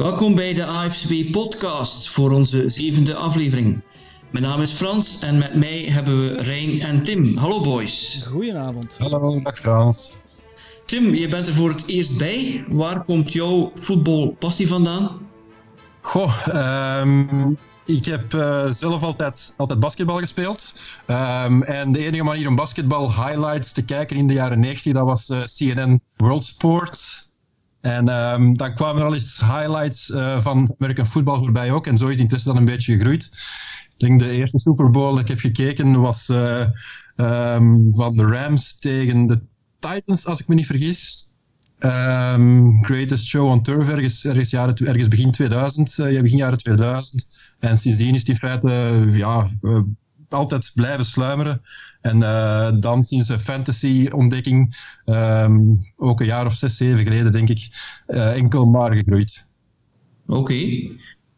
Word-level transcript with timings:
Welkom 0.00 0.34
bij 0.34 0.54
de 0.54 0.66
AFCB 0.66 1.32
podcast 1.32 2.08
voor 2.08 2.30
onze 2.30 2.68
zevende 2.68 3.14
aflevering. 3.14 3.80
Mijn 4.30 4.44
naam 4.44 4.60
is 4.60 4.72
Frans 4.72 5.22
en 5.22 5.38
met 5.38 5.54
mij 5.54 5.82
hebben 5.82 6.20
we 6.20 6.42
Rijn 6.42 6.80
en 6.80 7.02
Tim. 7.02 7.36
Hallo 7.36 7.60
boys. 7.60 8.22
Goedenavond. 8.28 8.96
Hallo, 8.98 9.40
dag 9.40 9.58
Frans. 9.58 10.16
Tim, 10.86 11.14
je 11.14 11.28
bent 11.28 11.46
er 11.46 11.54
voor 11.54 11.68
het 11.68 11.86
eerst 11.86 12.18
bij. 12.18 12.64
Waar 12.68 13.04
komt 13.04 13.32
jouw 13.32 13.70
voetbalpassie 13.74 14.68
vandaan? 14.68 15.30
Goh, 16.00 16.46
ehm, 16.46 17.52
ik 17.84 18.04
heb 18.04 18.34
uh, 18.34 18.70
zelf 18.70 19.02
altijd, 19.02 19.54
altijd 19.56 19.80
basketbal 19.80 20.18
gespeeld. 20.18 20.80
Um, 21.06 21.62
en 21.62 21.92
de 21.92 21.98
enige 21.98 22.24
manier 22.24 22.48
om 22.48 22.56
basketbal 22.56 23.14
highlights 23.14 23.72
te 23.72 23.82
kijken 23.82 24.16
in 24.16 24.26
de 24.26 24.34
jaren 24.34 24.60
90, 24.60 24.92
dat 24.92 25.04
was 25.04 25.28
uh, 25.28 25.42
CNN 25.42 26.00
World 26.16 26.44
Sport. 26.44 27.29
En 27.80 28.08
um, 28.08 28.56
dan 28.56 28.74
kwamen 28.74 29.00
er 29.00 29.06
al 29.06 29.14
eens 29.14 29.40
highlights 29.40 30.08
uh, 30.08 30.40
van 30.40 30.74
American 30.78 31.06
football 31.06 31.38
voorbij 31.38 31.70
ook. 31.70 31.86
En 31.86 31.98
zo 31.98 32.04
is 32.04 32.12
het 32.12 32.20
interesse 32.20 32.48
dan 32.48 32.56
een 32.56 32.64
beetje 32.64 32.92
gegroeid. 32.96 33.30
Ik 33.90 33.98
denk 33.98 34.20
de 34.20 34.30
eerste 34.30 34.58
Super 34.58 34.90
Bowl 34.90 35.10
dat 35.10 35.20
ik 35.20 35.28
heb 35.28 35.38
gekeken 35.38 36.00
was 36.00 36.28
um, 36.28 37.92
van 37.94 38.16
de 38.16 38.24
Rams 38.24 38.78
tegen 38.78 39.26
de 39.26 39.40
Titans, 39.78 40.26
als 40.26 40.40
ik 40.40 40.48
me 40.48 40.54
niet 40.54 40.66
vergis. 40.66 41.30
Um, 41.78 42.84
greatest 42.84 43.26
show 43.26 43.48
on 43.48 43.62
turf, 43.62 43.88
ergens, 43.88 44.24
ergens, 44.24 45.08
begin 45.08 45.30
2000, 45.30 45.98
uh, 45.98 46.20
begin 46.20 46.36
jaren 46.38 46.58
2000. 46.58 47.54
En 47.58 47.78
sindsdien 47.78 48.14
is 48.14 48.24
die 48.24 48.36
feite 48.36 48.68
uh, 48.68 49.16
ja, 49.16 49.46
altijd 50.28 50.70
blijven 50.74 51.04
sluimeren. 51.04 51.62
En 52.00 52.16
uh, 52.16 52.70
dan 52.80 53.04
sinds 53.04 53.28
de 53.28 53.38
fantasy-ontdekking, 53.38 54.76
um, 55.06 55.78
ook 55.96 56.20
een 56.20 56.26
jaar 56.26 56.46
of 56.46 56.54
zes, 56.54 56.76
zeven 56.76 57.04
geleden, 57.04 57.32
denk 57.32 57.48
ik, 57.48 57.68
uh, 58.08 58.36
enkel 58.36 58.64
maar 58.64 58.92
gegroeid. 58.96 59.48
Oké. 60.26 60.88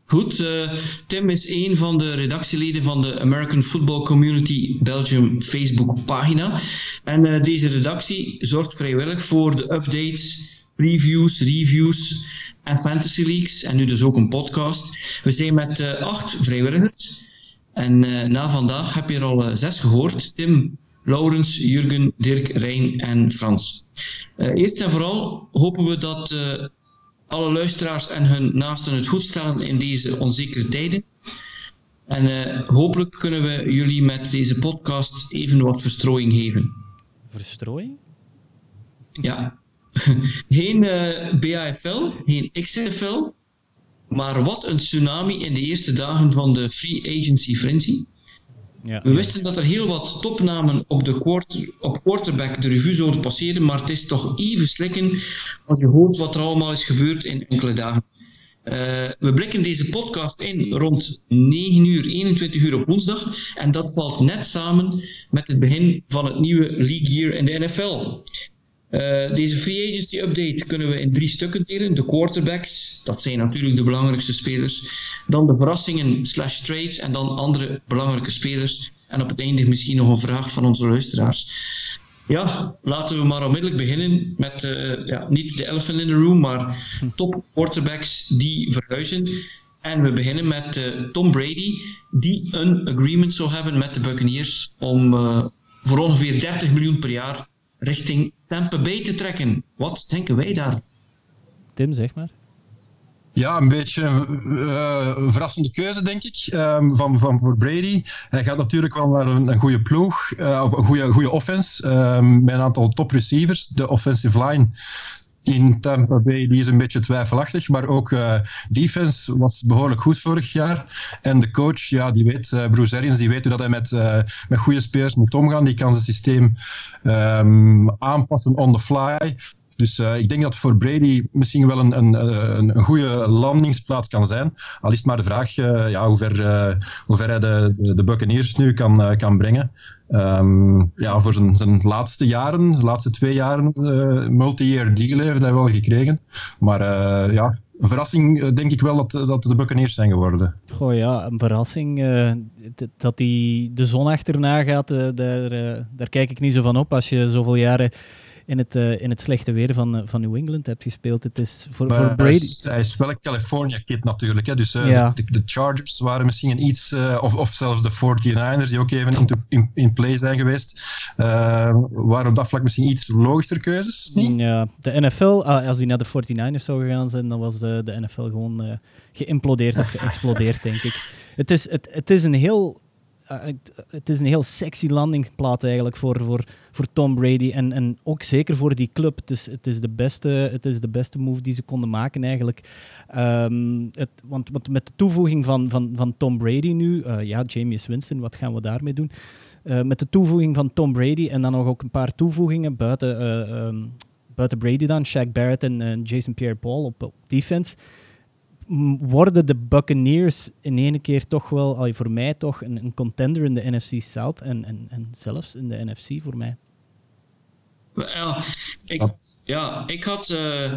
Goed, 0.04 0.40
uh, 0.40 0.72
Tim 1.06 1.30
is 1.30 1.48
een 1.48 1.76
van 1.76 1.98
de 1.98 2.14
redactieleden 2.14 2.82
van 2.82 3.02
de 3.02 3.20
American 3.20 3.62
Football 3.62 4.02
Community 4.02 4.78
Belgium 4.80 5.42
Facebook 5.42 6.04
pagina. 6.04 6.60
En 7.04 7.42
deze 7.42 7.68
redactie 7.68 8.36
zorgt 8.38 8.76
vrijwillig 8.76 9.24
voor 9.24 9.56
de 9.56 9.72
updates, 9.72 10.50
previews, 10.76 11.40
reviews 11.40 12.24
en 12.62 12.78
fantasy 12.78 13.22
leagues. 13.22 13.62
En 13.62 13.76
nu 13.76 13.84
dus 13.84 14.02
ook 14.02 14.16
een 14.16 14.28
podcast. 14.28 14.98
We 15.24 15.32
zijn 15.32 15.54
met 15.54 15.80
acht 16.00 16.36
vrijwilligers. 16.40 17.30
En 17.72 17.98
na 18.32 18.50
vandaag 18.50 18.94
heb 18.94 19.10
je 19.10 19.16
er 19.16 19.24
al 19.24 19.56
zes 19.56 19.80
gehoord. 19.80 20.36
Tim, 20.36 20.78
Laurens, 21.04 21.56
Jurgen, 21.56 22.12
Dirk, 22.16 22.48
Rijn 22.48 22.98
en 23.00 23.32
Frans. 23.32 23.84
eerst 24.36 24.80
en 24.80 24.90
vooral 24.90 25.48
hopen 25.52 25.84
we 25.84 25.98
dat 25.98 26.34
alle 27.26 27.52
luisteraars 27.52 28.08
en 28.08 28.24
hun 28.24 28.56
naasten 28.56 28.94
het 28.94 29.06
goed 29.06 29.22
stellen 29.22 29.60
in 29.60 29.78
deze 29.78 30.18
onzekere 30.18 30.68
tijden. 30.68 31.04
En 32.06 32.56
hopelijk 32.66 33.10
kunnen 33.10 33.42
we 33.42 33.72
jullie 33.72 34.02
met 34.02 34.30
deze 34.30 34.58
podcast 34.58 35.32
even 35.32 35.62
wat 35.62 35.80
verstrooiing 35.80 36.32
geven. 36.32 36.72
Verstrooiing? 37.28 37.96
Ja. 39.12 39.58
geen 40.48 40.80
BAFL, 41.40 42.10
geen 42.26 42.50
XFL, 42.52 43.30
maar 44.14 44.44
wat 44.44 44.66
een 44.66 44.76
tsunami 44.76 45.44
in 45.44 45.54
de 45.54 45.60
eerste 45.60 45.92
dagen 45.92 46.32
van 46.32 46.54
de 46.54 46.70
Free 46.70 47.20
Agency 47.20 47.54
Frenzy. 47.54 48.04
Ja, 48.84 49.00
we 49.02 49.14
wisten 49.14 49.42
dat 49.42 49.56
er 49.56 49.62
heel 49.62 49.86
wat 49.86 50.18
topnamen 50.20 50.84
op, 50.88 51.04
de 51.04 51.18
quarter, 51.18 51.74
op 51.80 52.02
quarterback 52.02 52.62
de 52.62 52.68
revue 52.68 52.94
zouden 52.94 53.20
passeren, 53.20 53.64
maar 53.64 53.80
het 53.80 53.90
is 53.90 54.06
toch 54.06 54.38
even 54.38 54.68
slikken 54.68 55.18
als 55.66 55.80
je 55.80 55.86
hoort 55.86 56.16
wat 56.16 56.34
er 56.34 56.40
allemaal 56.40 56.72
is 56.72 56.84
gebeurd 56.84 57.24
in 57.24 57.46
enkele 57.48 57.72
dagen. 57.72 58.04
Uh, 58.64 58.74
we 59.18 59.32
blikken 59.34 59.62
deze 59.62 59.88
podcast 59.88 60.40
in 60.40 60.72
rond 60.72 61.22
9 61.28 61.84
uur, 61.84 62.06
21 62.06 62.62
uur 62.62 62.74
op 62.74 62.86
woensdag. 62.86 63.36
En 63.54 63.70
dat 63.70 63.92
valt 63.92 64.20
net 64.20 64.44
samen 64.44 65.04
met 65.30 65.48
het 65.48 65.58
begin 65.58 66.04
van 66.08 66.24
het 66.24 66.40
nieuwe 66.40 66.70
league 66.70 67.10
year 67.10 67.34
in 67.34 67.44
de 67.44 67.58
NFL. 67.58 68.22
Uh, 68.92 69.34
deze 69.34 69.56
free 69.56 69.88
agency 69.92 70.18
update 70.18 70.64
kunnen 70.66 70.88
we 70.88 71.00
in 71.00 71.12
drie 71.12 71.28
stukken 71.28 71.62
delen. 71.66 71.94
De 71.94 72.04
quarterbacks, 72.04 73.00
dat 73.04 73.22
zijn 73.22 73.38
natuurlijk 73.38 73.76
de 73.76 73.82
belangrijkste 73.82 74.32
spelers. 74.32 74.84
Dan 75.26 75.46
de 75.46 75.56
verrassingen 75.56 76.26
slash 76.26 76.60
trades 76.60 76.98
en 76.98 77.12
dan 77.12 77.36
andere 77.36 77.80
belangrijke 77.88 78.30
spelers. 78.30 78.92
En 79.08 79.22
op 79.22 79.28
het 79.28 79.40
einde 79.40 79.68
misschien 79.68 79.96
nog 79.96 80.08
een 80.08 80.18
vraag 80.18 80.50
van 80.50 80.64
onze 80.64 80.88
luisteraars. 80.88 81.50
Ja, 82.26 82.76
laten 82.82 83.16
we 83.16 83.24
maar 83.24 83.44
onmiddellijk 83.44 83.80
beginnen 83.80 84.34
met 84.36 84.62
uh, 84.62 85.06
ja, 85.06 85.26
niet 85.30 85.56
de 85.56 85.68
elephant 85.68 86.00
in 86.00 86.06
the 86.06 86.14
room, 86.14 86.40
maar 86.40 86.76
top 87.14 87.44
quarterbacks 87.54 88.26
die 88.28 88.72
verhuizen. 88.72 89.28
En 89.80 90.02
we 90.02 90.12
beginnen 90.12 90.48
met 90.48 90.76
uh, 90.76 90.84
Tom 91.12 91.30
Brady, 91.30 91.72
die 92.10 92.48
een 92.50 92.88
agreement 92.88 93.34
zou 93.34 93.50
hebben 93.50 93.78
met 93.78 93.94
de 93.94 94.00
Buccaneers 94.00 94.74
om 94.78 95.10
voor 95.82 95.98
ongeveer 95.98 96.40
30 96.40 96.72
miljoen 96.72 96.98
per 96.98 97.10
jaar 97.10 97.50
richting 97.78 98.32
Tampa 98.52 98.82
Bay 98.82 99.02
te 99.02 99.14
trekken. 99.14 99.64
Wat 99.76 100.04
denken 100.08 100.36
wij 100.36 100.52
daar? 100.52 100.80
Tim, 101.74 101.92
zeg 101.92 102.14
maar. 102.14 102.30
Ja, 103.32 103.56
een 103.56 103.68
beetje 103.68 104.02
uh, 104.44 105.12
een 105.16 105.32
verrassende 105.32 105.70
keuze, 105.70 106.02
denk 106.02 106.22
ik, 106.22 106.48
um, 106.54 106.96
van, 106.96 107.18
van 107.18 107.38
voor 107.38 107.56
Brady. 107.56 108.02
Hij 108.28 108.44
gaat 108.44 108.56
natuurlijk 108.56 108.94
wel 108.94 109.08
naar 109.08 109.26
een, 109.26 109.48
een 109.48 109.58
goede 109.58 109.82
ploeg, 109.82 110.32
uh, 110.36 110.62
of 110.64 110.72
een 110.72 110.84
goede, 110.84 111.12
goede 111.12 111.30
offense, 111.30 111.88
um, 111.88 112.44
met 112.44 112.54
een 112.54 112.60
aantal 112.60 112.88
top 112.88 113.10
receivers. 113.10 113.66
De 113.66 113.88
offensive 113.88 114.44
line 114.44 114.68
in 115.42 115.80
Tampa 115.80 116.18
Bay 116.18 116.46
die 116.46 116.60
is 116.60 116.66
een 116.66 116.78
beetje 116.78 117.00
twijfelachtig, 117.00 117.68
maar 117.68 117.86
ook 117.86 118.10
uh, 118.10 118.34
defense 118.68 119.38
was 119.38 119.62
behoorlijk 119.62 120.00
goed 120.00 120.18
vorig 120.18 120.52
jaar. 120.52 120.86
En 121.22 121.40
de 121.40 121.50
coach, 121.50 121.82
ja, 121.82 122.10
die 122.10 122.24
weet, 122.24 122.50
uh, 122.50 122.68
Bruce 122.68 122.96
Arians, 122.96 123.18
die 123.18 123.28
weet 123.28 123.40
hoe 123.40 123.50
dat 123.50 123.58
hij 123.58 123.68
met, 123.68 123.90
uh, 123.90 124.18
met 124.48 124.58
goede 124.58 124.80
spelers 124.80 125.14
moet 125.14 125.34
omgaan. 125.34 125.64
Die 125.64 125.74
kan 125.74 125.92
zijn 125.92 126.04
systeem 126.04 126.54
um, 127.02 127.90
aanpassen 127.98 128.56
on 128.56 128.72
the 128.72 128.78
fly. 128.78 129.36
Dus 129.82 129.98
uh, 129.98 130.18
ik 130.18 130.28
denk 130.28 130.42
dat 130.42 130.56
voor 130.56 130.76
Brady 130.76 131.22
misschien 131.32 131.66
wel 131.66 131.78
een, 131.78 131.98
een, 131.98 132.14
een, 132.58 132.76
een 132.76 132.84
goede 132.84 133.28
landingsplaats 133.28 134.08
kan 134.08 134.26
zijn. 134.26 134.54
Al 134.80 134.90
is 134.90 134.96
het 134.96 135.06
maar 135.06 135.16
de 135.16 135.22
vraag 135.22 135.56
uh, 135.56 135.90
ja, 135.90 136.06
hoe, 136.06 136.16
ver, 136.16 136.36
hoe 137.06 137.16
ver 137.16 137.28
hij 137.28 137.38
de, 137.38 137.74
de, 137.94 138.04
Buccaneers 138.04 138.54
nu 138.54 138.72
kan, 138.72 139.16
kan 139.16 139.38
brengen. 139.38 139.70
Um, 140.08 140.92
ja, 140.96 141.18
voor 141.18 141.32
zijn, 141.32 141.56
zijn 141.56 141.80
laatste 141.82 142.26
jaren, 142.26 142.74
zijn 142.74 142.86
laatste 142.86 143.10
twee 143.10 143.34
jaren, 143.34 143.72
multi-year 144.36 144.94
deal 144.94 145.18
heeft 145.18 145.40
hij 145.40 145.54
wel 145.54 145.68
gekregen. 145.68 146.20
Maar 146.58 146.80
ja, 147.32 147.58
een 147.80 147.88
verrassing 147.88 148.54
denk 148.54 148.72
ik 148.72 148.80
wel 148.80 149.06
dat, 149.06 149.26
dat 149.26 149.42
de 149.42 149.54
Buccaneers 149.54 149.94
zijn 149.94 150.10
geworden. 150.10 150.54
Goh 150.68 150.94
ja, 150.94 151.26
een 151.26 151.38
verrassing. 151.38 151.98
dat 152.96 153.18
hij 153.18 153.70
de 153.74 153.86
zon 153.86 154.06
achterna 154.06 154.62
gaat, 154.62 154.88
daar, 154.88 155.50
daar 155.90 156.08
kijk 156.08 156.30
ik 156.30 156.40
niet 156.40 156.52
zo 156.52 156.62
van 156.62 156.76
op. 156.76 156.92
Als 156.92 157.08
je 157.08 157.30
zoveel 157.30 157.54
jaren 157.54 157.90
in 158.46 158.58
het, 158.58 158.74
uh, 158.74 159.00
in 159.00 159.10
het 159.10 159.20
slechte 159.20 159.52
weer 159.52 159.74
van, 159.74 159.96
uh, 159.96 160.02
van 160.04 160.20
New 160.20 160.34
England 160.34 160.66
hebt 160.66 160.82
gespeeld. 160.82 161.24
Het 161.24 161.38
is 161.38 161.66
voor, 161.70 161.86
maar 161.86 161.96
voor 161.96 162.14
Brady... 162.14 162.30
Hij 162.30 162.36
is, 162.36 162.60
hij 162.62 162.80
is 162.80 162.96
wel 162.96 163.10
een 163.10 163.20
California-kid 163.20 164.04
natuurlijk. 164.04 164.46
Hè? 164.46 164.54
Dus 164.54 164.72
ja. 164.72 165.10
de, 165.10 165.24
de, 165.24 165.42
Chargers 165.44 166.00
waren 166.00 166.26
misschien 166.26 166.50
een 166.50 166.64
iets... 166.64 166.92
of, 167.20 167.34
of 167.34 167.52
zelfs 167.52 167.82
de 167.82 167.90
49ers, 167.90 168.68
die 168.68 168.78
ook 168.78 168.90
even 168.90 169.14
in, 169.14 169.26
in, 169.48 169.70
in 169.74 169.92
play 169.92 170.18
zijn 170.18 170.38
geweest. 170.38 170.82
waren 171.16 172.26
op 172.26 172.34
dat 172.34 172.48
vlak 172.48 172.62
misschien 172.62 172.88
iets 172.88 173.08
logischer 173.08 173.60
keuzes? 173.60 174.10
Niet? 174.14 174.40
Ja, 174.40 174.68
de 174.80 175.00
NFL, 175.00 175.42
als 175.44 175.78
die 175.78 175.86
naar 175.86 175.98
de 175.98 176.06
49ers 176.06 176.64
zou 176.64 176.82
gegaan 176.82 177.08
zijn, 177.08 177.28
dan 177.28 177.38
was 177.38 177.58
de, 177.58 177.80
de 177.84 178.00
NFL 178.00 178.22
gewoon 178.22 178.78
geïmplodeerd 179.12 179.78
of 179.78 179.90
geëxplodeerd, 179.90 180.62
denk 180.62 180.82
ik. 180.82 181.20
Het 181.34 181.50
is, 181.50 181.70
het, 181.70 181.88
het 181.90 182.10
is 182.10 182.24
een 182.24 182.34
heel 182.34 182.80
het, 183.40 183.84
het, 183.88 184.08
is 184.08 184.20
een 184.20 184.26
heel 184.26 184.42
sexy 184.42 184.86
landingsplaat 184.86 185.64
eigenlijk 185.64 185.96
voor, 185.96 186.20
voor, 186.24 186.44
voor 186.70 186.86
Tom 186.92 187.14
Brady. 187.14 187.50
En, 187.50 187.72
en 187.72 187.98
ook 188.02 188.22
zeker 188.22 188.56
voor 188.56 188.74
die 188.74 188.90
club. 188.92 189.16
Het 189.16 189.30
is, 189.30 189.46
het, 189.46 189.66
is 189.66 189.80
de 189.80 189.88
beste, 189.88 190.28
het 190.28 190.66
is 190.66 190.80
de 190.80 190.88
beste 190.88 191.18
move 191.18 191.40
die 191.40 191.54
ze 191.54 191.62
konden 191.62 191.90
maken 191.90 192.24
eigenlijk. 192.24 192.60
Um, 193.16 193.90
het, 193.92 194.10
want, 194.24 194.50
want 194.50 194.68
met 194.68 194.86
de 194.86 194.92
toevoeging 194.96 195.44
van, 195.44 195.70
van, 195.70 195.92
van 195.94 196.14
Tom 196.16 196.38
Brady 196.38 196.72
nu, 196.72 197.02
uh, 197.04 197.22
ja, 197.22 197.42
Jameis 197.46 197.86
Winston, 197.86 198.20
wat 198.20 198.36
gaan 198.36 198.54
we 198.54 198.60
daarmee 198.60 198.94
doen? 198.94 199.10
Met 199.62 199.98
de 199.98 200.08
toevoeging 200.10 200.54
van 200.54 200.72
Tom 200.72 200.92
Brady 200.92 201.28
en 201.28 201.42
dan 201.42 201.52
nog 201.52 201.66
ook 201.66 201.82
een 201.82 201.90
paar 201.90 202.14
toevoegingen 202.14 202.76
buiten, 202.76 203.26
um, 203.56 203.92
buiten 204.34 204.58
Brady 204.58 204.86
dan, 204.86 205.06
Shaq 205.06 205.32
Barrett 205.32 205.62
en 205.62 206.02
Jason 206.02 206.34
Pierre-Paul 206.34 206.84
op, 206.84 207.02
op 207.02 207.14
defense 207.26 207.76
worden 208.98 209.46
de 209.46 209.56
Buccaneers 209.56 210.48
in 210.60 210.78
ene 210.78 210.98
keer 210.98 211.26
toch 211.26 211.48
wel, 211.48 211.76
allee, 211.76 211.94
voor 211.94 212.10
mij 212.10 212.34
toch, 212.34 212.62
een, 212.62 212.76
een, 212.76 212.94
contender 212.94 213.44
in 213.44 213.54
de 213.54 213.70
NFC 213.70 214.02
South 214.02 214.40
en, 214.40 214.64
en, 214.64 214.86
en 214.88 215.08
zelfs 215.12 215.54
in 215.54 215.68
de 215.68 215.84
NFC 215.84 216.22
voor 216.22 216.36
mij. 216.36 216.56
Ja, 217.94 218.44
ik, 218.84 219.08
ja, 219.44 219.86
ik 219.86 220.04
had 220.04 220.30
uh, 220.30 220.72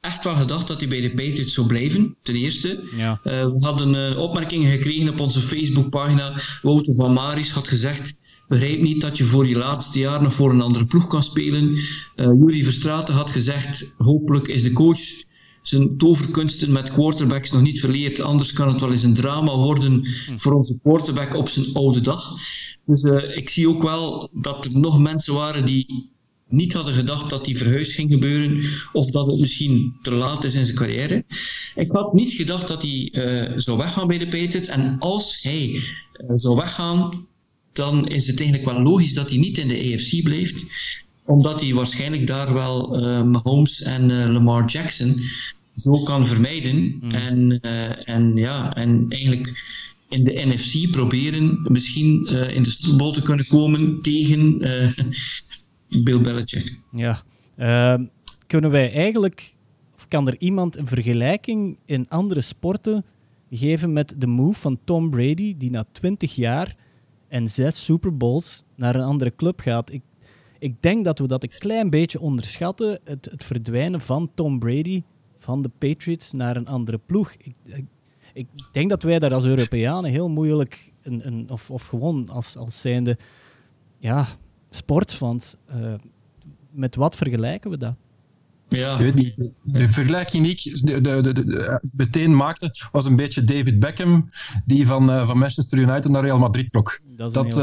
echt 0.00 0.24
wel 0.24 0.36
gedacht 0.36 0.68
dat 0.68 0.80
hij 0.80 0.88
bij 0.88 1.00
de 1.00 1.08
Patriots 1.10 1.54
zou 1.54 1.66
blijven, 1.66 2.16
ten 2.22 2.34
eerste. 2.34 2.88
Ja. 2.96 3.20
Uh, 3.24 3.32
we 3.46 3.64
hadden 3.64 3.94
uh, 3.94 4.18
opmerkingen 4.18 4.70
gekregen 4.70 5.08
op 5.08 5.20
onze 5.20 5.40
Facebookpagina. 5.40 6.40
Wouter 6.62 6.94
van 6.94 7.12
Maris 7.12 7.50
had 7.50 7.68
gezegd 7.68 8.18
begrijp 8.50 8.80
niet 8.80 9.00
dat 9.00 9.18
je 9.18 9.24
voor 9.24 9.46
je 9.46 9.56
laatste 9.56 9.98
jaar 9.98 10.22
nog 10.22 10.34
voor 10.34 10.50
een 10.50 10.60
andere 10.60 10.84
ploeg 10.84 11.06
kan 11.06 11.22
spelen. 11.22 11.68
Uh, 11.70 11.82
Jury 12.16 12.62
Verstraeten 12.62 13.14
had 13.14 13.30
gezegd, 13.30 13.94
hopelijk 13.96 14.48
is 14.48 14.62
de 14.62 14.72
coach 14.72 15.00
zijn 15.62 15.96
toverkunsten 15.96 16.72
met 16.72 16.90
quarterbacks 16.90 17.50
nog 17.50 17.62
niet 17.62 17.80
verleerd. 17.80 18.20
Anders 18.20 18.52
kan 18.52 18.68
het 18.68 18.80
wel 18.80 18.92
eens 18.92 19.02
een 19.02 19.14
drama 19.14 19.56
worden 19.56 20.06
voor 20.36 20.52
onze 20.52 20.78
quarterback 20.82 21.34
op 21.34 21.48
zijn 21.48 21.66
oude 21.72 22.00
dag. 22.00 22.36
Dus 22.84 23.02
uh, 23.02 23.36
ik 23.36 23.50
zie 23.50 23.68
ook 23.68 23.82
wel 23.82 24.30
dat 24.32 24.64
er 24.64 24.78
nog 24.78 24.98
mensen 24.98 25.34
waren 25.34 25.66
die 25.66 26.10
niet 26.48 26.72
hadden 26.72 26.94
gedacht 26.94 27.30
dat 27.30 27.44
die 27.44 27.56
verhuis 27.56 27.94
ging 27.94 28.10
gebeuren 28.10 28.64
of 28.92 29.10
dat 29.10 29.26
het 29.26 29.40
misschien 29.40 29.94
te 30.02 30.12
laat 30.12 30.44
is 30.44 30.54
in 30.54 30.64
zijn 30.64 30.76
carrière. 30.76 31.24
Ik 31.74 31.92
had 31.92 32.14
niet 32.14 32.32
gedacht 32.32 32.68
dat 32.68 32.82
hij 32.82 33.12
uh, 33.12 33.52
zou 33.56 33.78
weggaan 33.78 34.06
bij 34.06 34.18
de 34.18 34.28
Patriots. 34.28 34.68
En 34.68 34.96
als 34.98 35.42
hij 35.42 35.68
uh, 35.68 35.80
zou 36.26 36.56
weggaan, 36.56 37.26
dan 37.72 38.08
is 38.08 38.26
het 38.26 38.40
eigenlijk 38.40 38.70
wel 38.70 38.82
logisch 38.82 39.14
dat 39.14 39.30
hij 39.30 39.38
niet 39.38 39.58
in 39.58 39.68
de 39.68 39.94
AFC 39.94 40.22
blijft. 40.22 40.64
Omdat 41.30 41.60
hij 41.60 41.74
waarschijnlijk 41.74 42.26
daar 42.26 42.54
wel 42.54 42.98
uh, 42.98 43.22
Mahomes 43.22 43.82
en 43.82 44.32
Lamar 44.32 44.64
Jackson 44.64 45.20
zo 45.74 46.02
kan 46.02 46.28
vermijden. 46.28 46.98
Mm. 47.00 47.10
En, 47.10 47.60
en, 48.04 48.36
ja, 48.36 48.74
en 48.74 49.06
eigenlijk 49.08 49.78
in 50.08 50.24
de 50.24 50.32
NFC 50.32 50.90
proberen 50.90 51.60
misschien 51.68 52.26
in 52.26 52.62
de 52.62 52.70
Super 52.70 52.96
Bowl 52.96 53.12
te 53.12 53.22
kunnen 53.22 53.46
komen 53.46 54.02
tegen 54.02 54.58
Bill 56.04 56.20
Belichick. 56.20 56.78
Ja. 56.90 57.22
Uh, 57.58 58.06
kunnen 58.46 58.70
wij 58.70 58.92
eigenlijk, 58.92 59.54
of 59.94 60.08
kan 60.08 60.28
er 60.28 60.36
iemand 60.38 60.76
een 60.76 60.86
vergelijking 60.86 61.76
in 61.84 62.08
andere 62.08 62.40
sporten 62.40 63.04
geven 63.50 63.92
met 63.92 64.14
de 64.18 64.26
move 64.26 64.60
van 64.60 64.78
Tom 64.84 65.10
Brady, 65.10 65.54
die 65.58 65.70
na 65.70 65.84
20 65.92 66.34
jaar 66.34 66.76
en 67.28 67.50
zes 67.50 67.84
Super 67.84 68.16
Bowls 68.16 68.64
naar 68.76 68.94
een 68.94 69.04
andere 69.04 69.32
club 69.36 69.60
gaat? 69.60 69.92
Ik, 69.92 70.02
ik 70.60 70.82
denk 70.82 71.04
dat 71.04 71.18
we 71.18 71.26
dat 71.26 71.42
een 71.42 71.58
klein 71.58 71.90
beetje 71.90 72.20
onderschatten, 72.20 73.00
het, 73.04 73.28
het 73.30 73.44
verdwijnen 73.44 74.00
van 74.00 74.30
Tom 74.34 74.58
Brady 74.58 75.02
van 75.38 75.62
de 75.62 75.70
Patriots 75.78 76.32
naar 76.32 76.56
een 76.56 76.66
andere 76.66 77.00
ploeg. 77.06 77.32
Ik, 77.32 77.54
ik, 77.64 77.84
ik 78.32 78.46
denk 78.72 78.90
dat 78.90 79.02
wij 79.02 79.18
daar 79.18 79.34
als 79.34 79.44
Europeanen 79.44 80.10
heel 80.10 80.28
moeilijk, 80.28 80.92
een, 81.02 81.26
een, 81.26 81.50
of, 81.50 81.70
of 81.70 81.86
gewoon 81.86 82.28
als, 82.28 82.56
als 82.56 82.80
zijnde, 82.80 83.18
ja, 83.98 84.26
sportfans. 84.70 85.56
Uh, 85.74 85.94
met 86.70 86.94
wat 86.94 87.16
vergelijken 87.16 87.70
we 87.70 87.76
dat? 87.76 87.94
Ja. 88.68 88.92
Ik 88.92 88.98
weet 88.98 89.14
niet. 89.14 89.54
De 89.62 89.88
vergelijking 89.88 90.44
die 90.44 90.52
ik 90.52 90.86
de, 90.86 91.00
de, 91.22 91.32
de, 91.32 91.80
meteen 91.92 92.36
maakte, 92.36 92.74
was 92.92 93.04
een 93.04 93.16
beetje 93.16 93.44
David 93.44 93.78
Beckham, 93.78 94.30
die 94.64 94.86
van, 94.86 95.10
uh, 95.10 95.26
van 95.26 95.38
Manchester 95.38 95.78
United 95.78 96.10
naar 96.10 96.22
Real 96.22 96.38
Madrid 96.38 96.72
trok. 96.72 97.00
Dat, 97.16 97.34
dat 97.34 97.58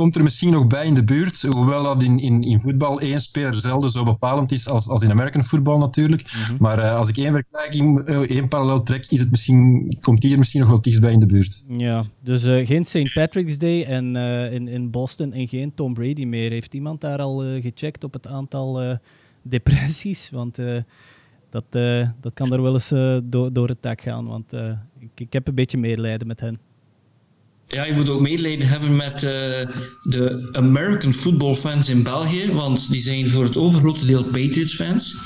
komt 0.00 0.16
er 0.16 0.22
misschien 0.22 0.52
nog 0.52 0.66
bij 0.66 0.86
in 0.86 0.94
de 0.94 1.04
buurt, 1.04 1.42
hoewel 1.42 1.82
dat 1.82 2.02
in, 2.02 2.18
in, 2.18 2.42
in 2.42 2.60
voetbal 2.60 3.00
één 3.00 3.20
speler 3.20 3.60
zelden 3.60 3.90
zo 3.90 4.04
bepalend 4.04 4.52
is 4.52 4.68
als, 4.68 4.88
als 4.88 5.02
in 5.02 5.10
American 5.10 5.44
football 5.44 5.78
natuurlijk. 5.78 6.22
Mhm. 6.22 6.56
Maar 6.58 6.78
uh, 6.78 6.96
als 6.96 7.08
ik 7.08 7.16
één 7.16 7.32
vergelijking, 7.32 8.08
uh, 8.08 8.30
één 8.30 8.48
parallel 8.48 8.82
trek, 8.82 9.06
is 9.08 9.20
het 9.20 9.30
misschien, 9.30 9.96
komt 10.00 10.20
die 10.20 10.32
er 10.32 10.38
misschien 10.38 10.60
nog 10.60 10.68
wel 10.68 10.80
dichtbij 10.80 11.12
in 11.12 11.20
de 11.20 11.26
buurt. 11.26 11.64
Ja, 11.68 12.04
dus 12.20 12.44
uh, 12.44 12.66
geen 12.66 12.84
St. 12.84 13.12
Patrick's 13.12 13.58
Day 13.58 13.84
en, 13.84 14.16
in, 14.52 14.68
in 14.68 14.90
Boston 14.90 15.32
en 15.32 15.48
geen 15.48 15.74
Tom 15.74 15.94
Brady 15.94 16.24
meer. 16.24 16.50
Heeft 16.50 16.74
iemand 16.74 17.00
daar 17.00 17.18
al 17.18 17.38
gecheckt 17.60 18.04
op 18.04 18.12
het 18.12 18.26
aantal 18.26 18.98
depressies? 19.42 20.30
Want 20.30 20.58
dat, 21.50 21.64
dat 22.20 22.32
kan 22.34 22.52
er 22.52 22.62
wel 22.62 22.74
eens 22.74 22.88
door, 23.24 23.52
door 23.52 23.68
het 23.68 23.82
dak 23.82 24.00
gaan, 24.00 24.26
want 24.26 24.52
ik, 24.98 25.10
ik 25.14 25.32
heb 25.32 25.48
een 25.48 25.54
beetje 25.54 25.78
medelijden 25.78 26.26
met 26.26 26.40
hen. 26.40 26.69
Ja, 27.70 27.84
je 27.84 27.92
moet 27.92 28.08
ook 28.08 28.20
medelijden 28.20 28.68
hebben 28.68 28.96
met 28.96 29.14
uh, 29.14 29.30
de 30.02 30.48
American 30.52 31.12
football 31.12 31.54
fans 31.54 31.88
in 31.88 32.02
België, 32.02 32.52
want 32.52 32.90
die 32.90 33.00
zijn 33.00 33.30
voor 33.30 33.44
het 33.44 33.56
overgrote 33.56 34.06
deel 34.06 34.24
Patriots 34.24 34.74
fans. 34.74 35.16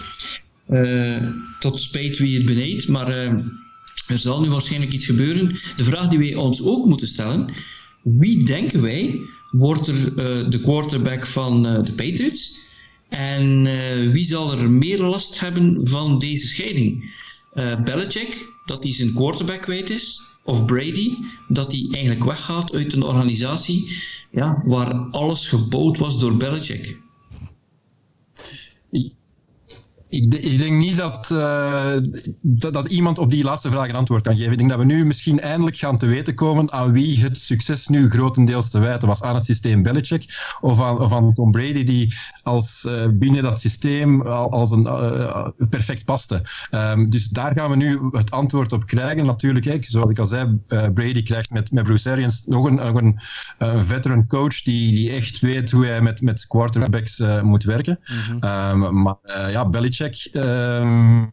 Uh, 0.68 1.30
tot 1.60 1.80
spijt 1.80 2.18
wie 2.18 2.36
het 2.36 2.46
beneedt, 2.46 2.88
maar 2.88 3.08
uh, 3.08 3.32
er 4.06 4.18
zal 4.18 4.40
nu 4.40 4.48
waarschijnlijk 4.48 4.92
iets 4.92 5.06
gebeuren. 5.06 5.48
De 5.76 5.84
vraag 5.84 6.08
die 6.08 6.18
wij 6.18 6.34
ons 6.34 6.62
ook 6.62 6.86
moeten 6.86 7.06
stellen, 7.06 7.54
wie 8.02 8.44
denken 8.44 8.82
wij 8.82 9.20
wordt 9.50 9.88
er 9.88 10.14
de 10.50 10.60
quarterback 10.60 11.26
van 11.26 11.62
de 11.62 11.92
Patriots? 11.96 12.60
En 13.08 13.62
wie 14.12 14.24
zal 14.24 14.52
er 14.52 14.70
meer 14.70 14.98
last 14.98 15.40
hebben 15.40 15.80
van 15.82 16.18
deze 16.18 16.46
scheiding? 16.46 17.14
Belichick, 17.84 18.46
dat 18.64 18.82
hij 18.82 18.92
zijn 18.92 19.12
quarterback 19.12 19.62
kwijt 19.62 19.90
is, 19.90 20.20
of 20.44 20.64
Brady, 20.64 21.16
dat 21.48 21.72
hij 21.72 21.88
eigenlijk 21.90 22.24
weggaat 22.24 22.72
uit 22.72 22.92
een 22.92 23.02
organisatie 23.02 23.96
ja, 24.30 24.62
waar 24.64 24.94
alles 25.10 25.48
gebouwd 25.48 25.98
was 25.98 26.18
door 26.18 26.36
Belichick. 26.36 27.02
Ik, 30.14 30.34
ik, 30.34 30.58
denk 30.58 30.76
niet 30.76 30.96
dat, 30.96 31.30
uh, 31.32 31.96
dat, 32.40 32.74
dat, 32.74 32.86
iemand 32.86 33.18
op 33.18 33.30
die 33.30 33.44
laatste 33.44 33.70
vraag 33.70 33.88
een 33.88 33.94
antwoord 33.94 34.22
kan 34.22 34.36
geven. 34.36 34.52
Ik 34.52 34.58
denk 34.58 34.70
dat 34.70 34.78
we 34.78 34.84
nu 34.84 35.04
misschien 35.04 35.40
eindelijk 35.40 35.76
gaan 35.76 35.96
te 35.96 36.06
weten 36.06 36.34
komen 36.34 36.72
aan 36.72 36.92
wie 36.92 37.20
het 37.20 37.40
succes 37.40 37.88
nu 37.88 38.10
grotendeels 38.10 38.70
te 38.70 38.78
wijten 38.78 39.08
was. 39.08 39.22
Aan 39.22 39.34
het 39.34 39.44
systeem 39.44 39.82
Belichick 39.82 40.56
of 40.60 40.80
aan, 40.80 41.00
of 41.00 41.12
aan 41.12 41.32
Tom 41.32 41.50
Brady, 41.50 41.84
die 41.84 42.14
als, 42.42 42.84
uh, 42.88 43.06
binnen 43.12 43.42
dat 43.42 43.60
systeem 43.60 44.22
als 44.26 44.70
een 44.70 44.86
uh, 44.86 45.48
perfect 45.68 46.04
paste. 46.04 46.42
Um, 46.70 47.10
dus 47.10 47.28
daar 47.28 47.52
gaan 47.52 47.70
we 47.70 47.76
nu 47.76 48.00
het 48.10 48.30
antwoord 48.30 48.72
op 48.72 48.86
krijgen. 48.86 49.26
Natuurlijk, 49.26 49.64
kijk, 49.64 49.84
zoals 49.84 50.10
ik 50.10 50.18
al 50.18 50.26
zei, 50.26 50.58
Brady 50.94 51.22
krijgt 51.22 51.50
met, 51.50 51.70
met 51.70 51.84
Bruce 51.84 52.10
Arians 52.10 52.42
nog 52.46 52.64
een, 52.64 52.74
nog 52.74 52.94
een, 52.94 53.20
een 53.58 53.84
veteran 53.84 54.26
coach 54.26 54.62
die, 54.62 54.92
die 54.92 55.10
echt 55.10 55.40
weet 55.40 55.70
hoe 55.70 55.86
hij 55.86 56.00
met, 56.00 56.20
met 56.20 56.46
quarterbacks 56.46 57.22
moet 57.42 57.64
werken. 57.64 57.98
Mm 58.06 58.40
-hmm. 58.40 58.82
um, 58.82 59.02
maar 59.02 59.16
ja, 59.50 59.68
Belichick 59.68 60.03
Ehm, 60.12 61.24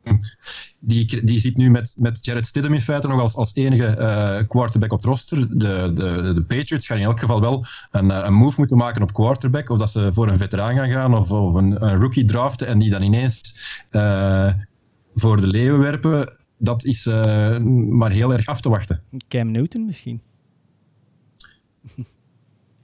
die, 0.80 1.24
die 1.24 1.40
zit 1.40 1.58
nu 1.58 1.70
met, 1.70 1.96
met 2.00 2.26
Jared 2.26 2.46
Stidham 2.46 2.74
in 2.74 2.82
feite 2.82 3.08
nog 3.08 3.20
als, 3.20 3.36
als 3.36 3.56
enige 3.56 3.98
uh, 4.00 4.48
quarterback 4.48 4.92
op 4.92 4.98
het 4.98 5.08
roster. 5.08 5.58
De, 5.58 5.92
de, 5.94 6.32
de 6.36 6.44
Patriots 6.48 6.88
gaan 6.88 6.98
in 6.98 7.04
elk 7.04 7.20
geval 7.20 7.42
wel 7.42 7.66
een, 7.92 8.12
eh, 8.12 8.26
een 8.26 8.34
move 8.34 8.56
moeten 8.58 8.78
maken 8.78 9.02
op 9.02 9.14
quarterback. 9.14 9.70
Of 9.70 9.78
dat 9.78 9.92
ze 9.92 10.14
voor 10.14 10.28
een 10.28 10.38
veteraan 10.38 10.76
gaan 10.76 10.90
gaan 10.90 11.16
of, 11.16 11.32
of 11.32 11.54
een, 11.54 11.86
een 11.86 12.00
rookie 12.00 12.26
draften 12.26 12.68
en 12.68 12.80
die 12.80 12.90
dan 12.90 13.02
ineens 13.02 13.56
uh, 13.92 14.54
voor 15.14 15.42
de 15.42 15.48
leeuwen 15.48 15.80
werpen. 15.80 16.40
Dat 16.58 16.86
is 16.86 17.06
maar 17.06 18.12
heel 18.12 18.34
erg 18.34 18.46
af 18.46 18.62
te 18.62 18.70
wachten. 18.70 19.04
Cam 19.28 19.52
Newton 19.52 19.86
misschien? 19.86 20.22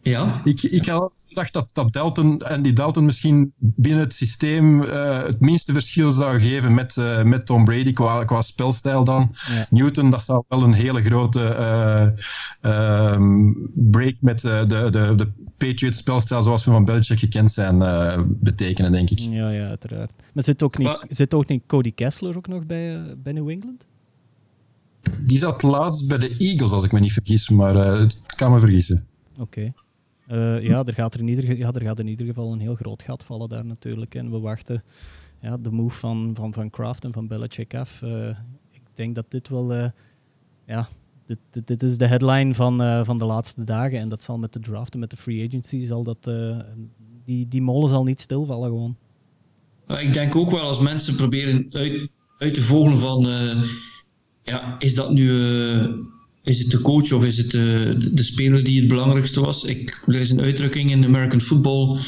Ja. 0.07 0.41
Ik, 0.43 0.63
ik 0.63 0.86
had 0.86 1.25
gedacht 1.27 1.53
dat, 1.53 1.70
dat 1.74 1.93
Dalton 1.93 2.41
en 2.41 2.62
die 2.62 2.74
Dalton 2.74 3.05
misschien 3.05 3.53
binnen 3.58 4.00
het 4.00 4.13
systeem 4.13 4.81
uh, 4.84 5.24
het 5.24 5.39
minste 5.39 5.74
verschil 5.74 6.12
zou 6.12 6.39
geven 6.39 6.74
met, 6.74 6.96
uh, 6.96 7.24
met 7.24 7.46
Tom 7.46 7.65
Brady 7.65 7.91
qua, 7.91 8.24
qua 8.24 8.41
spelstijl 8.41 9.03
dan. 9.03 9.36
Ja. 9.48 9.65
Newton, 9.70 10.10
dat 10.10 10.24
zou 10.24 10.43
wel 10.48 10.63
een 10.63 10.74
hele 10.74 11.01
grote 11.01 11.39
uh, 12.62 13.12
um, 13.12 13.70
break 13.74 14.15
met 14.20 14.41
de, 14.41 14.65
de, 14.67 15.13
de 15.15 15.27
Patriots 15.58 15.98
spelstijl 15.98 16.43
zoals 16.43 16.65
we 16.65 16.72
van 16.72 16.86
Belichick 16.86 17.20
gekend 17.20 17.51
zijn 17.51 17.77
betekenen, 18.39 18.91
denk 18.91 19.10
ik. 19.10 19.20
Ja, 19.20 19.50
ja, 19.50 19.67
uiteraard. 19.67 20.12
Maar 20.34 20.43
zit 20.43 20.63
ook 20.63 20.77
niet, 20.77 21.05
zit 21.10 21.34
ook 21.34 21.48
niet 21.48 21.63
Cody 21.67 21.93
Kessler 21.93 22.38
ook 22.38 22.48
nog 22.48 22.65
bij, 22.65 23.15
bij 23.24 23.34
New 23.34 23.50
England? 23.50 23.86
Die 25.20 25.38
zat 25.38 25.63
laatst 25.63 26.08
bij 26.08 26.17
de 26.17 26.36
Eagles, 26.38 26.72
als 26.72 26.84
ik 26.84 26.91
me 26.91 27.00
niet 27.00 27.13
vergis, 27.13 27.50
maar 27.50 28.01
ik 28.01 28.15
kan 28.36 28.51
me 28.51 28.60
vergissen. 28.60 29.05
Oké. 29.38 29.74
Uh, 30.31 30.62
ja, 30.63 30.84
er 30.84 30.93
gaat 30.93 31.13
er, 31.13 31.19
in 31.19 31.27
ieder, 31.27 31.57
ja, 31.57 31.72
gaat 31.74 32.00
in 32.00 32.07
ieder 32.07 32.25
geval 32.25 32.51
een 32.51 32.60
heel 32.60 32.75
groot 32.75 33.03
gat 33.03 33.24
vallen 33.24 33.50
daar 33.50 33.65
natuurlijk. 33.65 34.15
En 34.15 34.31
we 34.31 34.39
wachten 34.39 34.84
ja, 35.41 35.57
de 35.57 35.72
move 35.72 36.00
van, 36.00 36.31
van, 36.36 36.53
van 36.53 36.69
Kraft 36.69 37.05
en 37.05 37.13
van 37.13 37.27
Belichick 37.27 37.75
af. 37.75 38.01
Uh, 38.01 38.29
ik 38.72 38.81
denk 38.93 39.15
dat 39.15 39.25
dit 39.29 39.50
wel... 39.50 39.75
Uh, 39.75 39.88
ja, 40.65 40.88
dit, 41.25 41.38
dit, 41.51 41.67
dit, 41.67 41.84
is 41.84 41.98
de 41.98 42.07
headline 42.07 42.53
van, 42.53 43.05
van 43.05 43.17
de 43.17 43.25
laatste 43.25 43.63
dagen. 43.63 44.00
En 44.00 44.10
dat 44.10 44.24
zal 44.24 44.38
met 44.38 44.53
de 44.53 44.60
draft 44.60 44.93
en 44.93 45.00
met 45.00 45.10
de 45.10 45.17
free 45.17 45.48
agency... 45.48 45.86
Zal 45.86 46.03
dat, 46.03 46.31
die, 47.24 47.48
die 47.48 47.62
molen 47.62 47.89
zal 47.89 48.03
niet 48.03 48.19
stilvallen 48.19 48.69
gewoon. 48.69 48.98
Ik 49.88 50.13
denk 50.13 50.36
ook 50.36 50.51
wel 50.51 50.62
als 50.62 50.79
mensen 50.79 51.15
proberen 51.15 51.67
uit, 51.72 52.10
uit 52.38 52.53
te 52.53 52.63
vogelen 52.63 52.98
van... 52.98 53.22
ja, 54.43 54.79
is 54.79 54.96
dat 54.96 55.12
nu 55.12 55.29
is 56.48 56.60
het 56.60 56.72
de 56.72 56.82
coach 56.82 57.12
of 57.12 57.25
is 57.25 57.38
het 57.38 57.51
de, 57.51 57.96
de, 58.13 58.24
speler 58.24 58.63
die 58.63 58.80
het 58.80 58.88
belangrijkste 58.88 59.39
was? 59.39 59.63
Ik, 59.63 60.04
er 60.06 60.16
is 60.16 60.30
een 60.30 60.42
uitdrukking 60.42 60.92
in 60.92 61.06
American 61.06 61.42
football 61.42 62.00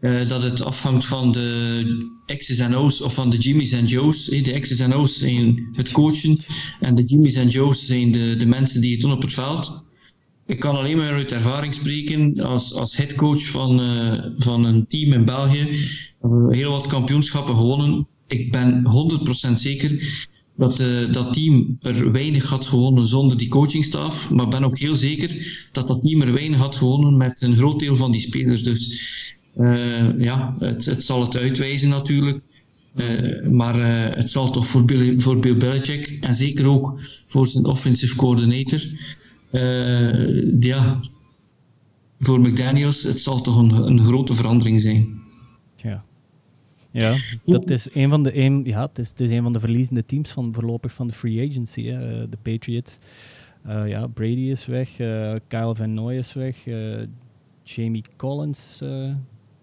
uh, 0.00 0.26
dat 0.26 0.42
het 0.42 0.62
afhangt 0.62 1.06
van 1.06 1.32
de 1.32 2.18
X's 2.26 2.58
en 2.58 2.74
O's 2.74 3.00
of 3.00 3.14
van 3.14 3.30
de 3.30 3.36
Jimmy's 3.36 3.72
en 3.72 3.86
Joe's. 3.86 4.24
De 4.24 4.60
X's 4.60 4.80
en 4.80 4.94
O's 4.94 5.18
zijn 5.18 5.68
het 5.72 5.90
coachen 5.90 6.38
en 6.80 6.94
de 6.94 7.02
Jimmy's 7.02 7.34
en 7.34 7.48
Joe's 7.48 7.86
zijn 7.86 8.12
de, 8.12 8.36
de 8.36 8.46
mensen 8.46 8.80
die 8.80 8.92
het 8.92 9.00
doen 9.00 9.12
op 9.12 9.22
het 9.22 9.32
veld. 9.32 9.82
Ik 10.46 10.60
kan 10.60 10.76
alleen 10.76 10.96
maar 10.96 11.12
uit 11.12 11.32
ervaring 11.32 11.74
spreken 11.74 12.40
als, 12.40 12.74
als 12.74 12.96
headcoach 12.96 13.46
van, 13.46 13.80
van 14.36 14.64
een 14.64 14.86
team 14.86 15.12
in 15.12 15.24
België. 15.24 15.64
We 15.64 16.28
hebben 16.28 16.52
heel 16.52 16.70
wat 16.70 16.86
kampioenschappen 16.86 17.56
gewonnen. 17.56 18.06
Ik 18.26 18.52
ben 18.52 18.84
100% 19.48 19.52
zeker 19.52 20.28
dat 20.60 20.80
uh, 20.80 21.12
dat 21.12 21.32
team 21.32 21.78
er 21.82 22.12
weinig 22.12 22.48
had 22.48 22.66
gewonnen 22.66 23.06
zonder 23.06 23.36
die 23.36 23.48
coachingstaf. 23.48 24.30
Maar 24.30 24.48
ben 24.48 24.64
ook 24.64 24.78
heel 24.78 24.96
zeker 24.96 25.68
dat 25.72 25.86
dat 25.88 26.02
team 26.02 26.22
er 26.22 26.32
weinig 26.32 26.58
had 26.58 26.76
gewonnen 26.76 27.16
met 27.16 27.42
een 27.42 27.56
groot 27.56 27.80
deel 27.80 27.96
van 27.96 28.12
die 28.12 28.20
spelers. 28.20 28.62
Dus 28.62 29.02
uh, 29.56 30.20
ja, 30.20 30.56
het, 30.58 30.84
het, 30.84 31.04
zal 31.04 31.20
het 31.20 31.36
uitwijzen 31.36 31.88
natuurlijk. 31.88 32.42
maar 33.50 33.74
het 34.16 34.30
zal 34.30 34.50
toch 34.50 34.66
voor 34.66 34.84
Bill, 34.84 35.20
voor 35.20 35.38
Bill 35.38 35.56
Belichick 35.56 36.18
en 36.20 36.34
zeker 36.34 36.66
ook 36.66 37.00
voor 37.26 37.46
zijn 37.46 37.64
offensive 37.64 38.16
coordinator, 38.16 38.80
ja, 40.60 41.00
voor 42.18 42.40
McDaniels, 42.40 43.02
het 43.02 43.20
zal 43.20 43.40
toch 43.40 43.56
een, 43.56 43.70
een 43.70 44.00
grote 44.00 44.34
verandering 44.34 44.82
zijn. 44.82 45.20
Ja. 45.76 46.04
Ja, 46.92 47.16
dat 47.44 47.70
is 47.70 47.94
een 47.94 48.08
van 48.08 48.22
de, 48.22 48.36
een, 48.36 48.64
ja, 48.64 48.86
het 48.86 48.98
is, 48.98 49.08
het 49.08 49.20
is 49.20 49.30
een 49.30 49.42
van 49.42 49.52
de 49.52 49.60
verliezende 49.60 50.04
teams 50.04 50.30
van 50.30 50.54
voorlopig 50.54 50.92
van 50.92 51.06
de 51.06 51.14
free 51.14 51.48
agency, 51.50 51.84
hè, 51.84 52.28
de 52.28 52.36
Patriots. 52.42 52.98
Uh, 53.66 53.88
ja, 53.88 54.06
Brady 54.06 54.50
is 54.50 54.66
weg, 54.66 54.98
uh, 54.98 55.34
Kyle 55.48 55.74
Van 55.74 55.94
Noy 55.94 56.14
is 56.14 56.32
weg, 56.32 56.66
uh, 56.66 57.02
Jamie 57.62 58.04
Collins 58.16 58.82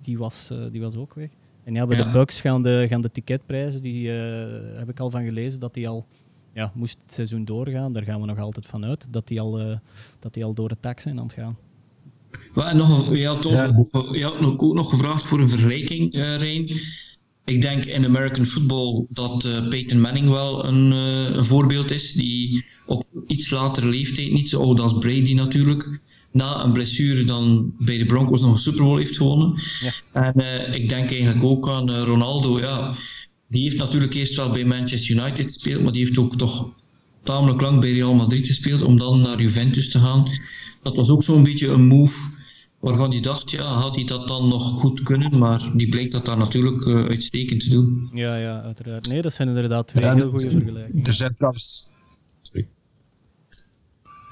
die, 0.01 0.17
was, 0.17 0.51
die 0.71 0.81
was 0.81 0.95
ook 0.95 1.13
weg. 1.13 1.29
En 1.63 1.73
ja, 1.73 1.85
bij 1.85 1.97
de 1.97 2.09
Bucks 2.09 2.41
gaan 2.41 2.63
de, 2.63 2.85
gaan 2.89 3.01
de 3.01 3.11
ticketprijzen, 3.11 3.81
die 3.81 4.09
heb 4.09 4.89
ik 4.89 4.99
al 4.99 5.09
van 5.09 5.23
gelezen, 5.23 5.59
dat 5.59 5.73
die 5.73 5.89
al, 5.89 6.05
ja, 6.53 6.71
moest 6.75 6.97
het 7.03 7.13
seizoen 7.13 7.45
doorgaan, 7.45 7.93
daar 7.93 8.03
gaan 8.03 8.21
we 8.21 8.27
nog 8.27 8.39
altijd 8.39 8.65
van 8.65 8.85
uit, 8.85 9.07
dat 9.11 9.27
die 9.27 9.41
al, 9.41 9.79
dat 10.19 10.33
die 10.33 10.43
al 10.43 10.53
door 10.53 10.69
het 10.69 10.81
tak 10.81 10.99
zijn 10.99 11.17
aan 11.17 11.25
het 11.25 11.33
gaan. 11.33 11.57
Nog, 12.77 13.15
je, 13.15 13.27
had 13.27 13.45
ook, 13.45 14.15
je 14.15 14.23
had 14.23 14.39
ook 14.39 14.73
nog 14.73 14.89
gevraagd 14.89 15.23
voor 15.23 15.39
een 15.39 15.49
vergelijking, 15.49 16.13
uh, 16.13 16.35
Rijn. 16.35 16.79
Ik 17.47 17.61
denk 17.61 17.85
in 17.85 18.05
American 18.05 18.45
football 18.45 19.05
dat 19.09 19.45
uh, 19.45 19.67
Peyton 19.67 20.01
Manning 20.01 20.29
wel 20.29 20.65
een, 20.65 20.91
uh, 20.91 21.35
een, 21.35 21.45
voorbeeld 21.45 21.91
is, 21.91 22.13
die 22.13 22.65
op 22.85 23.05
iets 23.27 23.49
latere 23.49 23.87
leeftijd, 23.87 24.31
niet 24.31 24.49
zo 24.49 24.61
oud 24.61 24.79
als 24.79 24.97
Brady 24.97 25.33
natuurlijk, 25.33 25.99
na 26.31 26.63
een 26.63 26.71
blessure 26.71 27.23
dan 27.23 27.73
bij 27.79 27.97
de 27.97 28.05
Broncos 28.05 28.41
nog 28.41 28.51
een 28.51 28.57
Super 28.57 28.83
Bowl 28.83 28.97
heeft 28.97 29.17
gewonnen. 29.17 29.59
Ja. 30.13 30.33
En 30.33 30.73
ik 30.73 30.89
denk 30.89 31.11
eigenlijk 31.11 31.43
ook 31.43 31.69
aan 31.69 31.91
Ronaldo, 31.91 32.59
ja. 32.59 32.95
Die 33.49 33.63
heeft 33.63 33.77
natuurlijk 33.77 34.13
eerst 34.13 34.35
wel 34.35 34.51
bij 34.51 34.65
Manchester 34.65 35.15
United 35.15 35.45
gespeeld, 35.45 35.83
maar 35.83 35.91
die 35.91 36.05
heeft 36.05 36.17
ook 36.17 36.37
toch 36.37 36.69
tamelijk 37.23 37.61
lang 37.61 37.79
bij 37.79 37.93
Real 37.93 38.13
Madrid 38.13 38.47
gespeeld 38.47 38.81
om 38.81 38.97
dan 38.97 39.21
naar 39.21 39.41
Juventus 39.41 39.89
te 39.89 39.99
gaan 39.99 40.27
dat 40.87 40.95
was 40.95 41.09
ook 41.09 41.23
zo'n 41.23 41.43
beetje 41.43 41.67
een 41.67 41.87
move 41.87 42.36
waarvan 42.79 43.11
je 43.11 43.21
dacht, 43.21 43.51
ja, 43.51 43.63
had 43.63 43.95
hij 43.95 44.03
dat 44.03 44.27
dan 44.27 44.47
nog 44.47 44.69
goed 44.69 45.01
kunnen? 45.01 45.37
Maar 45.37 45.71
die 45.75 45.89
bleek 45.89 46.11
dat 46.11 46.25
daar 46.25 46.37
natuurlijk 46.37 46.85
uh, 46.85 47.05
uitstekend 47.05 47.63
te 47.63 47.69
doen. 47.69 48.09
Ja, 48.13 48.35
ja, 48.35 48.61
uiteraard. 48.61 49.07
Nee, 49.07 49.21
dat 49.21 49.33
zijn 49.33 49.47
inderdaad 49.47 49.87
twee 49.87 50.05
heel 50.05 50.29
goede 50.29 50.49
vergelijkingen. 50.51 51.05
Er 51.05 51.13
zijn 51.13 51.35
trouwens... 51.35 51.91
Sorry. 52.41 52.67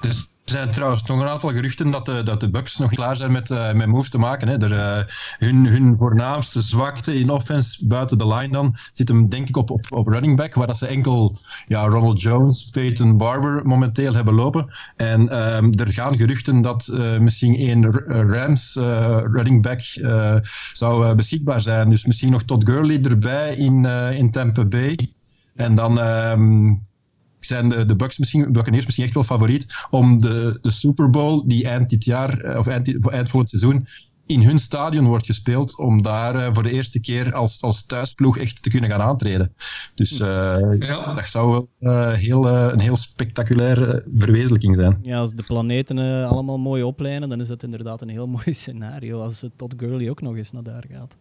Er 0.00 0.26
zijn 0.50 0.70
trouwens 0.70 1.02
nog 1.02 1.20
een 1.20 1.28
aantal 1.28 1.50
geruchten 1.50 1.90
dat 1.90 2.06
de, 2.06 2.22
dat 2.22 2.40
de 2.40 2.50
Bucks 2.50 2.76
nog 2.76 2.90
klaar 2.90 3.16
zijn 3.16 3.32
met, 3.32 3.50
uh, 3.50 3.72
met 3.72 3.86
moves 3.86 4.10
te 4.10 4.18
maken. 4.18 4.48
Hè. 4.48 4.56
Er, 4.56 4.72
uh, 4.72 5.04
hun, 5.38 5.66
hun 5.66 5.96
voornaamste 5.96 6.62
zwakte 6.62 7.18
in 7.18 7.30
offense, 7.30 7.86
buiten 7.86 8.18
de 8.18 8.26
line 8.26 8.52
dan, 8.52 8.76
zit 8.92 9.08
hem 9.08 9.28
denk 9.28 9.48
ik 9.48 9.56
op, 9.56 9.70
op, 9.70 9.86
op 9.90 10.06
running 10.06 10.36
back, 10.36 10.54
waar 10.54 10.66
dat 10.66 10.78
ze 10.78 10.86
enkel 10.86 11.38
ja, 11.66 11.84
Ronald 11.86 12.22
Jones, 12.22 12.70
Peyton 12.70 13.16
Barber 13.16 13.66
momenteel 13.66 14.14
hebben 14.14 14.34
lopen. 14.34 14.74
En 14.96 15.20
um, 15.20 15.72
er 15.74 15.92
gaan 15.92 16.16
geruchten 16.16 16.62
dat 16.62 16.88
uh, 16.90 17.18
misschien 17.18 17.56
één 17.56 17.90
Rams 18.30 18.74
running 19.32 19.62
back 19.62 19.80
zou 20.72 21.14
beschikbaar 21.14 21.60
zijn. 21.60 21.90
Dus 21.90 22.06
misschien 22.06 22.30
nog 22.30 22.42
Todd 22.42 22.68
Gurley 22.68 23.02
erbij 23.02 23.54
in, 23.54 23.84
in 24.14 24.30
Tampa 24.30 24.64
Bay. 24.64 25.12
En 25.54 25.74
dan... 25.74 25.98
Um, 25.98 26.82
zijn 27.40 27.68
de, 27.68 27.84
de 27.84 27.96
Bucks 27.96 28.18
misschien, 28.18 28.52
Buccaneers 28.52 28.84
misschien 28.84 29.04
echt 29.04 29.14
wel 29.14 29.22
favoriet 29.22 29.66
om 29.90 30.20
de, 30.20 30.58
de 30.62 30.70
Super 30.70 31.10
Bowl, 31.10 31.42
die 31.46 31.68
eind 31.68 31.90
dit 31.90 32.04
jaar, 32.04 32.40
eh, 32.40 32.58
of 32.58 32.66
eind, 32.66 33.08
eind 33.10 33.30
volgend 33.30 33.50
seizoen, 33.50 33.86
in 34.26 34.42
hun 34.42 34.58
stadion 34.58 35.06
wordt 35.06 35.26
gespeeld, 35.26 35.78
om 35.78 36.02
daar 36.02 36.34
uh, 36.34 36.48
voor 36.52 36.62
de 36.62 36.70
eerste 36.70 37.00
keer 37.00 37.32
als, 37.32 37.62
als 37.62 37.86
thuisploeg 37.86 38.38
echt 38.38 38.62
te 38.62 38.70
kunnen 38.70 38.90
gaan 38.90 39.00
aantreden. 39.00 39.54
Dus 39.94 40.20
uh, 40.20 40.26
ja. 40.78 41.14
dat 41.14 41.28
zou 41.28 41.50
wel 41.50 41.68
uh, 41.80 42.12
heel, 42.12 42.48
een 42.48 42.80
heel 42.80 42.96
spectaculaire 42.96 44.04
verwezenlijking 44.08 44.74
zijn. 44.74 44.98
Ja, 45.02 45.18
als 45.18 45.34
de 45.34 45.42
planeten 45.42 46.28
allemaal 46.28 46.58
mooi 46.58 46.82
oplijnen, 46.82 47.28
dan 47.28 47.40
is 47.40 47.48
dat 47.48 47.62
inderdaad 47.62 48.02
een 48.02 48.08
heel 48.08 48.26
mooi 48.36 48.52
scenario 48.52 49.20
als 49.20 49.44
Todd 49.56 49.74
Gurley 49.76 50.10
ook 50.10 50.20
nog 50.20 50.36
eens 50.36 50.52
naar 50.52 50.62
daar 50.62 50.84
gaat. 50.90 51.14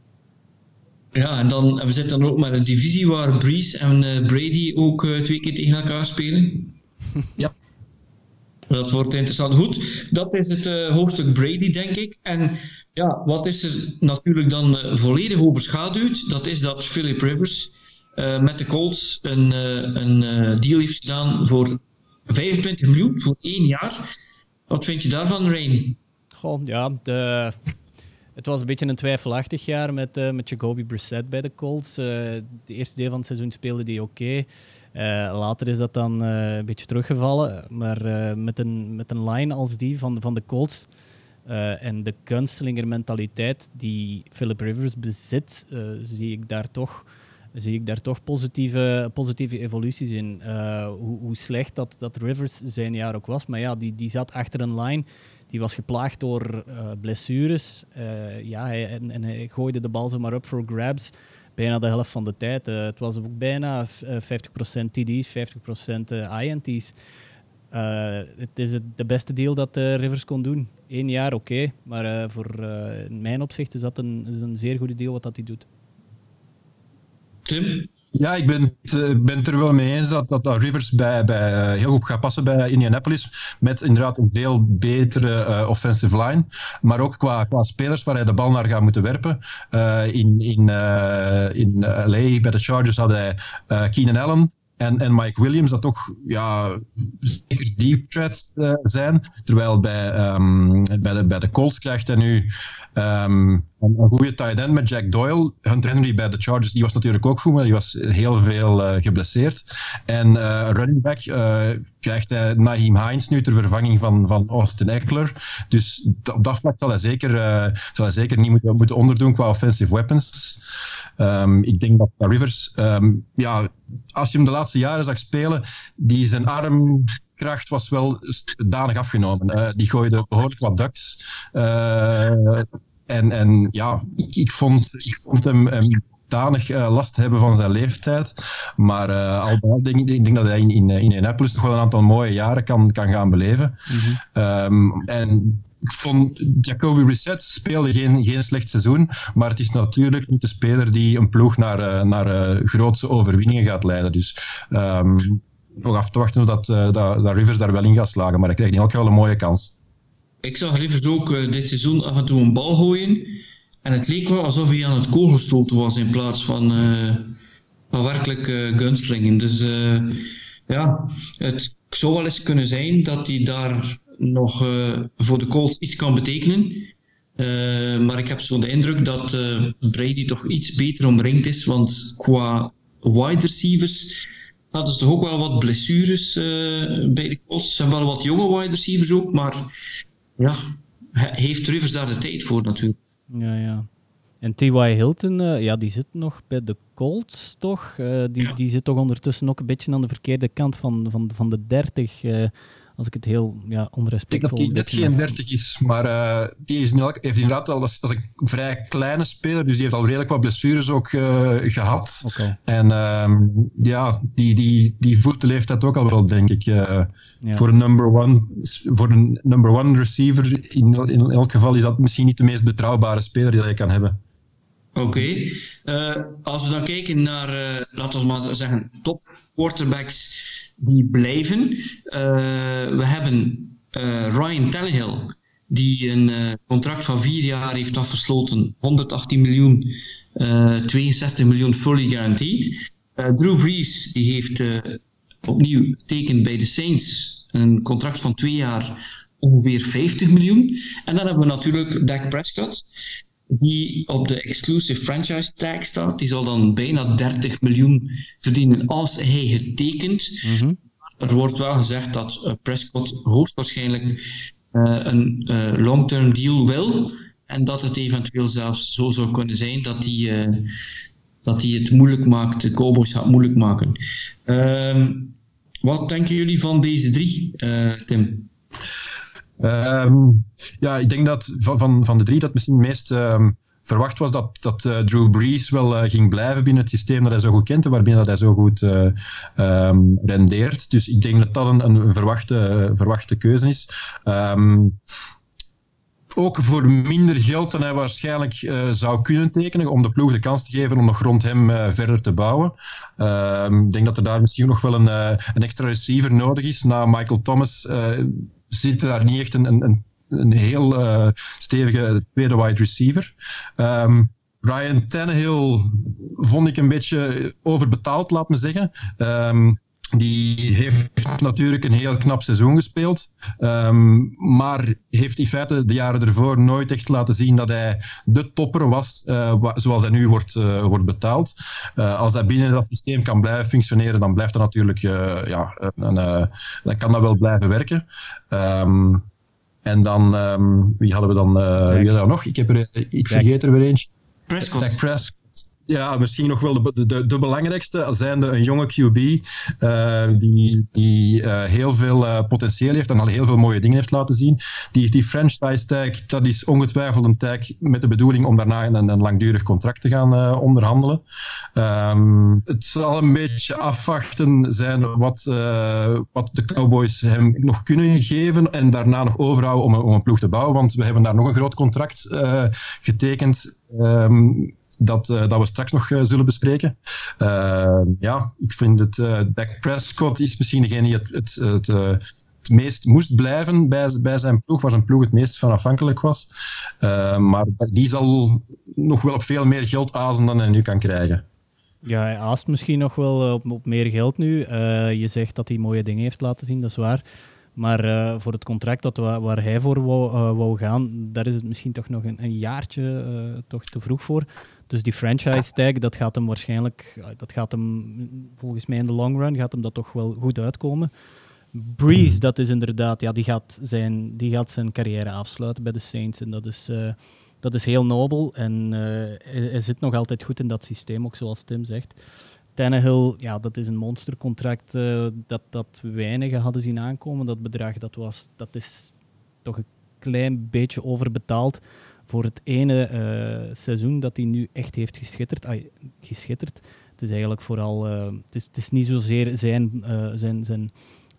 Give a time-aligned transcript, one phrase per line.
[1.15, 4.71] Ja, en dan, we zitten dan ook met een divisie waar Breeze en uh, Brady
[4.75, 6.73] ook uh, twee keer tegen elkaar spelen.
[7.35, 7.55] ja.
[8.67, 9.53] Dat wordt interessant.
[9.53, 12.17] Goed, dat is het uh, hoofdstuk Brady, denk ik.
[12.21, 12.57] En
[12.93, 16.29] ja, wat is er natuurlijk dan volledig overschaduwd?
[16.29, 17.69] Dat is dat Philip Rivers
[18.41, 19.51] met de Colts een,
[20.01, 20.19] een
[20.59, 21.79] deal heeft gedaan voor
[22.25, 24.17] 25 miljoen voor één jaar.
[24.67, 25.97] Wat vind je daarvan, Rain?
[26.29, 27.51] Goh, ja, de,
[28.35, 31.99] het was een beetje een twijfelachtig jaar met, uh, met Jacoby Brissett bij de Colts.
[31.99, 32.05] Uh,
[32.65, 34.23] de eerste deel van het seizoen speelde die oké.
[34.23, 34.43] Uh,
[35.33, 37.65] later is dat dan een beetje teruggevallen.
[37.69, 40.87] Maar met, een, met een line als die van, van de Colts
[41.79, 45.65] en de kunstelinger mentaliteit die Philip Rivers bezit,
[46.03, 47.05] zie ik daar toch
[47.53, 50.41] zie ik daar toch positieve, positieve evoluties in.
[50.87, 53.45] hoe, hoe, slecht dat, dat Rivers zijn jaar ook was.
[53.45, 55.03] Maar ja, die, die zat achter een line
[55.47, 57.83] die was geplaagd door uh, blessures.
[57.97, 61.09] Uh, ja, hij, en, en, hij gooide de bal zomaar op voor grabs.
[61.53, 62.67] Bijna de helft van de tijd.
[62.67, 63.89] Uh, het was ook bijna 50%
[64.91, 65.31] TD's, 50%
[66.41, 66.93] INT's.
[68.37, 70.67] het is het, de beste deal dat Rivers kon doen.
[70.87, 71.71] Eén jaar, oké.
[71.83, 72.63] Maar voor
[73.09, 75.65] in mijn opzicht is dat een, is een zeer goede deal wat dat hij doet.
[77.41, 77.87] Tim?
[78.17, 81.73] Ja, ik ben, uh, ben het er wel mee eens dat, dat, Rivers bij, bij,
[81.73, 83.55] uh, heel goed gaat passen bij Indianapolis.
[83.59, 86.45] Met inderdaad een veel betere uh, offensive line.
[86.81, 89.39] Maar ook qua, qua spelers waar hij de bal naar gaat moeten werpen.
[90.13, 90.69] in in,
[91.55, 93.35] in LA bij de Chargers had hij
[93.89, 94.51] Keenan Allen.
[94.77, 96.77] En, en Mike Williams, dat toch ja,
[97.19, 98.51] zeker deep threats
[98.83, 99.31] zijn.
[99.43, 102.49] Terwijl bij, um, bij, de, bij de Colts krijgt hij nu
[102.97, 105.53] Um, een, goede tight end met Jack Doyle.
[105.61, 108.81] Hunter Henry bij de Chargers, die was natuurlijk ook goed, maar die was heel veel
[108.81, 109.77] uh, geblesseerd.
[110.05, 111.19] En uh, running back
[111.99, 115.63] krijgt hij Naheem Hines nu ter vervanging van, van Austin Eckler.
[115.69, 117.31] Dus op dat vlak zal hij zeker,
[117.93, 120.63] zal zeker niet moeten, moeten onderdoen qua offensive weapons.
[121.17, 122.73] Um, ik denk dat Rivers,
[123.35, 123.67] ja,
[124.11, 125.63] als je hem de laatste jaren zag spelen,
[125.95, 127.03] die zijn arm
[127.35, 128.19] kracht was wel
[128.67, 129.57] danig afgenomen.
[129.57, 131.25] Uh, die gooide behoorlijk wat ducks.
[131.53, 132.59] Uh,
[133.05, 137.55] en, en ja, ik, ik, vond, ik vond hem, hem danig uh, last hebben van
[137.55, 138.33] zijn leeftijd.
[138.75, 141.79] Maar uh, al denk ik denk dat hij in, in, in Indianapolis nog wel een
[141.79, 143.79] aantal mooie jaren kan, kan gaan beleven.
[143.91, 144.43] Mm -hmm.
[144.43, 150.47] um, en vond Jacoby Reset speelde geen, slecht seizoen, maar het is natuurlijk niet de
[150.47, 154.11] speler die een ploeg naar, naar grootse overwinningen gaat leiden.
[154.11, 154.37] Dus
[154.69, 155.41] um,
[155.75, 158.39] nog af te wachten dat, uh, dat, dat, Rivers daar wel in gaat slagen.
[158.39, 159.77] Maar hij krijgt in elk geval een mooie kans.
[160.41, 163.27] Ik zag Rivers ook uh, dit seizoen af en toe een bal gooien.
[163.81, 167.15] En het leek wel alsof hij aan het kogelstoten was in plaats van uh,
[167.91, 168.45] van werkelijk
[168.81, 169.37] gunslingen.
[169.37, 169.59] Dus
[170.67, 174.57] ja, het zou wel eens kunnen zijn dat hij daar nog
[175.17, 176.71] voor de Colts iets kan betekenen.
[178.05, 179.37] maar ik heb zo de indruk dat
[179.79, 184.27] Brady toch iets beter omringd is, want qua wide receivers
[184.69, 186.33] hadden ze toch ook wel wat blessures
[187.13, 187.75] bij de Colts.
[187.75, 189.73] Ze hebben wel wat jonge wide receivers ook, maar
[190.37, 190.55] ja,
[191.15, 192.99] heeft Rivers daar de tijd voor natuurlijk.
[193.33, 193.85] Ja, ja.
[194.39, 194.93] En T.Y.
[194.95, 197.95] Hilton, uh, ja, die zit nog bij de Colts, toch?
[197.99, 201.29] Uh, die, die zit toch ondertussen ook een beetje aan de verkeerde kant van, van,
[201.33, 202.23] van de 30.
[202.95, 204.59] Als ik het heel ja, onrespectvol...
[204.59, 207.79] Ik denk dat hij net geen 30 is, maar uh, die is heeft inderdaad al,
[207.79, 211.57] dat is, een vrij kleine speler, dus die heeft al redelijk wat blessures ook uh,
[211.61, 212.21] gehad.
[212.25, 212.57] Okay.
[212.63, 213.37] En uh,
[213.75, 216.65] ja, die, die, die voelt de leeftijd ook al wel, denk ik.
[216.65, 217.07] Uh, ja.
[217.55, 218.41] Voor een number one,
[218.83, 222.63] voor een number one receiver, in, in elk geval is dat misschien niet de meest
[222.63, 224.19] betrouwbare speler die je kan hebben.
[224.93, 225.01] Oké.
[225.01, 225.53] Okay.
[226.43, 227.49] als we dan kijken naar,
[227.91, 229.23] laten we maar zeggen, top
[229.55, 231.71] quarterbacks die blijven.
[231.71, 231.77] Uh,
[232.97, 233.67] we hebben
[233.97, 235.35] uh, Ryan Tannehill,
[235.67, 239.85] die een uh, contract van vier jaar heeft afgesloten, 118 miljoen,
[240.85, 242.91] 62 miljoen fully guaranteed.
[243.35, 244.63] Drew Brees, die heeft
[245.47, 249.07] opnieuw getekend bij de Saints, een contract van twee jaar,
[249.39, 250.77] ongeveer 50 miljoen.
[251.05, 252.85] En dan hebben we natuurlijk Dak Prescott,
[253.47, 256.19] die op de exclusive franchise tag staat.
[256.19, 260.43] Die zal dan bijna 30 miljoen verdienen als hij getekend.
[260.59, 260.77] Mm
[261.17, 264.03] Er wordt wel gezegd dat uh, Prescott hoogstwaarschijnlijk
[264.73, 267.11] uh, een uh, long-term deal wil.
[267.45, 270.49] En dat het eventueel zelfs zo zou kunnen zijn dat hij,
[271.41, 273.91] dat hij het moeilijk maakt, de Cowboys gaat moeilijk maken.
[274.43, 275.13] Ehm,
[275.81, 277.51] wat denken jullie van deze drie,
[278.05, 278.49] Tim?
[279.59, 280.45] Um,
[280.79, 284.19] ja, ik denk dat van, van, van de drie dat misschien het meest um, verwacht
[284.19, 287.41] was dat, dat uh, Drew Brees wel uh, ging blijven binnen het systeem dat hij
[287.41, 289.07] zo goed kent en waarbinnen hij zo goed uh,
[289.57, 290.91] um, rendeert.
[290.91, 293.89] Dus ik denk dat dat een, een verwachte, verwachte keuze is.
[296.35, 298.53] ook voor minder geld dan hij waarschijnlijk
[298.91, 302.21] zou kunnen tekenen, om de ploeg de kans te geven om nog rond hem verder
[302.21, 302.73] te bouwen.
[303.85, 305.07] Ik denk dat er daar misschien nog wel een,
[305.53, 306.83] een extra receiver nodig is.
[306.83, 307.87] Na Michael Thomas
[308.75, 313.33] zit daar niet echt een, een, een heel uh, stevige tweede wide receiver.
[313.75, 315.85] Um, Ryan Tannehill
[316.35, 318.91] vond ik een beetje overbetaald, laat me zeggen.
[319.17, 319.79] Um,
[320.17, 326.21] die heeft natuurlijk een heel knap seizoen gespeeld, um, maar heeft in feite de jaren
[326.21, 330.55] ervoor nooit echt laten zien dat hij de topper was uh, zoals hij nu wordt,
[330.55, 331.53] uh, wordt betaald.
[331.95, 336.15] Uh, als hij binnen dat systeem kan blijven functioneren, dan blijft dat natuurlijk, ja, een,
[336.83, 338.05] dan kan dat wel blijven werken.
[338.49, 339.23] Um,
[339.81, 341.53] en dan, um, wie hadden we dan,
[341.97, 342.45] wie hadden we nog?
[342.45, 344.07] Ik heb er, ik vergeet er weer eentje.
[344.47, 344.95] Prescott.
[344.95, 345.44] Prescott
[345.85, 349.45] ja, misschien nog wel de, de, de belangrijkste, zijnde een jonge QB
[349.79, 353.97] eh, die, die uh, heel veel uh, potentieel heeft en al heel veel mooie dingen
[353.97, 354.59] heeft laten zien.
[354.91, 359.09] Die, die franchise tag, dat is ongetwijfeld een tag met de bedoeling om daarna een,
[359.09, 361.21] een langdurig contract te gaan onderhandelen.
[361.73, 365.43] Um, het zal een beetje afwachten zijn wat,
[366.31, 370.39] wat de Cowboys hem nog kunnen geven en daarna nog overhouden om, om een ploeg
[370.39, 372.27] te bouwen, want we hebben daar nog een groot contract
[373.01, 373.77] getekend.
[373.99, 376.97] Um, dat, uh, dat we straks nog uh, zullen bespreken.
[377.39, 379.15] Uh, ja, ik vind het,
[379.55, 384.37] Dak Prescott is misschien degene die het, het, het, het meest moest blijven bij, bij
[384.37, 386.49] zijn ploeg, waar zijn ploeg het meest van afhankelijk was.
[387.37, 388.61] maar die zal
[388.95, 391.45] nog wel op veel meer geld azen dan hij nu kan krijgen.
[391.99, 394.57] Ja, hij aast misschien nog wel op, op meer geld nu.
[395.09, 397.23] je zegt dat hij mooie dingen heeft laten zien, dat is waar.
[397.73, 401.91] Maar voor het contract dat, waar hij voor wou, wou, gaan, daar is het misschien
[401.91, 404.45] toch nog een, een jaartje toch te vroeg voor.
[404.87, 409.11] Dus die franchise tag, dat gaat hem waarschijnlijk, dat gaat hem volgens mij in de
[409.11, 411.11] long run, gaat hem dat toch wel goed uitkomen.
[411.95, 415.99] Breeze, dat is inderdaad, ja, die gaat zijn, die gaat zijn carrière afsluiten bij de
[415.99, 416.41] Saints.
[416.41, 417.13] En dat is, uh,
[417.59, 418.53] dat is heel nobel.
[418.53, 418.99] En uh,
[419.43, 422.13] hij, hij, zit nog altijd goed in dat systeem, ook zoals Tim zegt.
[422.73, 427.45] Tannehill, ja, dat is een monstercontract uh, dat, dat weinigen hadden zien aankomen.
[427.45, 429.13] Dat bedrag, dat, was, dat is
[429.61, 429.85] toch een
[430.19, 431.79] klein beetje overbetaald
[432.25, 435.65] voor het ene uh, seizoen dat hij nu echt heeft geschitterd.
[436.21, 436.81] Geschitterd.
[437.11, 440.91] Het is eigenlijk vooral, uh, het, is, het is niet zozeer zijn, uh, zijn, zijn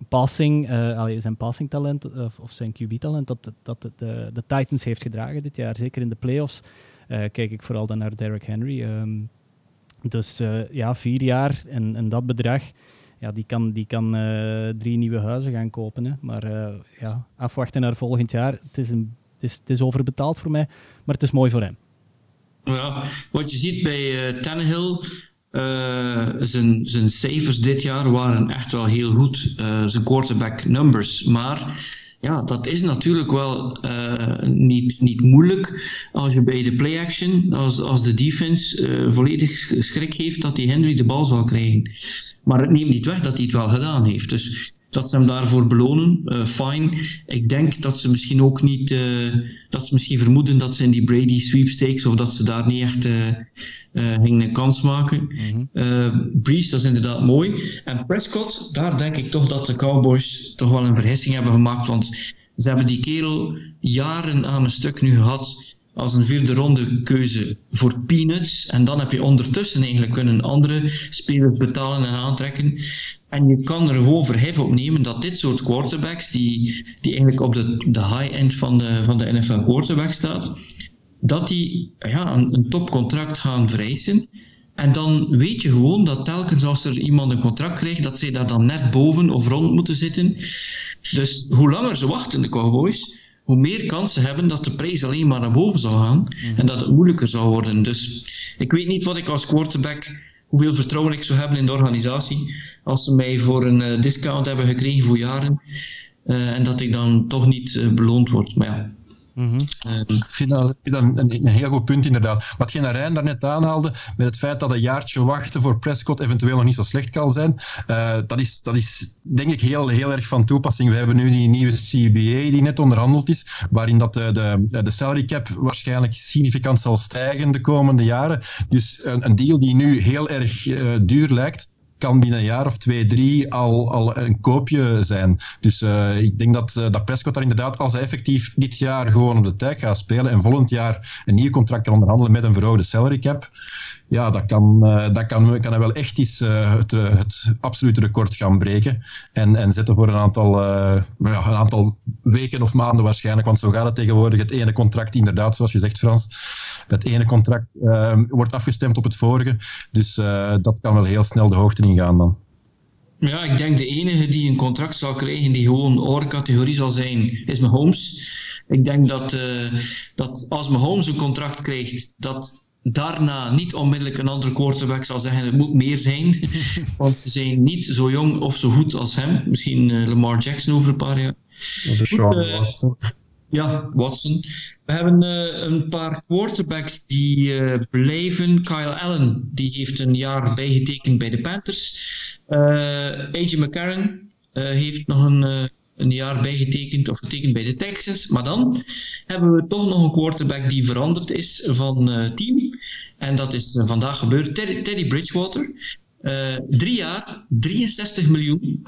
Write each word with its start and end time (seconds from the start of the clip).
passing, 0.08 0.70
allee, 0.70 1.20
zijn 1.20 1.36
passingtalent 1.36 2.04
of 2.40 2.52
zijn 2.52 2.72
QB-talent 2.72 3.26
dat, 3.26 3.52
dat 3.62 3.82
de, 3.96 4.30
de 4.32 4.42
Titans 4.46 4.84
heeft 4.84 5.02
gedragen 5.02 5.42
dit 5.42 5.56
jaar. 5.56 5.76
Zeker 5.76 6.02
in 6.02 6.08
de 6.08 6.14
playoffs 6.14 6.60
kijk 7.08 7.36
ik 7.50 7.62
vooral 7.62 7.86
dan 7.86 7.98
naar 7.98 8.16
Derrick 8.16 8.44
Henry. 8.44 8.82
Um, 8.82 9.28
dus 10.02 10.40
ja, 10.70 10.94
vier 10.94 11.22
jaar 11.22 11.62
en, 11.68 11.96
en 11.96 12.08
dat 12.08 12.26
bedrag 12.26 12.62
ja, 13.18 13.32
die 13.32 13.44
kan, 13.44 13.72
die 13.72 13.86
kan 13.86 14.10
drie 14.78 14.96
nieuwe 14.96 15.20
huizen 15.20 15.52
gaan 15.52 15.70
kopen. 15.70 16.04
Hè. 16.04 16.12
Maar 16.20 16.50
ja, 17.00 17.24
afwachten 17.36 17.80
naar 17.80 17.96
volgend 17.96 18.30
jaar. 18.30 18.52
Het 18.52 18.78
is 18.78 18.90
een 18.90 19.14
het 19.52 19.70
is 19.70 19.80
overbetaald 19.80 20.38
voor 20.38 20.50
mij, 20.50 20.66
maar 21.04 21.14
het 21.14 21.22
is 21.22 21.30
mooi 21.30 21.50
voor 21.50 21.62
hem. 21.62 21.76
Ja, 22.64 23.02
wat 23.30 23.50
je 23.50 23.56
ziet 23.56 23.82
bij 23.82 24.34
uh, 24.34 24.40
Tannehill, 24.40 25.00
zijn, 26.40 26.86
zijn 26.86 27.10
cijfers 27.10 27.58
dit 27.58 27.82
jaar 27.82 28.10
waren 28.10 28.50
echt 28.50 28.72
wel 28.72 28.84
heel 28.84 29.12
goed. 29.12 29.54
zijn 29.86 30.04
quarterback 30.04 30.64
numbers. 30.64 31.24
Maar 31.24 31.86
ja, 32.20 32.42
dat 32.42 32.66
is 32.66 32.82
natuurlijk 32.82 33.30
wel 33.30 33.78
niet, 34.44 35.00
niet 35.00 35.20
moeilijk 35.20 35.90
als 36.12 36.34
je 36.34 36.42
bij 36.42 36.62
de 36.62 36.74
play-action, 36.74 37.52
als, 37.52 37.80
als 37.80 38.02
de 38.02 38.14
defense 38.14 39.06
volledig 39.10 39.50
schrik 39.78 40.14
heeft 40.14 40.42
dat 40.42 40.56
die 40.56 40.70
Henry 40.70 40.94
de 40.94 41.04
bal 41.04 41.24
zal 41.24 41.44
krijgen. 41.44 41.90
Maar 42.44 42.60
het 42.60 42.70
neemt 42.70 42.90
niet 42.90 43.06
weg 43.06 43.20
dat 43.20 43.36
hij 43.36 43.42
het 43.42 43.54
wel 43.54 43.68
gedaan 43.68 44.04
heeft. 44.04 44.30
Dus 44.30 44.74
dat 44.96 45.10
ze 45.10 45.16
hem 45.16 45.26
daarvoor 45.26 45.66
belonen, 45.66 46.20
uh, 46.24 46.44
fine. 46.44 46.98
Ik 47.26 47.48
denk 47.48 47.82
dat 47.82 47.98
ze 47.98 48.10
misschien 48.10 48.42
ook 48.42 48.62
niet, 48.62 48.90
uh, 48.90 49.00
dat 49.68 49.86
ze 49.86 49.92
misschien 49.92 50.18
vermoeden 50.18 50.58
dat 50.58 50.76
ze 50.76 50.84
in 50.84 50.90
die 50.90 51.04
Brady 51.04 51.40
sweepstakes 51.40 52.06
of 52.06 52.14
dat 52.14 52.34
ze 52.34 52.44
daar 52.44 52.66
niet 52.66 52.82
echt 52.82 53.06
uh, 53.06 53.32
gingen 53.92 54.40
een 54.40 54.52
kans 54.52 54.80
maken. 54.82 55.28
-hmm. 55.28 56.30
Breeze, 56.42 56.70
dat 56.70 56.80
is 56.80 56.86
inderdaad 56.86 57.22
mooi. 57.22 57.54
En 57.84 58.06
Prescott, 58.06 58.74
daar 58.74 58.98
denk 58.98 59.16
ik 59.16 59.30
toch 59.30 59.46
dat 59.46 59.66
de 59.66 59.74
Cowboys 59.74 60.54
toch 60.54 60.70
wel 60.70 60.84
een 60.84 60.94
vergissing 60.94 61.34
hebben 61.34 61.52
gemaakt, 61.52 61.86
want 61.86 62.06
ze 62.56 62.68
hebben 62.68 62.86
die 62.86 63.00
kerel 63.00 63.56
jaren 63.80 64.46
aan 64.46 64.64
een 64.64 64.70
stuk 64.70 65.02
nu 65.02 65.14
gehad 65.14 65.74
als 65.96 66.14
een 66.14 66.26
vierde 66.26 66.54
ronde 66.54 67.02
keuze 67.02 67.56
voor 67.72 68.00
peanuts. 68.06 68.66
En 68.66 68.84
dan 68.84 68.98
heb 68.98 69.12
je 69.12 69.22
ondertussen 69.22 69.82
eigenlijk 69.82 70.12
kunnen 70.12 70.40
andere 70.40 70.82
spelers 71.10 71.56
betalen 71.56 72.08
en 72.08 72.14
aantrekken. 72.14 72.78
En 73.28 73.48
je 73.48 73.62
kan 73.62 73.88
er 73.88 73.94
gewoon 73.94 74.24
verhef 74.24 74.58
op 74.58 74.72
nemen 74.72 75.02
dat 75.02 75.22
dit 75.22 75.38
soort 75.38 75.62
quarterbacks, 75.62 76.30
die, 76.30 76.84
die 77.00 77.10
eigenlijk 77.10 77.40
op 77.40 77.54
de, 77.54 77.84
de 77.88 78.04
high-end 78.06 78.54
van 78.54 78.78
de, 78.78 79.00
van 79.04 79.18
de 79.18 79.32
NFL 79.32 79.62
quarterback 79.62 80.12
staat, 80.12 80.52
dat 81.20 81.48
die 81.48 81.92
ja, 81.98 82.34
een, 82.34 82.54
een 82.54 82.68
topcontract 82.68 83.38
gaan 83.38 83.68
vereisen. 83.68 84.28
En 84.74 84.92
dan 84.92 85.36
weet 85.36 85.62
je 85.62 85.70
gewoon 85.70 86.04
dat 86.04 86.24
telkens 86.24 86.64
als 86.64 86.84
er 86.84 86.98
iemand 86.98 87.32
een 87.32 87.40
contract 87.40 87.78
krijgt, 87.78 88.02
dat 88.02 88.18
zij 88.18 88.30
daar 88.30 88.46
dan 88.46 88.64
net 88.64 88.90
boven 88.90 89.30
of 89.30 89.48
rond 89.48 89.72
moeten 89.72 89.94
zitten. 89.94 90.34
Dus 91.10 91.48
hoe 91.48 91.70
langer 91.70 91.96
ze 91.96 92.06
wachten, 92.06 92.42
de 92.42 92.48
Cowboys, 92.48 93.14
hoe 93.42 93.56
meer 93.56 93.86
kansen 93.86 94.22
hebben 94.22 94.48
dat 94.48 94.64
de 94.64 94.74
prijs 94.74 95.04
alleen 95.04 95.26
maar 95.26 95.40
naar 95.40 95.52
boven 95.52 95.80
zal 95.80 95.96
gaan 95.96 96.18
mhm. 96.22 96.60
en 96.60 96.66
dat 96.66 96.80
het 96.80 96.90
moeilijker 96.90 97.28
zal 97.28 97.48
worden. 97.48 97.82
Dus 97.82 98.24
ik 98.58 98.72
weet 98.72 98.86
niet 98.86 99.04
wat 99.04 99.16
ik 99.16 99.28
als 99.28 99.46
quarterback, 99.46 100.16
hoeveel 100.46 100.74
vertrouwen 100.74 101.12
ik 101.12 101.22
zou 101.22 101.38
hebben 101.38 101.58
in 101.58 101.66
de 101.66 101.72
organisatie, 101.72 102.54
als 102.84 103.04
ze 103.04 103.14
mij 103.14 103.38
voor 103.38 103.66
een 103.66 103.80
uh, 103.80 104.00
discount 104.00 104.46
hebben 104.46 104.66
gekregen 104.66 105.04
voor 105.04 105.18
jaren 105.18 105.60
uh, 106.26 106.50
en 106.50 106.64
dat 106.64 106.80
ik 106.80 106.92
dan 106.92 107.28
toch 107.28 107.46
niet 107.46 107.74
uh, 107.74 107.92
beloond 107.92 108.30
word. 108.30 108.56
Maar 108.56 108.66
ja, 108.66 108.90
Mm 109.36 109.58
ik 110.06 110.26
vind 110.26 110.50
dat, 110.50 110.76
een, 110.82 111.46
heel 111.46 111.70
goed 111.70 111.84
punt, 111.84 112.06
inderdaad. 112.06 112.54
Wat 112.58 112.70
Rijn 112.70 113.14
daarnet 113.14 113.44
aanhaalde, 113.44 113.92
met 114.16 114.26
het 114.26 114.38
feit 114.38 114.60
dat 114.60 114.72
een 114.72 114.80
jaartje 114.80 115.24
wachten 115.24 115.62
voor 115.62 115.78
Prescott 115.78 116.20
eventueel 116.20 116.56
nog 116.56 116.64
niet 116.64 116.74
zo 116.74 116.82
slecht 116.82 117.10
kan 117.10 117.32
zijn, 117.32 117.54
uh, 117.86 118.18
dat, 118.26 118.40
is, 118.40 118.62
dat 118.62 118.74
is 118.74 119.16
denk 119.22 119.50
ik 119.50 119.60
heel, 119.60 119.88
heel 119.88 120.12
erg 120.12 120.26
van 120.26 120.44
toepassing. 120.44 120.90
We 120.90 120.96
hebben 120.96 121.16
nu 121.16 121.30
die 121.30 121.48
nieuwe 121.48 121.72
CBA 121.72 122.50
die 122.50 122.62
net 122.62 122.78
onderhandeld 122.78 123.28
is, 123.28 123.66
waarin 123.70 123.98
dat 123.98 124.14
de, 124.14 124.30
de, 124.32 124.82
de 124.82 124.90
salary 124.90 125.24
cap 125.24 125.48
waarschijnlijk 125.48 126.14
significant 126.14 126.80
zal 126.80 126.96
stijgen 126.96 127.50
de 127.50 127.60
komende 127.60 128.04
jaren. 128.04 128.40
Dus 128.68 129.00
een, 129.04 129.24
een 129.24 129.36
deal 129.36 129.58
die 129.58 129.74
nu 129.74 130.00
heel 130.00 130.28
erg 130.28 130.62
duur 131.02 131.28
lijkt, 131.28 131.68
kan 131.98 132.20
binnen 132.20 132.38
een 132.38 132.44
jaar 132.44 132.66
of 132.66 132.78
twee, 132.78 133.06
drie 133.06 133.52
al, 133.52 133.92
al 133.92 134.16
een 134.16 134.40
koopje 134.40 134.98
zijn. 135.02 135.38
Dus 135.60 135.82
uh, 135.82 136.22
ik 136.22 136.38
denk 136.38 136.54
dat, 136.54 136.74
uh, 136.78 136.90
dat 136.90 137.04
Prescott 137.04 137.34
daar 137.34 137.42
inderdaad, 137.42 137.78
als 137.78 137.92
hij 137.92 138.02
effectief 138.02 138.54
dit 138.56 138.78
jaar 138.78 139.10
gewoon 139.10 139.36
op 139.36 139.44
de 139.44 139.56
tijd 139.56 139.78
gaat 139.78 139.98
spelen 139.98 140.30
en 140.30 140.42
volgend 140.42 140.70
jaar 140.70 141.22
een 141.24 141.34
nieuw 141.34 141.50
contract 141.50 141.84
kan 141.84 141.92
onderhandelen 141.92 142.32
met 142.32 142.44
een 142.44 142.54
verhoogde 142.54 142.82
salary 142.82 143.18
cap, 143.18 143.50
ja, 144.08 144.30
dat 144.30 144.46
kan, 144.46 144.80
uh, 144.82 145.14
dat 145.14 145.26
kan, 145.26 145.60
kan 145.60 145.72
hij 145.72 145.80
wel 145.80 145.92
echt 145.92 146.18
eens 146.18 146.38
het, 146.38 146.90
het 146.90 147.54
absolute 147.60 148.00
record 148.00 148.36
gaan 148.36 148.58
breken 148.58 149.04
en, 149.32 149.56
en 149.56 149.72
zetten 149.72 149.94
voor 149.94 150.08
een 150.08 150.14
aantal, 150.14 150.62
ja, 150.62 151.04
een 151.18 151.54
aantal 151.54 151.96
weken 152.22 152.62
of 152.62 152.74
maanden 152.74 153.04
waarschijnlijk, 153.04 153.46
want 153.46 153.58
zo 153.58 153.70
gaat 153.70 153.84
het 153.84 153.94
tegenwoordig. 153.94 154.38
Het 154.38 154.50
ene 154.50 154.72
contract, 154.72 155.14
inderdaad, 155.14 155.56
zoals 155.56 155.72
je 155.72 155.78
zegt 155.78 155.98
Frans, 155.98 156.28
het 156.88 157.04
ene 157.04 157.24
contract 157.24 157.66
wordt 158.28 158.52
afgestemd 158.52 158.96
op 158.96 159.04
het 159.04 159.16
vorige, 159.16 159.56
dus 159.90 160.14
dat 160.62 160.78
kan 160.80 160.94
wel 160.94 161.04
heel 161.04 161.24
snel 161.24 161.48
de 161.48 161.56
hoogte 161.56 161.82
ingaan 161.82 162.18
dan? 162.18 162.36
Ja, 163.18 163.42
ik 163.44 163.58
denk 163.58 163.78
de 163.78 163.86
enige 163.86 164.28
die 164.28 164.50
een 164.50 164.56
contract 164.56 164.96
zal 164.96 165.14
krijgen 165.14 165.52
die 165.52 165.64
gewoon 165.64 166.00
oorcategorie 166.00 166.74
zal 166.74 166.90
zijn, 166.90 167.46
is 167.46 167.60
Mahomes. 167.60 168.34
Ik 168.68 168.84
denk 168.84 169.08
dat, 169.08 169.34
uh, 169.34 169.80
dat 170.14 170.46
als 170.48 170.68
Mahomes 170.68 171.06
een 171.06 171.16
contract 171.16 171.60
krijgt, 171.60 172.14
dat 172.16 172.65
daarna 172.92 173.54
niet 173.54 173.74
onmiddellijk 173.74 174.18
een 174.18 174.28
andere 174.28 174.52
quarterback 174.52 175.04
zal 175.04 175.20
zeggen 175.20 175.44
het 175.44 175.56
moet 175.56 175.74
meer 175.74 175.98
zijn. 175.98 176.48
Want 176.98 177.18
ze 177.18 177.30
zijn 177.30 177.62
niet 177.62 177.86
zo 177.86 178.10
jong 178.10 178.40
of 178.40 178.56
zo 178.56 178.70
goed 178.70 178.94
als 178.94 179.16
hem. 179.16 179.42
Misschien 179.46 179.88
uh, 179.88 180.08
Lamar 180.08 180.38
Jackson 180.38 180.74
over 180.74 180.88
een 180.88 180.96
paar 180.96 181.20
jaar. 181.20 181.34
Of 181.90 182.06
Sean 182.06 182.38
uh, 182.38 182.58
Watson. 182.58 182.96
Ja, 183.50 183.90
Watson. 183.94 184.44
We 184.84 184.92
hebben 184.92 185.22
uh, 185.22 185.62
een 185.62 185.88
paar 185.88 186.22
quarterbacks 186.26 187.06
die 187.06 187.86
blijven. 187.86 188.62
Kyle 188.62 189.00
Allen, 189.00 189.50
die 189.52 189.70
heeft 189.70 189.98
een 189.98 190.14
jaar 190.14 190.54
bijgetekend 190.54 191.18
bij 191.18 191.30
de 191.30 191.40
Panthers. 191.40 192.40
AJ 193.32 193.56
McCarron 193.58 194.20
heeft 194.52 195.06
nog 195.06 195.24
een, 195.24 195.70
een 195.96 196.10
jaar 196.10 196.42
bijgetekend 196.42 197.08
of 197.08 197.18
getekend 197.18 197.52
bij 197.52 197.64
de 197.64 197.74
Texans. 197.74 198.26
Maar 198.26 198.44
dan 198.44 198.82
hebben 199.26 199.52
we 199.52 199.66
toch 199.66 199.88
nog 199.88 200.04
een 200.04 200.12
quarterback 200.12 200.70
die 200.70 200.86
veranderd 200.86 201.30
is 201.30 201.68
van 201.70 202.06
team. 202.34 202.68
En 203.18 203.34
dat 203.34 203.54
is 203.54 203.82
vandaag 203.86 204.18
gebeurd. 204.18 204.54
Teddy, 204.54 204.82
Teddy 204.82 205.06
Bridgewater. 205.06 205.70
drie 206.68 206.96
jaar, 206.96 207.44
63 207.48 208.28
miljoen. 208.28 208.84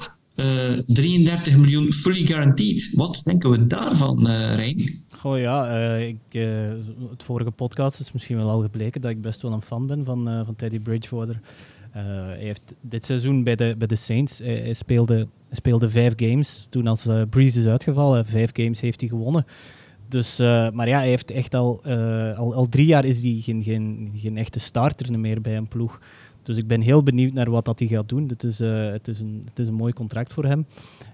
33 0.85 1.53
eh, 1.53 1.59
miljoen 1.59 1.93
fully 1.93 2.25
guaranteed. 2.25 2.89
Wat 2.93 3.21
denken 3.23 3.49
we 3.49 3.67
daarvan, 3.67 4.27
uh, 4.27 4.55
Rijn? 4.55 5.03
Goh 5.09 5.39
ja, 5.39 5.77
uh, 5.97 6.07
ik, 6.07 6.17
het 7.09 7.23
vorige 7.23 7.51
podcast 7.51 7.99
is 7.99 8.11
misschien 8.11 8.37
wel 8.37 8.49
al 8.49 8.61
gebleken 8.61 9.01
dat 9.01 9.11
ik 9.11 9.21
best 9.21 9.41
wel 9.41 9.51
een 9.51 9.61
fan 9.61 9.87
ben 9.87 10.05
van, 10.05 10.43
van 10.45 10.55
Teddy 10.55 10.79
Bridgewater. 10.79 11.39
hij 11.91 12.37
heeft 12.39 12.73
dit 12.81 13.05
seizoen 13.05 13.43
bij 13.43 13.55
de, 13.55 13.75
bij 13.77 13.87
de 13.87 13.95
Saints, 13.95 14.41
speelde, 14.71 15.27
speelde 15.51 15.89
vijf 15.89 16.13
games 16.15 16.67
toen 16.69 16.87
als 16.87 17.07
Breeze 17.29 17.59
is 17.59 17.65
uitgevallen. 17.65 18.25
Vijf 18.25 18.49
games 18.53 18.81
heeft 18.81 18.99
hij 18.99 19.09
gewonnen. 19.09 19.45
Dus, 20.07 20.37
maar 20.73 20.87
ja, 20.87 20.97
hij 20.97 21.07
heeft 21.07 21.31
echt 21.31 21.53
al, 21.53 21.83
al, 22.35 22.53
al 22.53 22.69
drie 22.69 22.85
jaar 22.85 23.05
is 23.05 23.21
hij 23.21 23.39
geen, 23.41 23.63
geen, 23.63 24.11
geen 24.15 24.37
echte 24.37 24.59
starter 24.59 25.19
meer 25.19 25.41
bij 25.41 25.57
een 25.57 25.67
ploeg. 25.67 25.99
Dus 26.43 26.57
ik 26.57 26.67
ben 26.67 26.81
heel 26.81 27.03
benieuwd 27.03 27.33
naar 27.33 27.49
wat 27.49 27.65
dat 27.65 27.79
hij 27.79 27.87
gaat 27.87 28.09
doen. 28.09 28.27
Het 28.27 28.43
is, 28.43 28.61
uh, 28.61 28.91
het, 28.91 29.07
is 29.07 29.19
een, 29.19 29.41
het 29.45 29.59
is 29.59 29.67
een 29.67 29.73
mooi 29.73 29.93
contract 29.93 30.33
voor 30.33 30.45
hem. 30.45 30.65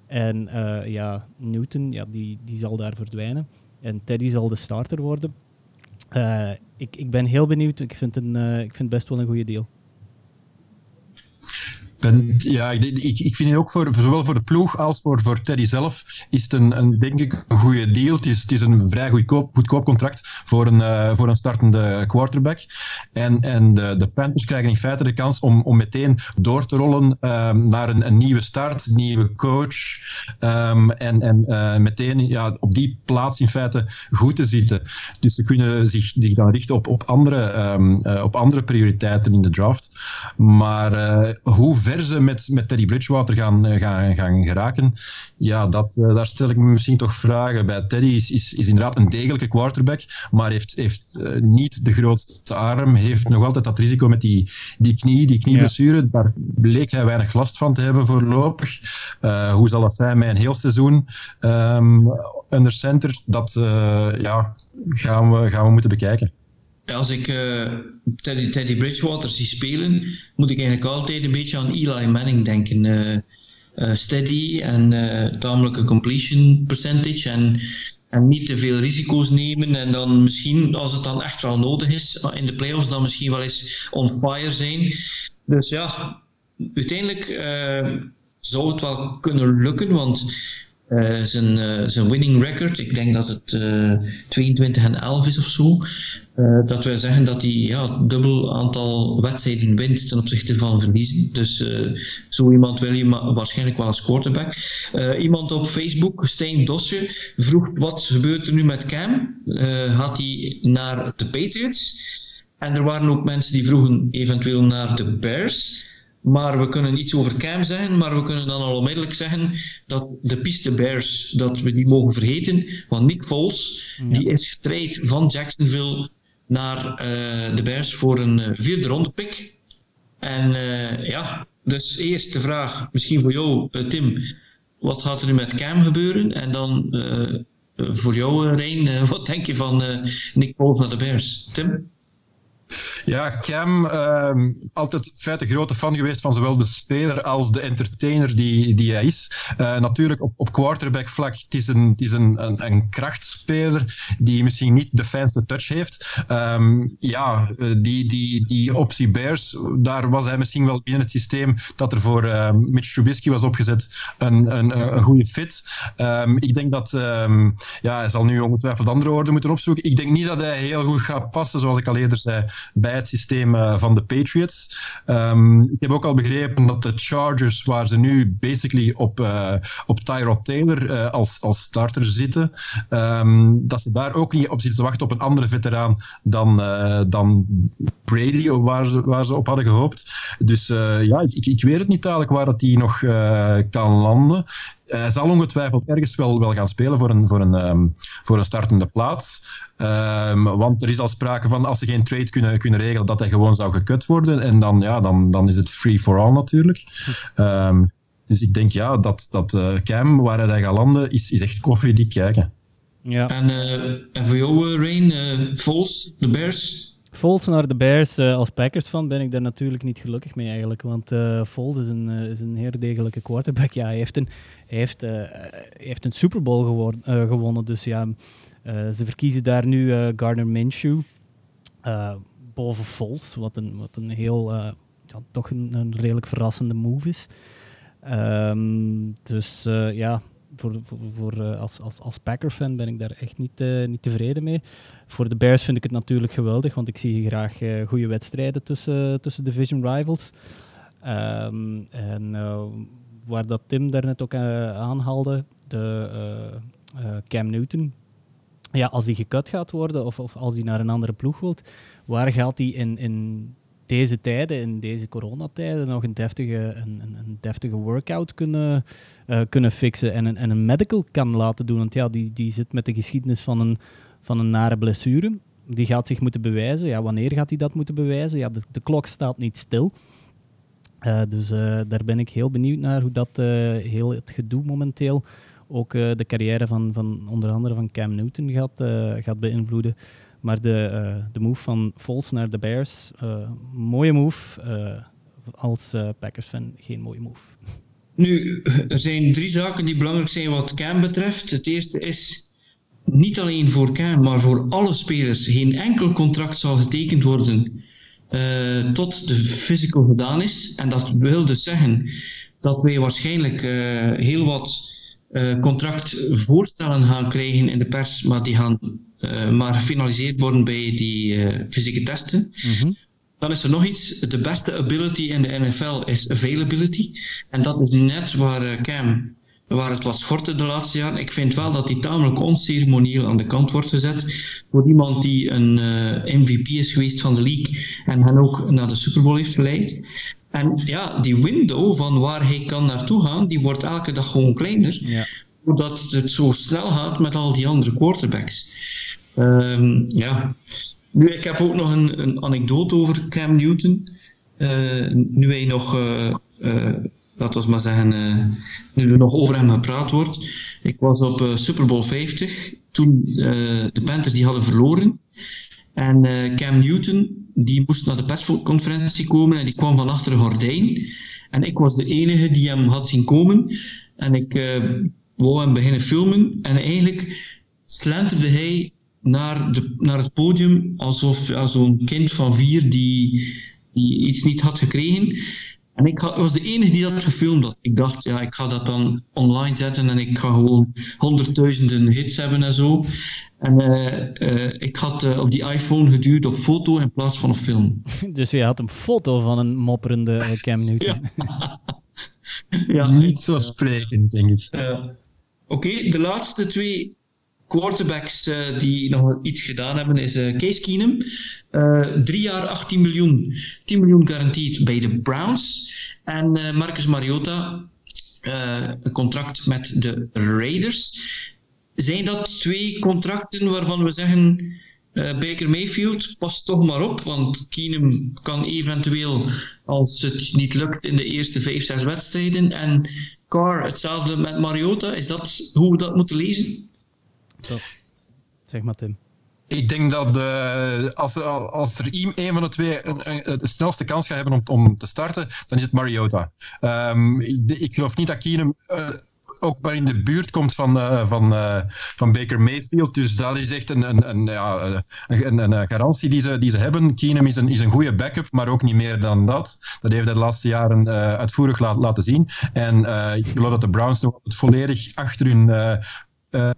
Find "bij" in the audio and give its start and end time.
47.66-47.86, 172.74-172.94, 320.64-320.94, 414.84-415.00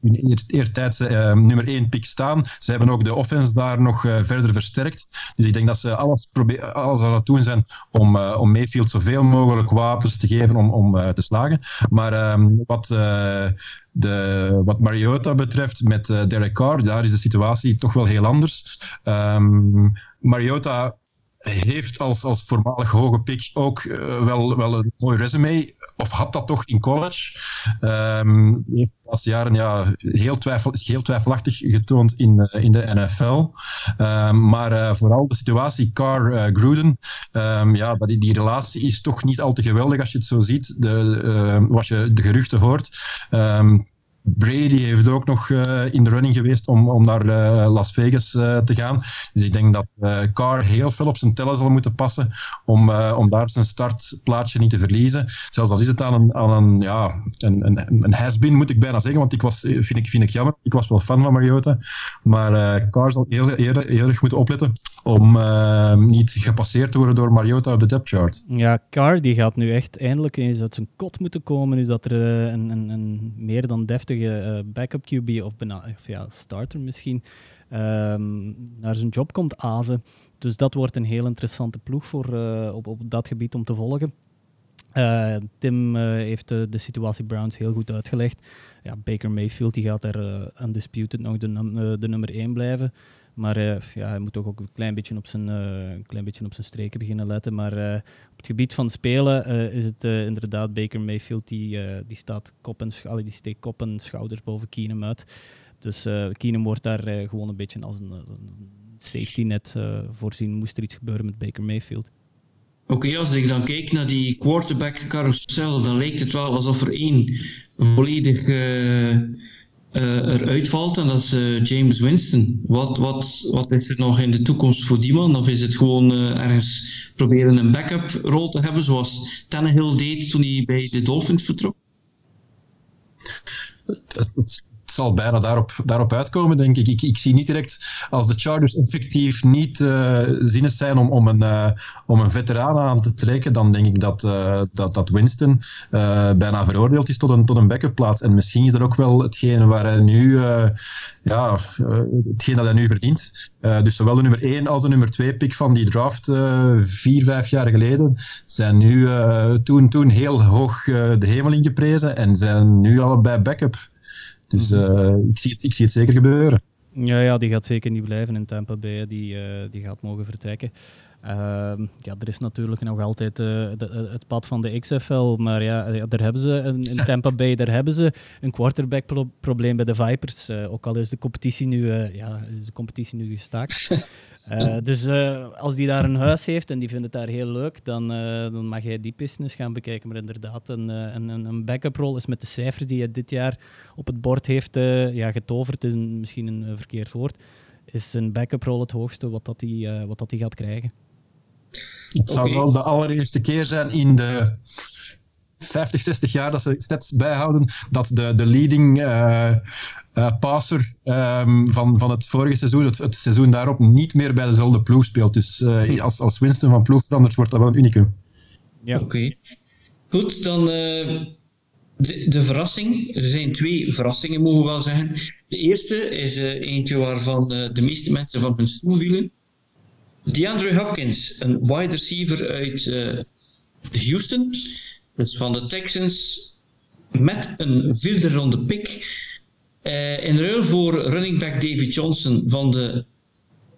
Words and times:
in 0.00 0.38
eertijds 0.46 1.00
uh, 1.00 1.32
nummer 1.32 1.68
1 1.68 1.88
pick 1.88 2.04
staan. 2.04 2.44
Ze 2.58 2.70
hebben 2.70 2.88
ook 2.88 3.04
de 3.04 3.14
offense 3.14 3.54
daar 3.54 3.80
nog 3.80 4.00
verder 4.00 4.52
versterkt. 4.52 5.32
Dus 5.36 5.46
ik 5.46 5.52
denk 5.52 5.66
dat 5.66 5.78
ze 5.78 5.96
alles, 5.96 6.28
alles 6.72 7.00
aan 7.00 7.14
het 7.14 7.26
doen 7.26 7.42
zijn 7.42 7.64
om, 7.90 8.16
om 8.16 8.52
Mayfield 8.52 8.90
zoveel 8.90 9.22
mogelijk 9.22 9.70
wapens 9.70 10.16
te 10.16 10.26
geven 10.26 10.56
om, 10.56 10.70
om 10.70 11.14
te 11.14 11.22
slagen. 11.22 11.60
Maar 11.88 12.32
um, 12.32 12.62
wat, 12.66 12.86
de, 13.92 14.62
wat 14.64 14.80
Mariota 14.80 15.34
betreft 15.34 15.82
met 15.82 16.06
Derek 16.06 16.52
Carr, 16.54 16.82
daar 16.82 17.04
is 17.04 17.10
de 17.10 17.18
situatie 17.18 17.74
toch 17.74 17.92
wel 17.92 18.04
heel 18.04 18.24
anders. 18.24 18.82
Um, 19.04 19.92
Mariota 20.18 20.94
heeft 21.40 21.98
als, 21.98 22.24
als 22.24 22.42
voormalig 22.42 22.90
hoge 22.90 23.20
pick 23.20 23.50
ook 23.52 23.82
uh, 23.82 24.24
wel, 24.24 24.56
wel 24.56 24.74
een 24.74 24.92
mooi 24.98 25.16
resume, 25.16 25.74
of 25.96 26.10
had 26.10 26.32
dat 26.32 26.46
toch 26.46 26.64
in 26.64 26.80
college. 26.80 27.38
Um, 27.80 28.64
heeft 28.72 28.90
de 28.90 29.08
laatste 29.10 29.30
jaren 29.30 29.54
ja, 29.54 29.84
heel, 29.96 30.38
twijfel, 30.38 30.74
heel 30.78 31.02
twijfelachtig 31.02 31.56
getoond 31.56 32.14
in, 32.14 32.48
uh, 32.52 32.64
in 32.64 32.72
de 32.72 32.90
NFL. 32.94 33.46
Ehm, 33.96 34.48
maar 34.48 34.72
uh, 34.72 34.94
vooral 34.94 35.28
de 35.28 35.34
situatie 35.34 35.92
Carr-Gruden, 35.92 36.98
um, 37.32 37.74
ja, 37.74 37.94
die, 37.94 38.18
die 38.18 38.32
relatie 38.32 38.86
is 38.86 39.00
toch 39.00 39.24
niet 39.24 39.40
al 39.40 39.52
te 39.52 39.62
geweldig 39.62 40.00
als 40.00 40.12
je 40.12 40.18
het 40.18 40.26
zo 40.26 40.40
ziet, 40.40 40.74
de, 40.78 41.66
als 41.70 41.88
je 41.88 42.10
de 42.12 42.22
geruchten 42.22 42.58
hoort. 42.58 42.98
Brady 44.22 44.78
heeft 44.78 45.08
ook 45.08 45.26
nog 45.26 45.48
uh, 45.48 45.92
in 45.92 46.04
de 46.04 46.10
running 46.10 46.34
geweest 46.34 46.68
om, 46.68 46.88
om 46.88 47.04
naar 47.04 47.26
uh, 47.26 47.72
Las 47.72 47.92
Vegas 47.92 48.34
uh, 48.34 48.58
te 48.58 48.74
gaan. 48.74 49.00
Dus 49.32 49.44
ik 49.44 49.52
denk 49.52 49.74
dat 49.74 49.86
Carr 50.32 50.64
heel 50.64 50.90
veel 50.90 51.06
op 51.06 51.16
zijn 51.16 51.34
tellen 51.34 51.56
zal 51.56 51.70
moeten 51.70 51.94
passen 51.94 52.30
om, 52.64 52.90
om 52.90 53.30
daar 53.30 53.48
zijn 53.50 53.64
startplaatsje 53.64 54.58
niet 54.58 54.70
te 54.70 54.78
verliezen. 54.78 55.24
Zelfs 55.48 55.70
al 55.70 55.80
is 55.80 55.86
het 55.86 56.02
aan 56.02 56.14
een, 56.14 56.34
aan 56.34 56.50
een, 56.50 56.80
ja, 56.80 57.22
een, 57.38 57.66
een, 57.66 58.04
een 58.04 58.14
has-been, 58.14 58.54
moet 58.54 58.70
ik 58.70 58.80
bijna 58.80 58.98
zeggen, 58.98 59.20
want 59.20 59.32
ik 59.32 59.42
was, 59.42 59.60
vind, 59.60 59.96
ik, 59.96 60.08
vind 60.08 60.22
ik 60.22 60.30
jammer. 60.30 60.54
Ik 60.62 60.72
was 60.72 60.88
wel 60.88 61.00
fan 61.00 61.22
van 61.22 61.32
Mariota. 61.32 61.78
Maar 62.22 62.90
Carr 62.90 63.12
zal 63.12 63.26
heel, 63.28 63.48
heel, 63.48 63.74
heel, 63.74 64.08
erg 64.08 64.20
moeten 64.20 64.38
opletten 64.38 64.72
om 65.02 65.38
niet 66.06 66.30
gepasseerd 66.30 66.92
te 66.92 66.98
worden 66.98 67.16
door 67.16 67.32
Mariota 67.32 67.72
op 67.72 67.80
de 67.80 67.86
depth 67.86 68.08
chart. 68.08 68.44
Ja, 68.48 68.78
Carr 68.90 69.20
die 69.20 69.34
gaat 69.34 69.56
nu 69.56 69.74
echt 69.74 69.98
eindelijk 69.98 70.36
eens 70.36 70.60
uit 70.60 70.74
zijn 70.74 70.88
kot 70.96 71.20
moeten 71.20 71.42
komen, 71.42 71.78
nu 71.78 71.84
dat 71.84 72.04
er 72.04 72.12
een, 72.12 72.70
een, 72.70 72.88
een 72.88 73.32
meer 73.36 73.66
dan 73.66 73.86
deftig 73.86 74.09
uh, 74.14 74.60
backup 74.64 75.04
QB 75.04 75.42
of, 75.42 75.52
of, 75.94 76.06
ja, 76.06 76.26
starter 76.28 76.80
misschien 76.80 77.22
um, 77.72 78.56
naar 78.80 78.94
zijn 78.94 79.08
job 79.08 79.32
komt 79.32 79.56
azen. 79.56 80.04
Dus 80.38 80.56
dat 80.56 80.74
wordt 80.74 80.96
een 80.96 81.04
heel 81.04 81.26
interessante 81.26 81.78
ploeg 81.78 82.06
voor, 82.06 82.34
uh, 82.34 82.74
op, 82.74 82.86
op 82.86 83.10
dat 83.10 83.28
gebied 83.28 83.54
om 83.54 83.64
te 83.64 83.74
volgen. 83.74 84.12
Uh, 84.94 85.36
Tim 85.58 85.96
heeft 85.96 86.48
de, 86.48 86.78
situatie 86.78 87.24
Browns 87.24 87.58
heel 87.58 87.72
goed 87.72 87.90
uitgelegd. 87.90 88.46
Ja, 88.82 88.96
Baker 88.96 89.30
Mayfield 89.30 89.74
die 89.74 89.84
gaat 89.84 90.04
er 90.04 90.50
undisputed 90.62 91.20
nog 91.20 91.36
de, 91.36 91.96
de 91.98 92.08
nummer 92.08 92.34
1 92.34 92.52
blijven. 92.52 92.92
Maar 93.40 93.58
uh, 93.58 93.80
ja, 93.94 94.08
hij 94.08 94.18
moet 94.18 94.32
toch 94.32 94.46
ook 94.46 94.60
een 94.60 94.72
klein 94.72 94.94
beetje 94.94 95.16
op 95.16 95.26
zijn, 95.26 95.42
uh, 95.42 96.02
klein 96.06 96.24
beetje 96.24 96.44
op 96.44 96.54
zijn 96.54 96.66
streken 96.66 96.98
beginnen 96.98 97.26
letten. 97.26 97.54
Maar 97.54 97.78
uh, 97.78 97.94
op 98.30 98.36
het 98.36 98.46
gebied 98.46 98.74
van 98.74 98.90
spelen 98.90 99.46
is 99.72 99.84
het 99.84 100.04
inderdaad 100.04 100.74
Baker 100.74 101.00
Mayfield 101.00 101.48
die, 101.48 101.78
die 102.06 102.16
staat 102.16 102.52
kop 102.60 102.80
en, 102.80 102.90
die 103.22 103.30
steekt 103.30 103.60
kop 103.60 103.82
en 103.82 103.98
schouders 103.98 104.42
boven 104.42 104.68
Keenum 104.68 105.04
uit. 105.04 105.24
Dus 105.78 106.06
Keenum 106.32 106.62
wordt 106.62 106.82
daar 106.82 107.28
gewoon 107.28 107.48
een 107.48 107.56
beetje 107.56 107.80
als 107.80 107.98
een, 108.00 108.10
een 108.10 108.70
safety 108.96 109.42
net 109.42 109.74
voorzien. 110.10 110.54
Moest 110.54 110.76
er 110.76 110.82
iets 110.82 110.94
gebeuren 110.94 111.24
met 111.24 111.38
Baker 111.38 111.62
Mayfield. 111.62 112.10
Oké, 112.86 113.18
als 113.18 113.32
ik 113.32 113.48
dan 113.48 113.64
kijk 113.64 113.92
naar 113.92 114.06
die 114.06 114.34
quarterback 114.34 115.04
carousel, 115.08 115.82
dan 115.82 115.96
lijkt 115.96 116.20
het 116.20 116.32
wel 116.32 116.54
alsof 116.54 116.80
er 116.80 116.92
één 116.92 117.40
volledig 117.76 118.48
eruit 119.92 120.68
valt, 120.68 120.98
en 120.98 121.06
dat 121.06 121.18
is 121.18 121.34
uh, 121.34 121.64
James 121.64 122.00
Winston. 122.00 122.60
Wat, 122.66 122.98
wat, 122.98 123.48
wat 123.50 123.72
is 123.72 123.88
er 123.88 123.98
nog 123.98 124.20
in 124.20 124.30
de 124.30 124.42
toekomst 124.42 124.84
voor 124.84 125.00
die 125.00 125.12
man? 125.12 125.36
Of 125.36 125.48
is 125.48 125.60
het 125.60 125.76
gewoon 125.76 126.12
uh, 126.12 126.38
ergens 126.38 127.12
proberen 127.16 127.56
een 127.56 127.72
backup 127.72 128.10
rol 128.22 128.48
te 128.48 128.60
hebben, 128.60 128.82
zoals 128.82 129.44
Tannehill 129.48 129.96
deed 129.96 130.30
toen 130.30 130.42
hij 130.42 130.62
bij 130.66 130.88
de 130.90 131.02
Dolphins 131.02 131.42
vertrok? 131.42 131.74
het 134.34 134.62
zal 134.92 135.14
bijna 135.14 135.38
daarop, 135.38 135.72
daarop 135.84 136.12
uitkomen, 136.12 136.56
denk 136.56 136.76
ik. 136.76 136.88
ik. 136.88 137.02
Ik 137.02 137.18
zie 137.18 137.34
niet 137.34 137.46
direct, 137.46 138.06
als 138.10 138.26
de 138.26 138.34
Chargers 138.36 138.76
effectief 138.76 139.44
niet 139.44 139.78
uh, 139.78 140.22
zinnig 140.38 140.72
zijn 140.72 140.98
om, 140.98 141.10
om, 141.10 141.28
een, 141.28 141.42
uh, 141.42 141.70
om 142.06 142.20
een 142.20 142.30
veteraan 142.30 142.78
aan 142.78 143.00
te 143.00 143.14
trekken, 143.14 143.52
dan 143.52 143.72
denk 143.72 143.86
ik 143.86 144.00
dat, 144.00 144.24
uh, 144.24 144.62
dat, 144.72 144.94
dat 144.94 145.08
Winston 145.08 145.60
bijna 145.90 146.64
veroordeeld 146.64 147.08
is 147.08 147.18
tot 147.18 147.30
een, 147.30 147.44
tot 147.44 147.56
een 147.56 147.68
backup 147.68 147.94
plaats. 147.94 148.22
En 148.22 148.34
misschien 148.34 148.64
is 148.64 148.72
dat 148.72 148.80
ook 148.80 148.94
wel 148.94 149.22
hetgeen 149.22 149.66
waar 149.66 149.84
hij 149.84 150.00
nu, 150.00 150.40
ja, 151.22 151.58
hetgeen 152.30 152.56
dat 152.56 152.64
hij 152.64 152.74
nu 152.74 152.86
verdient. 152.86 153.50
dus 153.60 153.96
zowel 153.96 154.14
de 154.14 154.22
nummer 154.22 154.42
1 154.42 154.66
als 154.66 154.82
de 154.82 154.88
nummer 154.88 155.10
2 155.10 155.36
pick 155.36 155.54
van 155.54 155.74
die 155.74 155.90
draft 155.90 156.24
vier, 156.84 157.24
vijf 157.24 157.46
jaar 157.46 157.68
geleden 157.68 158.14
zijn 158.46 158.76
nu 158.76 159.08
toen, 159.62 159.88
toen 159.88 160.08
heel 160.08 160.42
hoog 160.42 160.84
de 160.84 161.26
hemel 161.26 161.52
ingeprezen 161.52 162.16
en 162.16 162.36
zijn 162.36 162.80
nu 162.80 163.00
allebei 163.00 163.38
backup. 163.38 163.89
Dus 164.50 164.70
mhm. 164.70 164.96
eh, 164.96 165.28
ik, 165.28 165.38
zie 165.38 165.50
het, 165.50 165.62
ik 165.62 165.74
zie 165.74 165.84
het 165.84 165.94
zeker 165.94 166.12
gebeuren. 166.12 166.62
Ja, 166.92 167.20
ja, 167.20 167.38
die 167.38 167.48
gaat 167.48 167.64
zeker 167.64 167.90
niet 167.90 168.04
blijven 168.04 168.36
in 168.36 168.46
Tampa 168.46 168.76
Bay. 168.76 169.06
Die, 169.06 169.34
uh, 169.34 169.42
die 169.70 169.82
gaat 169.82 170.02
mogen 170.02 170.24
vertrekken. 170.24 170.72
Uh, 171.24 171.30
ja, 171.98 172.14
er 172.18 172.28
is 172.28 172.38
natuurlijk 172.38 172.80
nog 172.80 173.00
altijd 173.00 173.38
uh, 173.38 173.46
de, 173.76 174.08
het 174.12 174.26
pad 174.26 174.46
van 174.46 174.62
de 174.62 174.78
XFL, 174.78 175.36
maar 175.36 175.62
ja, 175.62 176.06
daar 176.06 176.20
hebben 176.20 176.42
ze 176.42 176.62
in, 176.64 176.82
in 176.82 177.04
Tampa 177.04 177.32
Bay, 177.32 177.54
daar 177.54 177.70
hebben 177.70 177.94
ze 177.94 178.12
een 178.40 178.50
quarterback 178.50 179.04
probleem 179.40 179.76
bij 179.76 179.84
de 179.84 179.94
Vipers. 179.94 180.50
ook 180.50 180.86
al 180.86 180.96
is 180.96 181.08
de 181.08 181.18
competitie 181.18 181.66
nu, 181.66 181.92
ja, 181.92 182.44
is 182.58 182.66
de 182.66 182.72
competitie 182.72 183.18
nu 183.18 183.36
gestaakt. 183.36 183.88
Uh, 184.50 184.76
dus 184.82 185.04
uh, 185.04 185.52
als 185.52 185.74
die 185.74 185.86
daar 185.86 186.04
een 186.04 186.14
huis 186.14 186.44
heeft 186.44 186.70
en 186.70 186.78
die 186.78 186.88
vindt 186.88 187.02
het 187.02 187.12
daar 187.12 187.28
heel 187.28 187.46
leuk, 187.46 187.84
dan, 187.84 188.12
uh, 188.12 188.52
dan 188.52 188.66
mag 188.66 188.82
hij 188.82 189.00
die 189.00 189.14
business 189.16 189.54
gaan 189.54 189.72
bekijken. 189.72 190.08
Maar 190.08 190.16
inderdaad, 190.16 190.68
een, 190.68 190.88
een, 190.88 191.28
een 191.28 191.64
backup 191.64 191.96
rol 191.96 192.16
is 192.16 192.26
met 192.26 192.40
de 192.40 192.46
cijfers 192.46 192.86
die 192.86 192.98
hij 192.98 193.10
dit 193.10 193.30
jaar 193.30 193.58
op 193.96 194.06
het 194.06 194.20
bord 194.20 194.46
heeft 194.46 194.74
ja, 195.12 195.32
getoverd, 195.32 195.84
is 195.84 195.94
een, 195.94 196.20
misschien 196.20 196.46
een 196.46 196.76
verkeerd 196.76 197.12
woord, 197.12 197.36
is 197.84 198.14
een 198.14 198.32
backup 198.32 198.62
rol 198.62 198.80
het 198.80 198.90
hoogste 198.90 199.30
wat 199.30 199.44
dat 199.44 199.60
hij 199.60 200.06
wat 200.06 200.18
dat 200.18 200.32
gaat 200.36 200.54
krijgen. 200.54 200.92
Het 202.10 202.30
zou 202.30 202.54
wel 202.54 202.72
de 202.72 202.82
allereerste 202.82 203.40
keer 203.40 203.64
zijn 203.64 203.90
in 203.90 204.16
de 204.16 204.56
50, 205.60 206.00
60 206.02 206.32
jaar 206.32 206.50
dat 206.50 206.62
ze 206.62 206.74
stats 206.78 207.12
bijhouden, 207.12 207.72
dat 207.90 208.10
de, 208.12 208.34
de 208.34 208.46
leading 208.46 208.98
uh, 208.98 209.56
passer 210.40 210.94
um, 211.04 211.72
van, 211.72 211.98
van 211.98 212.10
het 212.10 212.26
vorige 212.26 212.56
seizoen, 212.56 212.84
het, 212.84 212.98
het, 212.98 213.14
seizoen 213.14 213.50
daarop, 213.50 213.78
niet 213.78 214.14
meer 214.14 214.34
bij 214.34 214.46
dezelfde 214.46 214.82
ploeg 214.82 215.04
speelt. 215.04 215.34
Dus 215.34 215.60
uh, 215.60 216.00
als, 216.00 216.20
als 216.20 216.38
Winston 216.38 216.70
van 216.70 216.82
ploeg 216.82 217.04
verandert, 217.04 217.34
wordt 217.34 217.50
dat 217.50 217.60
wel 217.60 217.68
een 217.68 217.78
unicum. 217.78 218.14
Ja. 218.84 218.98
Oké. 218.98 219.34
Goed, 220.08 220.42
dan 220.42 220.64
de, 220.64 221.26
de, 222.28 222.42
verrassing. 222.42 223.16
Er 223.16 223.22
zijn 223.22 223.52
twee 223.52 223.92
verrassingen, 223.92 224.42
mogen 224.42 224.60
we 224.60 224.66
wel 224.66 224.80
zeggen. 224.80 225.12
De 225.48 225.56
eerste 225.56 225.96
is 225.96 226.36
eentje 226.36 226.96
waarvan 226.96 227.48
de 227.48 227.82
meeste 227.82 228.12
mensen 228.12 228.40
van 228.40 228.54
hun 228.56 228.68
stoel 228.68 228.96
vielen. 228.96 229.30
DeAndre 230.24 230.78
Hopkins, 230.78 231.40
een 231.40 231.58
wide 231.60 231.90
receiver 231.90 232.50
uit 232.50 232.92
Houston 233.92 234.54
dus 235.20 235.36
van 235.36 235.52
de 235.52 235.66
Texans 235.66 236.48
met 237.10 237.54
een 237.56 237.96
vierde 237.96 238.32
ronde 238.32 238.58
pick. 238.58 239.18
Uh, 239.82 240.24
in 240.24 240.38
ruil 240.38 240.64
voor 240.64 241.02
running 241.02 241.38
back 241.38 241.52
David 241.52 241.94
Johnson 241.94 242.44
van 242.46 242.70
de 242.70 243.04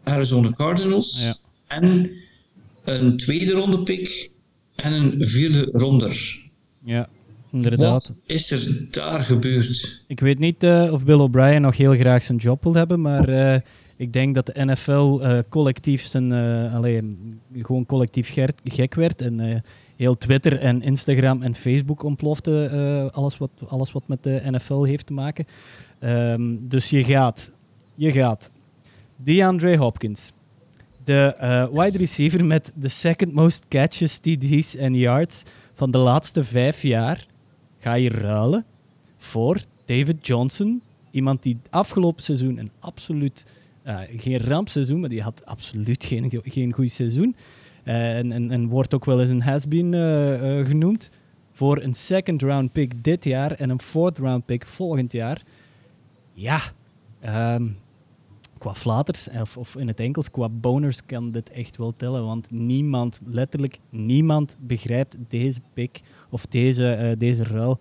Arizona 0.02 0.50
Cardinals. 0.50 1.22
Ja. 1.22 1.36
En 1.66 2.10
een 2.84 3.16
tweede 3.16 3.52
ronde 3.52 3.82
pick 3.82 4.30
en 4.74 4.92
een 4.92 5.26
vierde 5.26 5.68
ronder. 5.72 6.40
Ja, 6.84 7.08
inderdaad. 7.52 8.08
Wat 8.08 8.14
is 8.26 8.50
er 8.50 8.86
daar 8.90 9.22
gebeurd? 9.22 10.02
Ik 10.06 10.20
weet 10.20 10.38
niet 10.38 10.62
uh, 10.62 10.92
of 10.92 11.04
Bill 11.04 11.18
O'Brien 11.18 11.62
nog 11.62 11.76
heel 11.76 11.94
graag 11.94 12.22
zijn 12.22 12.38
job 12.38 12.62
wil 12.62 12.74
hebben, 12.74 13.00
maar 13.00 13.28
uh, 13.28 13.60
ik 13.96 14.12
denk 14.12 14.34
dat 14.34 14.46
de 14.46 14.64
NFL 14.64 15.20
collectief 15.48 16.06
zijn, 16.06 16.32
alleen, 16.72 17.38
gewoon 17.62 17.86
collectief 17.86 18.32
gek 18.64 18.94
werd. 18.94 19.22
En 19.22 19.62
heel 20.02 20.18
Twitter 20.18 20.58
en 20.58 20.82
Instagram 20.82 21.42
en 21.42 21.54
Facebook 21.54 22.02
ontplofte. 22.02 22.70
Uh, 22.72 23.16
alles, 23.16 23.38
wat, 23.38 23.50
alles 23.66 23.92
wat 23.92 24.08
met 24.08 24.22
de 24.22 24.42
NFL 24.44 24.82
heeft 24.82 25.06
te 25.06 25.12
maken. 25.12 25.46
Um, 26.00 26.68
dus 26.68 26.90
je 26.90 27.04
gaat, 27.04 27.52
je 27.94 28.12
gaat. 28.12 28.50
DeAndre 29.16 29.76
Hopkins. 29.76 30.32
De 31.04 31.36
uh, 31.40 31.82
wide 31.82 31.98
receiver 31.98 32.44
met 32.44 32.72
de 32.74 32.88
second 32.88 33.32
most 33.32 33.64
catches, 33.68 34.18
TD's 34.18 34.76
en 34.76 34.94
yards 34.94 35.42
van 35.74 35.90
de 35.90 35.98
laatste 35.98 36.44
vijf 36.44 36.82
jaar 36.82 37.26
ga 37.78 37.94
je 37.94 38.08
ruilen 38.08 38.64
voor 39.16 39.60
David 39.84 40.26
Johnson. 40.26 40.82
Iemand 41.10 41.42
die 41.42 41.58
afgelopen 41.70 42.22
seizoen 42.22 42.58
een 42.58 42.70
absoluut, 42.78 43.46
uh, 43.86 43.98
geen 44.16 44.38
rampseizoen, 44.38 45.00
maar 45.00 45.08
die 45.08 45.22
had 45.22 45.44
absoluut 45.44 46.04
geen, 46.04 46.42
geen 46.44 46.72
goed 46.72 46.92
seizoen. 46.92 47.36
Eh, 47.82 48.18
en, 48.18 48.32
en, 48.32 48.50
en, 48.50 48.68
wordt 48.68 48.94
ook 48.94 49.04
wel 49.04 49.20
eens 49.20 49.30
een 49.30 49.42
has-been 49.42 49.94
eh, 49.94 50.60
eh, 50.60 50.66
genoemd. 50.66 51.10
Voor 51.52 51.82
een 51.82 51.94
second 51.94 52.42
round 52.42 52.72
pick 52.72 53.04
dit 53.04 53.24
jaar 53.24 53.52
en 53.52 53.70
een 53.70 53.80
fourth 53.80 54.18
round 54.18 54.44
pick 54.44 54.66
volgend 54.66 55.12
jaar. 55.12 55.42
Ja, 56.32 56.60
ehm, 57.20 57.66
qua 58.58 58.74
flaters, 58.74 59.28
of, 59.40 59.56
of, 59.56 59.76
in 59.76 59.88
het 59.88 60.00
Engels, 60.00 60.30
qua 60.30 60.48
boners 60.48 61.06
kan 61.06 61.30
dit 61.30 61.50
echt 61.50 61.76
wel 61.76 61.94
tellen. 61.96 62.24
Want 62.24 62.50
niemand, 62.50 63.20
letterlijk 63.24 63.78
niemand, 63.90 64.56
begrijpt 64.60 65.16
deze 65.28 65.60
pick 65.74 66.00
of 66.30 66.46
deze, 66.46 67.14
deze 67.18 67.44
ruil 67.44 67.78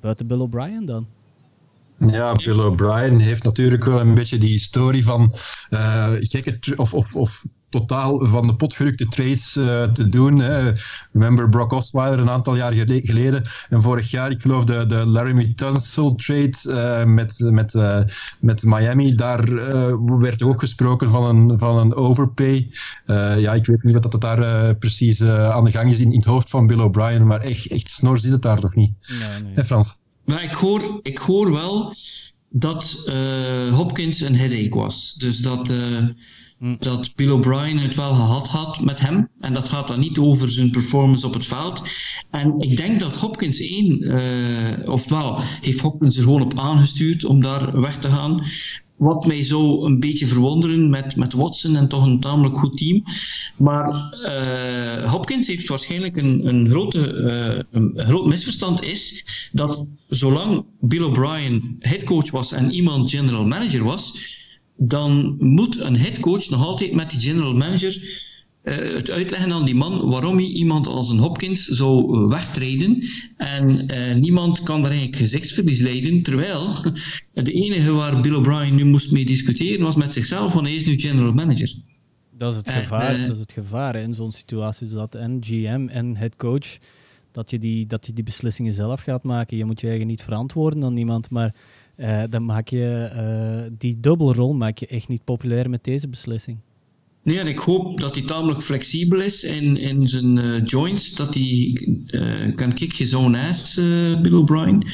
buiten 0.00 0.26
Bill 0.26 0.38
O'Brien 0.38 0.84
dan. 0.84 1.06
Ja, 1.98 2.34
Bill 2.34 2.58
O'Brien 2.58 3.18
heeft 3.18 3.42
natuurlijk 3.42 3.84
wel 3.84 4.00
een 4.00 4.14
beetje 4.14 4.38
die 4.38 4.50
historie 4.50 5.04
van 5.04 5.32
gekke 6.20 6.76
of, 6.76 6.94
of, 6.94 7.16
of 7.16 7.44
totaal 7.72 8.26
van 8.26 8.46
de 8.46 8.54
potgerukte 8.54 9.08
trades 9.08 9.56
uh, 9.56 9.82
te 9.82 10.08
doen. 10.08 10.38
Hè. 10.38 10.72
Remember 11.12 11.48
Brock 11.48 11.72
Osweiler 11.72 12.18
een 12.18 12.30
aantal 12.30 12.56
jaar 12.56 12.72
geleden. 12.86 13.42
En 13.68 13.82
vorig 13.82 14.10
jaar, 14.10 14.30
ik 14.30 14.42
geloof, 14.42 14.64
de, 14.64 14.86
de 14.86 15.06
Laramie 15.06 15.54
Tunsil 15.54 16.14
trade 16.14 16.56
uh, 16.66 17.04
met, 17.04 17.38
met, 17.38 17.74
uh, 17.74 18.00
met 18.40 18.62
Miami. 18.62 19.14
Daar 19.14 19.54
werd 20.18 20.42
ook 20.42 20.60
gesproken 20.60 21.10
van 21.10 21.24
een, 21.24 21.58
van 21.58 21.78
een 21.78 21.94
overpay. 21.94 22.70
ja, 23.06 23.54
ik 23.54 23.66
weet 23.66 23.82
niet 23.82 23.92
wat 23.94 24.12
dat 24.12 24.20
daar 24.20 24.74
precies 24.74 25.22
aan 25.24 25.64
de 25.64 25.70
gang 25.70 25.90
is 25.90 25.98
in, 25.98 26.10
in 26.10 26.18
het 26.18 26.24
hoofd 26.24 26.50
van 26.50 26.66
Bill 26.66 26.80
O'Brien. 26.80 27.26
Maar 27.26 27.40
echt, 27.40 27.66
echt 27.66 27.90
snor 27.90 28.18
zit 28.18 28.32
het 28.32 28.42
daar 28.42 28.60
toch 28.60 28.74
niet? 28.74 28.92
Nee, 29.08 29.42
nee. 29.42 29.54
Hè, 29.54 29.64
Frans? 29.64 29.96
Maar 30.24 30.44
ik 30.44 30.54
hoor, 30.54 31.00
ik 31.02 31.18
hoor 31.18 31.52
wel 31.52 31.94
dat 32.48 33.10
Hopkins 33.70 34.20
een 34.20 34.36
headache 34.36 34.74
was. 34.74 35.14
Dus 35.14 35.38
dat 35.38 35.72
Hm. 36.62 36.74
dat 36.78 37.12
Bill 37.14 37.30
O'Brien 37.30 37.78
het 37.78 37.94
wel 37.94 38.14
gehad 38.14 38.48
had 38.48 38.80
met 38.80 39.00
hem. 39.00 39.28
En 39.40 39.52
dat 39.52 39.68
gaat 39.68 39.88
dan 39.88 40.00
niet 40.00 40.18
over 40.18 40.50
zijn 40.50 40.70
performance 40.70 41.26
op 41.26 41.34
het 41.34 41.46
veld. 41.46 41.82
En 42.30 42.54
ik 42.58 42.76
denk 42.76 43.00
dat 43.00 43.16
Hopkins 43.16 43.60
één, 43.60 44.02
uh, 44.02 44.88
ofwel 44.88 45.38
heeft 45.40 45.80
Hopkins 45.80 46.16
er 46.16 46.22
gewoon 46.22 46.42
op 46.42 46.58
aangestuurd 46.58 47.24
om 47.24 47.40
daar 47.40 47.80
weg 47.80 47.98
te 47.98 48.08
gaan. 48.08 48.42
Wat 48.96 49.26
mij 49.26 49.42
zo 49.42 49.84
een 49.84 50.00
beetje 50.00 50.26
verwonderen 50.26 50.90
met, 50.90 51.16
met 51.16 51.32
Watson 51.32 51.76
en 51.76 51.88
toch 51.88 52.04
een 52.04 52.20
tamelijk 52.20 52.58
goed 52.58 52.76
team. 52.76 53.02
Maar 53.56 54.14
uh, 54.24 55.10
Hopkins 55.10 55.46
heeft 55.46 55.68
waarschijnlijk 55.68 56.16
een, 56.16 56.46
een, 56.46 56.68
grote, 56.68 57.12
uh, 57.12 57.80
een 57.80 57.92
groot 57.96 58.26
misverstand 58.26 58.82
is 58.82 59.26
dat 59.52 59.86
zolang 60.08 60.64
Bill 60.80 61.02
O'Brien 61.02 61.76
headcoach 61.78 62.30
was 62.30 62.52
en 62.52 62.70
iemand 62.70 63.10
general 63.10 63.46
manager 63.46 63.84
was, 63.84 64.40
dan 64.76 65.36
moet 65.38 65.80
een 65.80 65.96
headcoach 65.96 66.50
nog 66.50 66.66
altijd 66.66 66.92
met 66.92 67.10
die 67.10 67.20
general 67.20 67.54
manager 67.54 68.30
uh, 68.62 68.94
het 68.94 69.10
uitleggen 69.10 69.52
aan 69.52 69.64
die 69.64 69.74
man 69.74 70.08
waarom 70.08 70.36
hij 70.36 70.46
iemand 70.46 70.86
als 70.86 71.10
een 71.10 71.18
Hopkins 71.18 71.66
zou 71.66 72.18
uh, 72.18 72.28
wegtreden. 72.28 73.04
En 73.36 73.94
uh, 73.94 74.14
niemand 74.14 74.62
kan 74.62 74.82
daar 74.82 74.90
eigenlijk 74.90 75.20
gezichtsverlies 75.22 75.80
leiden, 75.80 76.22
terwijl 76.22 76.74
de 77.34 77.52
enige 77.52 77.90
waar 77.90 78.20
Bill 78.20 78.34
O'Brien 78.34 78.74
nu 78.74 78.84
moest 78.84 79.12
mee 79.12 79.24
discussiëren 79.24 79.84
was 79.84 79.96
met 79.96 80.12
zichzelf, 80.12 80.52
want 80.52 80.66
hij 80.66 80.74
is 80.74 80.84
nu 80.84 80.98
general 80.98 81.32
manager. 81.32 81.74
Dat 82.38 82.52
is 82.52 82.58
het 82.58 82.70
gevaar, 82.70 83.16
dat 83.16 83.30
is 83.30 83.38
het 83.38 83.52
gevaar 83.52 83.96
in 83.96 84.14
zo'n 84.14 84.32
situatie, 84.32 84.88
dat 84.88 85.14
en 85.14 85.38
GM 85.40 85.88
en 85.90 86.16
headcoach, 86.16 86.78
dat 87.32 87.50
je, 87.50 87.58
die, 87.58 87.86
dat 87.86 88.06
je 88.06 88.12
die 88.12 88.24
beslissingen 88.24 88.72
zelf 88.72 89.00
gaat 89.02 89.22
maken. 89.22 89.56
Je 89.56 89.64
moet 89.64 89.80
je 89.80 89.88
eigen 89.88 90.06
niet 90.06 90.22
verantwoorden 90.22 90.84
aan 90.84 90.94
niemand, 90.94 91.30
maar 91.30 91.54
uh, 91.96 92.22
dan 92.30 92.44
maak 92.44 92.68
je 92.68 93.10
uh, 93.14 93.70
die 93.78 94.00
dubbelrol 94.00 94.52
maak 94.52 94.78
je 94.78 94.86
echt 94.86 95.08
niet 95.08 95.24
populair 95.24 95.70
met 95.70 95.84
deze 95.84 96.08
beslissing. 96.08 96.58
Nee, 97.22 97.38
en 97.38 97.46
ik 97.46 97.58
hoop 97.58 98.00
dat 98.00 98.14
hij 98.14 98.24
tamelijk 98.24 98.62
flexibel 98.62 99.20
is 99.20 99.44
in, 99.44 99.76
in 99.76 100.08
zijn 100.08 100.36
uh, 100.36 100.64
joints. 100.64 101.14
Dat 101.14 101.34
hij 101.34 101.72
kan 102.54 102.72
kick 102.74 102.92
his 102.92 103.14
own 103.14 103.34
ass, 103.34 103.74
Bill 104.22 104.32
O'Brien. 104.32 104.86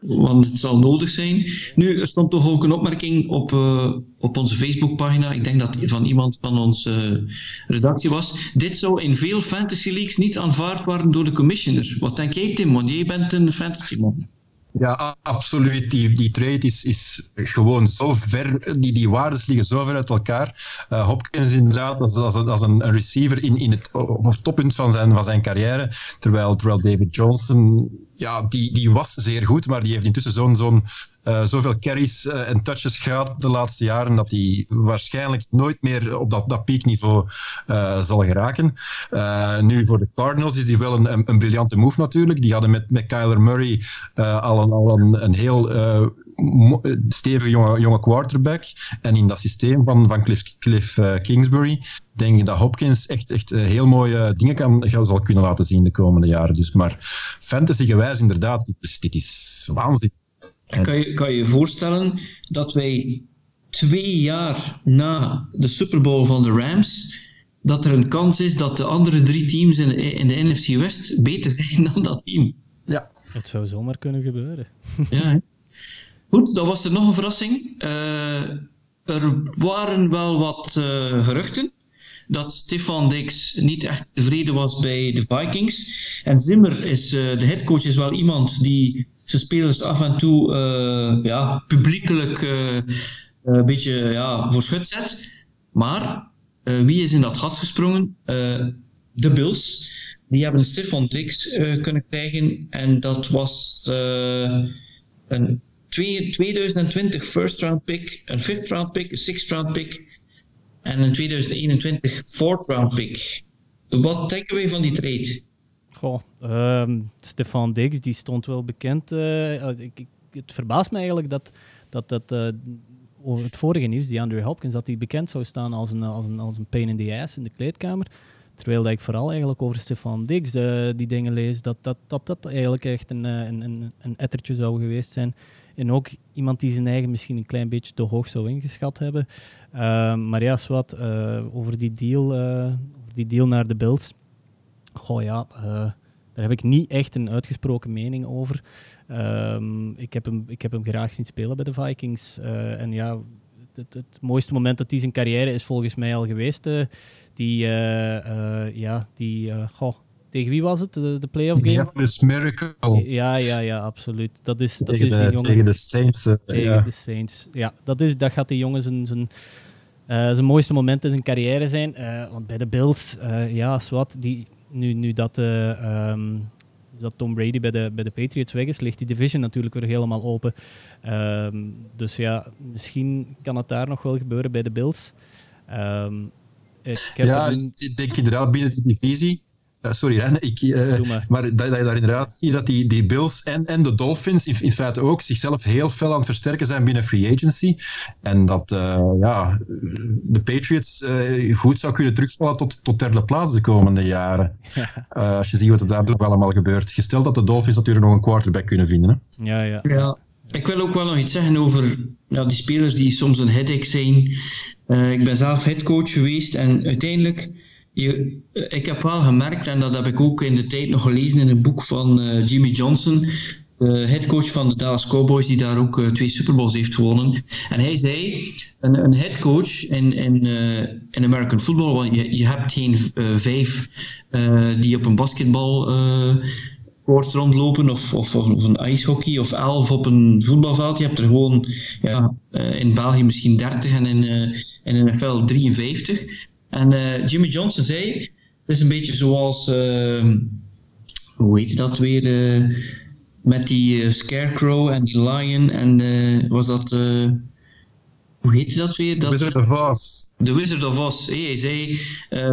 want 0.00 0.46
het 0.46 0.58
zal 0.58 0.78
nodig 0.78 1.08
zijn. 1.08 1.50
Nu, 1.74 2.00
er 2.00 2.06
stond 2.06 2.30
toch 2.30 2.48
ook 2.48 2.64
een 2.64 2.72
opmerking 2.72 3.28
op, 3.28 3.52
op 4.18 4.36
onze 4.36 4.54
Facebookpagina. 4.54 5.32
Ik 5.32 5.44
denk 5.44 5.60
dat 5.60 5.76
van 5.80 6.04
iemand 6.04 6.38
van 6.40 6.58
onze 6.58 7.24
redactie 7.66 8.10
was. 8.10 8.50
Dit 8.54 8.76
zou 8.76 9.02
in 9.02 9.16
veel 9.16 9.40
fantasy 9.40 9.90
leagues 9.90 10.16
niet 10.16 10.38
aanvaard 10.38 10.84
worden 10.84 11.10
door 11.10 11.24
de 11.24 11.32
commissioner. 11.32 11.96
Wat 12.00 12.16
denk 12.16 12.32
jij, 12.32 12.54
Tim? 12.54 12.72
Want 12.72 12.90
jij 12.90 13.04
bent 13.04 13.32
een 13.32 13.52
fantasy 13.52 13.96
man. 13.98 14.26
Ja, 14.78 15.16
absoluut. 15.22 15.90
Die, 15.90 16.12
die 16.12 16.30
trade 16.30 16.66
is, 16.66 16.84
is 16.84 17.30
gewoon 17.34 17.88
zo 17.88 18.14
ver, 18.14 18.80
die, 18.80 18.92
die 18.92 19.10
waardes 19.10 19.46
liggen 19.46 19.66
zo 19.66 19.84
ver 19.84 19.94
uit 19.94 20.10
elkaar. 20.10 20.86
Uh, 20.90 21.06
Hopkins 21.06 21.52
inderdaad 21.52 22.00
als, 22.00 22.14
als, 22.14 22.34
als 22.34 22.60
een, 22.60 22.86
een, 22.86 22.92
receiver 22.92 23.42
in, 23.42 23.56
in 23.56 23.70
het, 23.70 23.90
op 23.92 24.24
het 24.24 24.44
toppunt 24.44 24.74
van 24.74 24.92
zijn, 24.92 25.12
van 25.12 25.24
zijn 25.24 25.42
carrière, 25.42 25.92
terwijl, 26.18 26.56
terwijl 26.56 26.80
David 26.80 27.14
Johnson, 27.14 27.90
ja, 28.16 28.42
die, 28.42 28.72
die 28.72 28.90
was 28.90 29.14
zeer 29.14 29.46
goed, 29.46 29.66
maar 29.66 29.82
die 29.82 29.92
heeft 29.92 30.04
intussen 30.04 30.32
zo'n 30.32 30.56
zo'n 30.56 30.84
uh, 31.24 31.44
zoveel 31.44 31.78
carries 31.78 32.24
uh, 32.24 32.48
en 32.48 32.62
touches 32.62 32.98
gehad 32.98 33.40
de 33.40 33.48
laatste 33.48 33.84
jaren 33.84 34.16
dat 34.16 34.30
hij 34.30 34.64
waarschijnlijk 34.68 35.44
nooit 35.50 35.76
meer 35.80 36.18
op 36.18 36.30
dat, 36.30 36.48
dat 36.48 36.64
piekniveau 36.64 37.28
uh, 37.66 38.02
zal 38.02 38.24
geraken. 38.24 38.74
nu 39.66 39.86
voor 39.86 39.98
de 39.98 40.08
Cardinals 40.14 40.56
is 40.56 40.64
die 40.66 40.78
wel 40.78 40.94
een, 40.94 41.12
een, 41.12 41.22
een, 41.24 41.38
briljante 41.38 41.76
move 41.76 42.00
natuurlijk. 42.00 42.42
Die 42.42 42.52
hadden 42.52 42.70
met, 42.70 42.90
met 42.90 43.06
Kyler 43.06 43.40
Murray 43.40 43.82
al, 44.14 44.62
een, 44.62 44.72
al 44.72 44.98
een, 44.98 45.24
een 45.24 45.34
heel 45.34 45.70
stevige 47.08 47.50
jonge, 47.50 47.80
jonge 47.80 48.00
quarterback. 48.00 48.64
En 49.02 49.16
in 49.16 49.26
dat 49.26 49.38
systeem 49.38 49.84
van, 49.84 50.08
van 50.08 50.24
Cliff, 50.24 50.58
Cliff 50.58 51.00
Kingsbury 51.22 51.82
denk 52.12 52.38
ik 52.38 52.46
dat 52.46 52.58
Hopkins 52.58 53.06
echt, 53.06 53.30
echt 53.30 53.50
heel 53.50 53.86
mooie 53.86 54.34
dingen 54.36 54.54
kan, 54.54 54.88
zal 54.88 55.20
kunnen 55.20 55.42
laten 55.44 55.64
zien 55.64 55.84
de 55.84 55.90
komende 55.90 56.26
jaren. 56.26 56.54
Dus, 56.54 56.72
maar 56.72 56.96
fantasy-gewijs 57.40 58.20
inderdaad, 58.20 58.66
dit 58.66 58.76
is, 58.80 59.00
dit 59.00 59.14
is 59.14 59.68
waanzinnig. 59.72 60.18
Kan 60.66 60.96
je, 60.98 61.14
kan 61.14 61.30
je 61.30 61.36
je 61.36 61.46
voorstellen 61.46 62.20
dat 62.40 62.72
wij 62.72 63.22
twee 63.70 64.20
jaar 64.20 64.80
na 64.84 65.48
de 65.52 65.68
Super 65.68 66.00
Bowl 66.00 66.26
van 66.26 66.42
de 66.42 66.50
Rams, 66.50 67.20
dat 67.62 67.84
er 67.84 67.92
een 67.92 68.08
kans 68.08 68.40
is 68.40 68.56
dat 68.56 68.76
de 68.76 68.84
andere 68.84 69.22
drie 69.22 69.46
teams 69.46 69.78
in 69.78 69.88
de, 69.88 69.94
in 69.94 70.28
de 70.28 70.34
NFC 70.34 70.76
West 70.76 71.22
beter 71.22 71.50
zijn 71.50 71.84
dan 71.92 72.02
dat 72.02 72.22
team? 72.24 72.54
Ja. 72.84 73.10
Het 73.32 73.46
zou 73.46 73.66
zomaar 73.66 73.98
kunnen 73.98 74.22
gebeuren. 74.22 74.66
ja. 75.10 75.40
Goed, 76.30 76.54
dan 76.54 76.66
was 76.66 76.84
er 76.84 76.92
nog 76.92 77.06
een 77.06 77.14
verrassing. 77.14 77.82
Uh, 77.84 78.50
er 79.04 79.52
waren 79.58 80.10
wel 80.10 80.38
wat 80.38 80.74
uh, 80.78 81.26
geruchten 81.26 81.72
dat 82.28 82.52
Stefan 82.52 83.08
Dix 83.08 83.54
niet 83.54 83.84
echt 83.84 84.14
tevreden 84.14 84.54
was 84.54 84.78
bij 84.78 85.12
de 85.12 85.24
Vikings. 85.26 85.94
En 86.24 86.38
Zimmer 86.38 86.84
is, 86.84 87.12
uh, 87.12 87.38
de 87.38 87.46
headcoach, 87.46 87.84
is 87.84 87.96
wel 87.96 88.12
iemand 88.12 88.62
die 88.62 89.06
zijn 89.24 89.42
spelers 89.42 89.82
af 89.82 90.00
en 90.00 90.16
toe 90.16 90.54
ja, 91.22 91.64
publiekelijk 91.66 92.40
een 93.44 93.64
beetje 93.64 93.92
ja, 93.92 94.52
voor 94.52 94.62
schut 94.62 94.88
zet. 94.88 95.30
Maar 95.72 96.28
wie 96.62 97.02
is 97.02 97.12
in 97.12 97.20
dat 97.20 97.36
gat 97.36 97.56
gesprongen? 97.56 98.16
de 99.12 99.30
Bills. 99.34 99.90
Die 100.28 100.42
hebben 100.42 100.64
Stefan 100.64 101.06
Dix 101.06 101.48
kunnen 101.80 102.04
krijgen. 102.08 102.66
En 102.70 103.00
dat 103.00 103.28
was 103.28 103.84
een 105.28 105.60
2020 105.88 107.24
first 107.24 107.60
round 107.60 107.84
pick, 107.84 108.22
een 108.24 108.40
fifth 108.40 108.68
round 108.68 108.92
pick, 108.92 109.10
een 109.10 109.18
sixth 109.18 109.50
round 109.50 109.72
pick 109.72 110.04
en 110.82 111.00
een 111.00 111.12
2021 111.12 112.22
fourth 112.26 112.66
round 112.66 112.94
pick. 112.94 113.42
Wat 113.88 114.30
denken 114.30 114.54
wij 114.54 114.68
van 114.68 114.82
die 114.82 114.92
trade? 114.92 115.42
Goh, 115.90 116.20
um, 116.42 117.10
Stefan 117.20 117.72
Diggs 117.72 118.00
die 118.00 118.12
stond 118.12 118.46
wel 118.46 118.64
bekend. 118.64 119.12
Uh, 119.12 119.68
ik, 119.68 119.90
ik, 119.94 120.06
het 120.30 120.52
verbaast 120.52 120.90
me 120.90 120.96
eigenlijk 120.96 121.30
dat, 121.30 121.50
dat, 121.88 122.08
dat 122.08 122.32
uh, 122.32 122.48
over 123.22 123.44
het 123.44 123.56
vorige 123.56 123.86
nieuws, 123.86 124.06
die 124.06 124.20
Andrew 124.20 124.42
Hopkins, 124.42 124.72
dat 124.72 124.86
hij 124.86 124.98
bekend 124.98 125.30
zou 125.30 125.44
staan 125.44 125.72
als 125.72 125.92
een, 125.92 126.02
als, 126.02 126.26
een, 126.26 126.40
als 126.40 126.58
een 126.58 126.66
pain 126.66 126.88
in 126.88 126.96
the 126.96 127.20
ass 127.22 127.36
in 127.36 127.42
de 127.42 127.50
kleedkamer. 127.50 128.06
Terwijl 128.54 128.82
dat 128.82 128.92
ik 128.92 129.00
vooral 129.00 129.30
eigenlijk 129.30 129.62
over 129.62 129.78
Stefan 129.78 130.26
Diggs 130.26 130.54
uh, 130.54 130.90
die 130.96 131.06
dingen 131.06 131.32
lees, 131.32 131.62
dat 131.62 131.76
dat, 131.80 131.96
dat, 132.06 132.26
dat 132.26 132.46
eigenlijk 132.46 132.84
echt 132.84 133.10
een, 133.10 133.24
een, 133.24 133.92
een 133.98 134.16
ettertje 134.16 134.54
zou 134.54 134.80
geweest 134.80 135.12
zijn. 135.12 135.34
En 135.76 135.92
ook 135.92 136.08
iemand 136.32 136.60
die 136.60 136.72
zijn 136.72 136.86
eigen 136.86 137.10
misschien 137.10 137.36
een 137.36 137.46
klein 137.46 137.68
beetje 137.68 137.94
te 137.94 138.02
hoog 138.02 138.26
zou 138.26 138.50
ingeschat 138.50 138.98
hebben. 138.98 139.26
Ehm, 139.72 140.28
maar 140.28 140.42
ja, 140.42 140.58
wat 140.68 140.94
uh, 140.98 141.56
over, 141.56 141.78
die 141.78 141.94
deal, 141.94 142.34
uh, 142.34 142.64
over 143.02 143.14
die 143.14 143.26
deal 143.26 143.46
naar 143.46 143.66
de 143.66 143.76
Bills. 143.76 144.12
Goh 144.92 145.22
ja, 145.22 145.46
uh, 145.56 145.62
daar 145.62 145.94
heb 146.34 146.50
ik 146.50 146.62
niet 146.62 146.90
echt 146.90 147.14
een 147.14 147.30
uitgesproken 147.30 147.92
mening 147.92 148.26
over. 148.26 148.62
Um, 149.10 149.94
ik, 149.96 150.12
heb 150.12 150.24
hem, 150.24 150.44
ik 150.46 150.62
heb 150.62 150.72
hem 150.72 150.84
graag 150.84 151.14
zien 151.14 151.24
spelen 151.24 151.56
bij 151.56 151.64
de 151.64 151.72
Vikings. 151.72 152.38
en 152.78 152.92
ja, 152.92 153.18
het, 153.74 153.94
het, 153.94 154.18
mooiste 154.20 154.52
moment 154.52 154.78
dat 154.78 154.90
hij 154.90 155.00
zijn 155.00 155.12
carrière 155.12 155.52
is 155.52 155.64
volgens 155.64 155.94
mij 155.94 156.16
al 156.16 156.26
geweest. 156.26 156.68
die, 157.34 157.66
ja, 158.74 159.08
die, 159.14 159.52
goh, 159.68 159.96
tegen 160.36 160.50
wie 160.50 160.62
was 160.62 160.80
het? 160.80 160.94
De, 160.94 161.18
de 161.18 161.26
playoff 161.26 161.62
game? 161.62 161.72
Ja, 161.72 162.08
Miracle. 162.20 162.74
Ja, 163.04 163.36
ja, 163.36 163.58
ja, 163.58 163.78
absoluut. 163.78 164.40
Dat 164.42 164.60
is, 164.60 164.78
dat 164.78 164.88
tegen, 164.88 165.06
is 165.06 165.12
de, 165.12 165.18
die 165.18 165.30
jongen, 165.30 165.44
tegen 165.44 165.64
de 165.64 165.72
Saints. 165.72 166.26
Uh, 166.26 166.34
tegen 166.46 166.62
ja. 166.62 166.80
de 166.80 166.90
Saints. 166.90 167.48
Ja, 167.52 167.72
dat, 167.84 168.00
is, 168.00 168.16
dat 168.16 168.32
gaat 168.32 168.48
die 168.48 168.58
jongen 168.58 168.82
zijn, 168.82 169.06
zijn, 169.06 169.20
uh, 169.20 169.26
zijn 170.06 170.44
mooiste 170.44 170.72
moment 170.72 171.04
in 171.04 171.10
zijn 171.10 171.22
carrière 171.22 171.68
zijn. 171.68 171.94
Uh, 171.98 172.32
want 172.32 172.46
bij 172.46 172.58
de 172.58 172.66
Bills, 172.66 173.16
ja, 173.48 173.78
zwart, 173.78 174.22
die, 174.22 174.46
nu, 174.70 174.92
nu 174.92 175.12
dat, 175.12 175.38
um, 175.38 176.48
dat 176.98 177.14
Tom 177.16 177.34
Brady 177.34 177.60
bij 177.60 177.70
de, 177.70 177.90
bij 177.94 178.04
de 178.04 178.10
Patriots 178.10 178.52
weg 178.52 178.66
is, 178.66 178.80
ligt 178.80 178.98
die 178.98 179.06
division 179.06 179.40
natuurlijk 179.40 179.74
weer 179.74 179.88
helemaal 179.88 180.22
open. 180.22 180.54
Um, 181.08 181.76
dus 181.96 182.16
ja, 182.16 182.46
misschien 182.72 183.36
kan 183.42 183.56
het 183.56 183.68
daar 183.68 183.88
nog 183.88 184.02
wel 184.02 184.18
gebeuren 184.18 184.50
bij 184.50 184.62
de 184.62 184.70
Bills. 184.70 185.12
Um, 185.70 186.30
ik 186.82 187.12
heb 187.14 187.26
ja, 187.26 187.50
een... 187.50 187.72
ik 187.76 187.96
denk 187.96 188.16
inderdaad 188.16 188.50
binnen 188.50 188.70
de 188.70 188.82
divisie 188.82 189.42
sorry, 189.82 190.18
hè, 190.20 190.40
ik, 190.40 190.60
uh, 190.62 191.00
maar, 191.00 191.24
maar 191.28 191.42
dat, 191.42 191.58
dat, 191.58 191.76
je 191.76 191.84
daar 191.84 191.94
inderdaad 191.94 192.32
ziet 192.32 192.52
dat 192.52 192.66
die, 192.66 192.86
die 192.86 193.06
Bills 193.06 193.42
en, 193.42 193.64
en 193.64 193.82
de 193.82 193.94
Dolphins 193.94 194.46
in, 194.46 194.56
in, 194.60 194.72
feite 194.72 195.00
ook 195.00 195.22
zichzelf 195.22 195.62
heel 195.62 195.88
fel 195.88 196.10
aan 196.10 196.16
het 196.16 196.26
versterken 196.26 196.66
zijn 196.66 196.84
binnen 196.84 197.04
free 197.04 197.32
agency. 197.32 197.76
En 198.20 198.46
dat 198.46 198.72
uh, 198.72 199.00
ja, 199.20 199.58
de 200.22 200.40
Patriots 200.40 201.02
uh, 201.02 201.56
goed 201.56 201.80
zou 201.80 201.92
kunnen 201.92 202.14
terugvallen 202.14 202.56
tot, 202.56 202.84
tot 202.84 202.98
derde 202.98 203.24
plaats 203.24 203.52
de 203.52 203.60
komende 203.60 204.02
jaren. 204.02 204.58
Ja. 204.74 205.06
als 205.38 205.50
je 205.50 205.56
ziet 205.56 205.68
wat 205.68 205.80
er 205.80 205.86
daar 205.86 206.16
allemaal 206.16 206.50
gebeurt. 206.50 206.90
Gesteld 206.90 207.24
dat 207.24 207.34
de 207.34 207.44
Dolphins 207.44 207.76
natuurlijk 207.76 208.04
nog 208.06 208.14
een 208.14 208.20
quarterback 208.20 208.66
kunnen 208.66 208.86
vinden. 208.86 209.10
Hè? 209.10 209.44
Ja, 209.44 209.62
ja. 209.62 209.80
ja. 209.82 210.18
Ik 210.50 210.66
wil 210.66 210.80
ook 210.80 210.94
wel 210.94 211.04
nog 211.04 211.18
iets 211.18 211.32
zeggen 211.32 211.56
over 211.56 211.98
ja, 212.28 212.44
die 212.44 212.56
spelers 212.56 212.94
die 212.94 213.10
soms 213.10 213.38
een 213.38 213.48
headache 213.48 213.84
zijn. 213.84 214.16
ik 215.12 215.24
ben 215.24 215.36
zelf 215.36 215.64
headcoach 215.64 216.12
geweest 216.12 216.54
en 216.54 216.86
uiteindelijk 216.86 217.50
je, 217.96 218.38
ik 218.52 218.86
heb 218.86 219.02
wel 219.02 219.20
gemerkt, 219.20 219.66
en 219.66 219.80
dat 219.80 219.94
heb 219.94 220.06
ik 220.06 220.20
ook 220.20 220.42
in 220.42 220.56
de 220.56 220.66
tijd 220.66 220.88
nog 220.88 221.02
gelezen 221.02 221.40
in 221.40 221.48
een 221.48 221.62
boek 221.62 221.82
van 221.82 222.20
uh, 222.20 222.46
Jimmy 222.46 222.68
Johnson, 222.68 223.28
de 223.78 223.86
headcoach 223.86 224.50
van 224.50 224.68
de 224.68 224.76
Dallas 224.76 225.06
Cowboys, 225.06 225.46
die 225.46 225.56
daar 225.56 225.78
ook 225.78 225.98
uh, 225.98 226.10
twee 226.10 226.28
Super 226.28 226.54
Bowls 226.54 226.74
heeft 226.74 226.94
gewonnen. 226.94 227.44
En 227.68 227.80
hij 227.80 227.96
zei: 227.96 228.42
een, 228.80 229.04
een 229.04 229.14
headcoach 229.14 229.88
in, 229.88 230.12
in, 230.12 230.46
in 231.10 231.24
American 231.24 231.60
football, 231.60 231.92
want 231.92 232.14
je, 232.14 232.36
je 232.36 232.46
hebt 232.46 232.72
geen 232.72 232.98
vijf 233.34 233.90
die 234.80 234.96
op 234.96 235.06
een 235.06 235.14
basketbal 235.14 235.90
koord 237.04 237.32
rondlopen 237.32 237.90
of, 237.90 238.14
of, 238.14 238.34
of, 238.34 238.64
een 238.64 238.76
ijshockey 238.76 239.38
of 239.38 239.52
elf 239.52 239.90
op 239.90 240.06
een 240.06 240.42
voetbalveld. 240.44 240.98
Je 240.98 241.04
hebt 241.04 241.18
er 241.18 241.24
gewoon 241.24 241.68
ja, 242.02 242.34
in 242.78 242.94
België 242.94 243.22
misschien 243.22 243.56
30 243.56 243.92
en 243.92 244.06
in, 244.06 244.24
in 244.84 245.04
NFL 245.04 245.44
53. 245.44 246.24
En 246.70 246.92
uh, 246.92 247.26
Jimmy 247.26 247.48
Johnson 247.48 247.84
zei, 247.84 248.12
het 248.60 248.76
is 248.76 248.80
een 248.80 248.88
beetje 248.88 249.14
zoals, 249.14 249.68
uh, 249.68 250.34
hoe 251.34 251.58
heet 251.58 251.76
dat 251.76 251.98
weer, 251.98 252.24
uh, 252.24 252.76
met 253.42 253.66
die 253.66 254.02
uh, 254.02 254.12
Scarecrow 254.12 254.88
en 254.88 255.04
die 255.04 255.20
Lion 255.22 255.70
en 255.70 256.48
was 256.48 256.66
dat, 256.66 256.90
hoe 258.40 258.54
heet 258.54 258.76
dat 258.76 258.96
weer? 258.96 259.18
The 259.18 259.30
Wizard 259.30 259.56
of 259.56 259.70
Oz. 259.70 260.26
The 260.38 260.54
Wizard 260.54 260.84
of 260.84 260.98
Oz. 260.98 261.26
Hey, 261.26 261.38
hij 261.38 261.56
zei, 261.56 262.00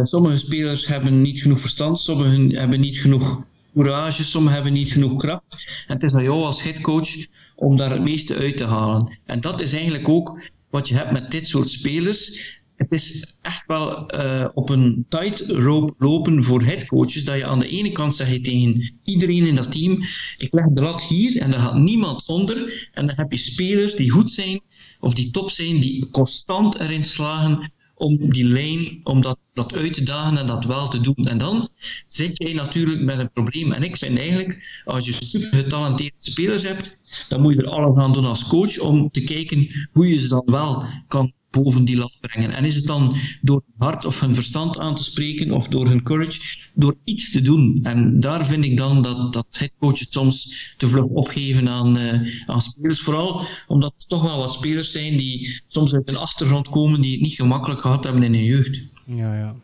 sommige 0.02 0.38
spelers 0.38 0.86
hebben 0.86 1.20
niet 1.20 1.40
genoeg 1.40 1.60
verstand, 1.60 2.00
sommigen 2.00 2.54
hebben 2.54 2.80
niet 2.80 2.98
genoeg 2.98 3.44
courage, 3.74 4.24
sommigen 4.24 4.54
hebben 4.54 4.72
niet 4.72 4.92
genoeg 4.92 5.16
kracht. 5.16 5.84
En 5.86 5.94
het 5.94 6.02
is 6.02 6.14
aan 6.14 6.22
jou 6.22 6.42
als 6.42 6.62
headcoach 6.62 7.08
om 7.56 7.76
daar 7.76 7.90
het 7.90 8.02
meeste 8.02 8.36
uit 8.36 8.56
te 8.56 8.64
halen. 8.64 9.18
En 9.26 9.40
dat 9.40 9.60
is 9.60 9.72
eigenlijk 9.72 10.08
ook 10.08 10.40
wat 10.70 10.88
je 10.88 10.94
hebt 10.94 11.12
met 11.12 11.30
dit 11.30 11.46
soort 11.46 11.70
spelers 11.70 12.52
het 12.84 12.92
is 12.92 13.36
echt 13.42 13.66
wel 13.66 14.14
uh, 14.14 14.48
op 14.54 14.68
een 14.68 15.06
tightrope 15.08 15.94
lopen 15.98 16.44
voor 16.44 16.62
headcoaches. 16.62 17.24
Dat 17.24 17.36
je 17.36 17.44
aan 17.44 17.58
de 17.58 17.68
ene 17.68 17.92
kant 17.92 18.14
zeg 18.14 18.30
je 18.30 18.40
tegen 18.40 18.94
iedereen 19.04 19.46
in 19.46 19.54
dat 19.54 19.72
team: 19.72 20.02
ik 20.38 20.54
leg 20.54 20.66
de 20.66 20.80
lat 20.80 21.02
hier 21.02 21.36
en 21.40 21.52
er 21.52 21.60
gaat 21.60 21.78
niemand 21.78 22.26
onder. 22.26 22.88
En 22.92 23.06
dan 23.06 23.16
heb 23.16 23.32
je 23.32 23.38
spelers 23.38 23.94
die 23.94 24.10
goed 24.10 24.32
zijn 24.32 24.60
of 25.00 25.14
die 25.14 25.30
top 25.30 25.50
zijn, 25.50 25.80
die 25.80 26.08
constant 26.10 26.78
erin 26.78 27.04
slagen 27.04 27.72
om 27.94 28.30
die 28.30 28.44
lijn, 28.44 29.00
om 29.02 29.20
dat, 29.20 29.38
dat 29.52 29.74
uit 29.74 29.92
te 29.92 30.02
dagen 30.02 30.38
en 30.38 30.46
dat 30.46 30.64
wel 30.64 30.88
te 30.88 31.00
doen. 31.00 31.26
En 31.26 31.38
dan 31.38 31.68
zit 32.06 32.38
jij 32.38 32.52
natuurlijk 32.52 33.00
met 33.00 33.18
een 33.18 33.32
probleem. 33.32 33.72
En 33.72 33.82
ik 33.82 33.96
vind 33.96 34.18
eigenlijk, 34.18 34.82
als 34.84 35.06
je 35.06 35.24
super 35.24 35.58
getalenteerde 35.58 36.14
spelers 36.18 36.62
hebt, 36.62 36.98
dan 37.28 37.40
moet 37.40 37.52
je 37.52 37.62
er 37.62 37.68
alles 37.68 37.96
aan 37.96 38.12
doen 38.12 38.24
als 38.24 38.46
coach 38.46 38.78
om 38.78 39.10
te 39.10 39.24
kijken 39.24 39.88
hoe 39.92 40.08
je 40.08 40.18
ze 40.18 40.28
dan 40.28 40.42
wel 40.46 40.84
kan 41.08 41.32
boven 41.54 41.84
die 41.84 41.96
lat 41.96 42.12
brengen. 42.20 42.52
En 42.52 42.64
is 42.64 42.74
het 42.74 42.86
dan 42.86 43.16
door 43.40 43.62
hun 43.66 43.86
hart 43.88 44.04
of 44.04 44.20
hun 44.20 44.34
verstand 44.34 44.78
aan 44.78 44.94
te 44.94 45.02
spreken 45.04 45.50
of 45.50 45.68
door 45.68 45.86
hun 45.86 46.02
courage, 46.02 46.58
door 46.74 46.96
iets 47.04 47.30
te 47.30 47.42
doen. 47.42 47.80
En 47.82 48.20
daar 48.20 48.46
vind 48.46 48.64
ik 48.64 48.76
dan 48.76 49.02
dat, 49.02 49.32
dat 49.32 49.46
headcoaches 49.50 50.10
soms 50.10 50.72
te 50.76 50.88
vlug 50.88 51.04
opgeven 51.04 51.68
aan, 51.68 51.98
uh, 51.98 52.46
aan 52.46 52.62
spelers. 52.62 53.00
Vooral 53.00 53.46
omdat 53.66 53.94
er 53.98 54.06
toch 54.06 54.22
wel 54.22 54.38
wat 54.38 54.52
spelers 54.52 54.92
zijn 54.92 55.16
die 55.16 55.62
soms 55.66 55.94
uit 55.94 56.08
een 56.08 56.16
achtergrond 56.16 56.68
komen 56.68 57.00
die 57.00 57.12
het 57.12 57.20
niet 57.20 57.34
gemakkelijk 57.34 57.80
gehad 57.80 58.04
hebben 58.04 58.22
in 58.22 58.34
hun 58.34 58.44
jeugd. 58.44 58.82
Ja, 59.06 59.36
ja. 59.36 59.54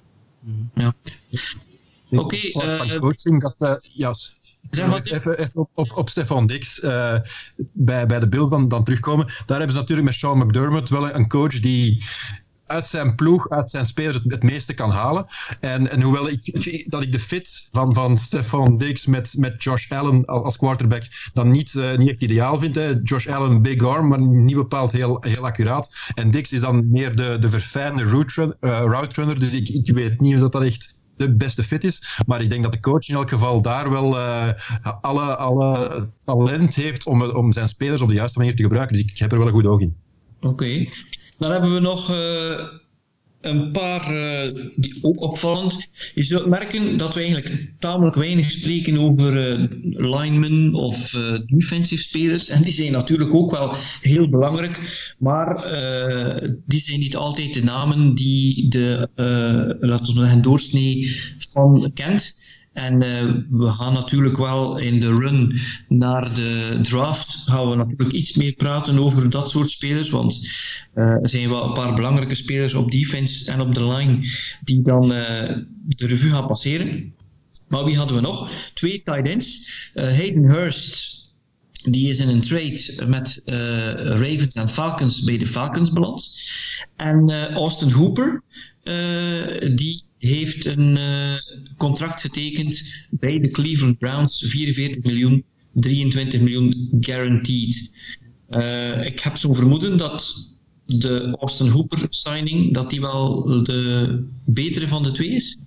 Mhm. 0.41 0.55
ja. 0.75 0.95
Oké. 2.11 2.37
Okay, 2.53 2.87
uh, 2.87 2.99
coaching 2.99 3.41
dat, 3.41 3.55
uh, 3.59 3.75
ja, 3.81 4.15
even, 4.71 5.39
even 5.39 5.61
op, 5.61 5.71
op, 5.75 5.97
op, 5.97 6.09
Stefan 6.11 6.47
Dix 6.47 6.83
uh, 6.83 7.17
bij, 7.73 8.07
bij 8.07 8.21
de 8.21 8.29
Bills 8.29 8.51
dan, 8.51 8.69
dan 8.69 8.85
terugkomen. 8.85 9.27
Daar 9.27 9.59
hebben 9.59 9.75
ze 9.75 9.81
natuurlijk 9.81 10.09
met 10.09 10.17
Sean 10.17 10.39
McDermott 10.39 10.89
wel 10.89 11.15
een 11.15 11.29
coach 11.29 11.61
die 11.61 12.05
uit 12.71 12.87
zijn 12.87 13.15
ploeg, 13.15 13.49
uit 13.49 13.71
zijn 13.71 13.87
spelers 13.87 14.17
het, 14.17 14.33
het 14.33 14.43
meeste 14.43 14.75
kan 14.75 14.91
halen. 14.91 15.27
En, 15.61 15.91
en 15.91 16.03
hoewel 16.03 16.29
ik, 16.29 16.87
dat 16.91 17.03
ik 17.03 17.13
de 17.13 17.19
fit 17.19 17.69
van, 17.73 17.95
van 17.95 18.19
Stefan 18.19 18.77
Diggs 18.77 19.07
met, 19.07 19.35
met 19.39 19.63
Josh 19.63 19.93
Allen 19.93 20.25
als 20.25 20.57
quarterback 20.57 21.03
dan 21.33 21.51
niet, 21.51 21.75
uh, 21.75 21.97
niet 21.97 22.09
echt 22.09 22.23
ideaal 22.23 22.59
vind. 22.59 22.75
Hè. 22.75 22.95
Josh 23.03 23.27
Allen, 23.27 23.63
big 23.63 23.85
arm, 23.85 24.09
maar 24.09 24.21
niet 24.21 24.55
bepaald 24.55 24.93
heel, 24.93 25.17
heel 25.21 25.45
accuraat. 25.45 26.11
En 26.15 26.31
Diggs 26.31 26.53
is 26.53 26.61
dan 26.61 26.91
meer 26.91 27.17
de, 27.17 27.37
de 27.41 27.49
verfijnde 27.49 28.05
route, 28.05 28.41
run, 28.41 28.55
uh, 28.61 28.81
route 28.81 29.21
runner, 29.21 29.41
dus 29.41 29.53
ik, 29.53 29.69
ik 29.69 29.95
weet 29.95 30.21
niet 30.21 30.35
of 30.35 30.41
dat, 30.41 30.53
dat 30.53 30.63
echt 30.63 31.00
de 31.21 31.35
beste 31.37 31.63
fit 31.65 31.85
is. 31.85 32.19
Maar 32.27 32.43
ik 32.43 32.51
denk 32.51 32.63
dat 32.63 32.73
de 32.73 32.81
coach 32.81 33.09
in 33.09 33.15
elk 33.15 33.29
geval 33.29 33.63
daar 33.63 33.91
wel 33.91 34.19
uh, 34.19 34.49
alle, 35.01 35.37
alle 35.37 36.07
talent 36.25 36.75
heeft 36.75 37.07
om, 37.07 37.23
om 37.23 37.53
zijn 37.53 37.69
spelers 37.69 38.01
op 38.01 38.09
de 38.09 38.15
juiste 38.15 38.39
manier 38.39 38.57
te 38.57 38.63
gebruiken. 38.63 38.97
Dus 38.97 39.07
ik, 39.07 39.19
heb 39.19 39.33
er 39.33 39.39
wel 39.39 39.47
een 39.47 39.53
goed 39.53 39.67
oog 39.67 39.81
in. 39.81 39.97
Oké. 40.41 40.89
Dan 41.39 41.51
hebben 41.51 41.75
we 41.75 41.81
nog 41.81 42.11
uh, 42.11 42.17
een 43.41 43.71
paar 43.71 44.15
uh, 44.15 44.65
die 44.77 44.99
ook 45.03 45.21
opvallend. 45.21 45.89
Je 46.15 46.23
zult 46.23 46.47
merken 46.47 46.97
dat 46.97 47.15
we 47.15 47.21
eigenlijk 47.21 47.73
tamelijk 47.79 48.17
weinig 48.17 48.51
spreken 48.51 48.99
over 48.99 49.59
uh, 49.59 49.67
linemen 49.83 50.75
of 50.75 51.13
uh, 51.13 51.39
defensive 51.47 52.03
spelers. 52.03 52.49
En 52.49 52.63
die 52.63 52.73
zijn 52.73 52.93
natuurlijk 52.93 53.35
ook 53.35 53.51
wel 53.51 53.75
heel 54.01 54.29
belangrijk. 54.29 55.15
Maar 55.19 55.49
die 56.67 56.81
zijn 56.81 56.99
niet 56.99 57.17
altijd 57.17 57.55
de 57.55 57.63
namen 57.63 58.15
die 58.15 58.69
de, 58.69 59.09
laten 59.81 60.15
we 60.15 60.21
zeggen, 60.21 60.43
doorsnee 60.43 61.21
van 61.39 61.91
kent. 61.95 62.49
En 62.81 63.03
uh, 63.03 63.35
we 63.51 63.73
gaan 63.73 63.93
natuurlijk 63.93 64.37
wel 64.37 64.79
in 64.79 65.01
de 65.01 65.07
run 65.07 65.61
naar 65.89 66.35
de 66.35 66.79
draft 66.83 67.43
gaan 67.47 67.71
we 67.71 67.77
natuurlijk 67.77 68.13
iets 68.13 68.35
meer 68.35 68.53
praten 68.53 68.99
over 68.99 69.31
dat 69.31 69.51
soort 69.51 69.71
spelers, 69.71 70.11
want 70.11 70.49
uh, 70.95 71.05
er 71.05 71.29
zijn 71.29 71.49
wel 71.49 71.65
een 71.65 71.73
paar 71.73 71.95
belangrijke 71.95 72.35
spelers 72.35 72.75
op 72.75 72.91
defense 72.91 73.51
en 73.51 73.61
op 73.61 73.75
de 73.75 73.87
line 73.87 74.19
die 74.65 74.83
dan 74.83 75.13
uh, 75.13 75.19
de 75.87 76.07
revue 76.07 76.31
gaan 76.31 76.47
passeren. 76.47 77.15
Maar 77.69 77.85
wie 77.85 77.97
hadden 77.97 78.17
we 78.17 78.23
nog? 78.23 78.51
Twee 78.75 79.03
tight 79.03 79.29
ends. 79.29 79.73
Hayden 79.95 80.45
Hurst, 80.45 81.29
die 81.83 82.09
is 82.09 82.19
in 82.19 82.29
een 82.29 82.41
trade 82.41 83.07
met 83.07 83.43
Ravens 84.05 84.55
en 84.55 84.69
Falcons 84.69 85.23
bij 85.23 85.39
de 85.39 85.47
Falcons 85.47 85.93
beland. 85.93 86.31
En 86.97 87.53
Austin 87.55 87.91
Hooper, 87.91 88.43
die 89.75 90.03
heeft 90.21 90.67
een 90.67 90.97
uh, 90.97 91.35
contract 91.77 92.21
getekend 92.21 92.83
bij 93.11 93.39
de 93.39 93.51
Cleveland 93.51 93.99
Browns, 93.99 94.45
44 94.49 95.03
miljoen, 95.03 95.45
23 95.73 96.41
miljoen 96.41 96.97
guaranteed. 97.01 97.93
Uh, 98.51 99.05
ik 99.05 99.21
heb 99.21 99.37
zo'n 99.37 99.55
vermoeden 99.55 99.97
dat 99.97 100.49
de 100.87 101.37
Austin 101.39 101.69
Hooper 101.69 102.07
signing, 102.09 102.75
dat 102.75 102.91
die 102.91 103.01
wel 103.01 103.45
de 103.63 104.25
betere 104.47 104.89
van 104.89 105.03
de 105.03 105.11
twee 105.11 105.31
is. 105.31 105.59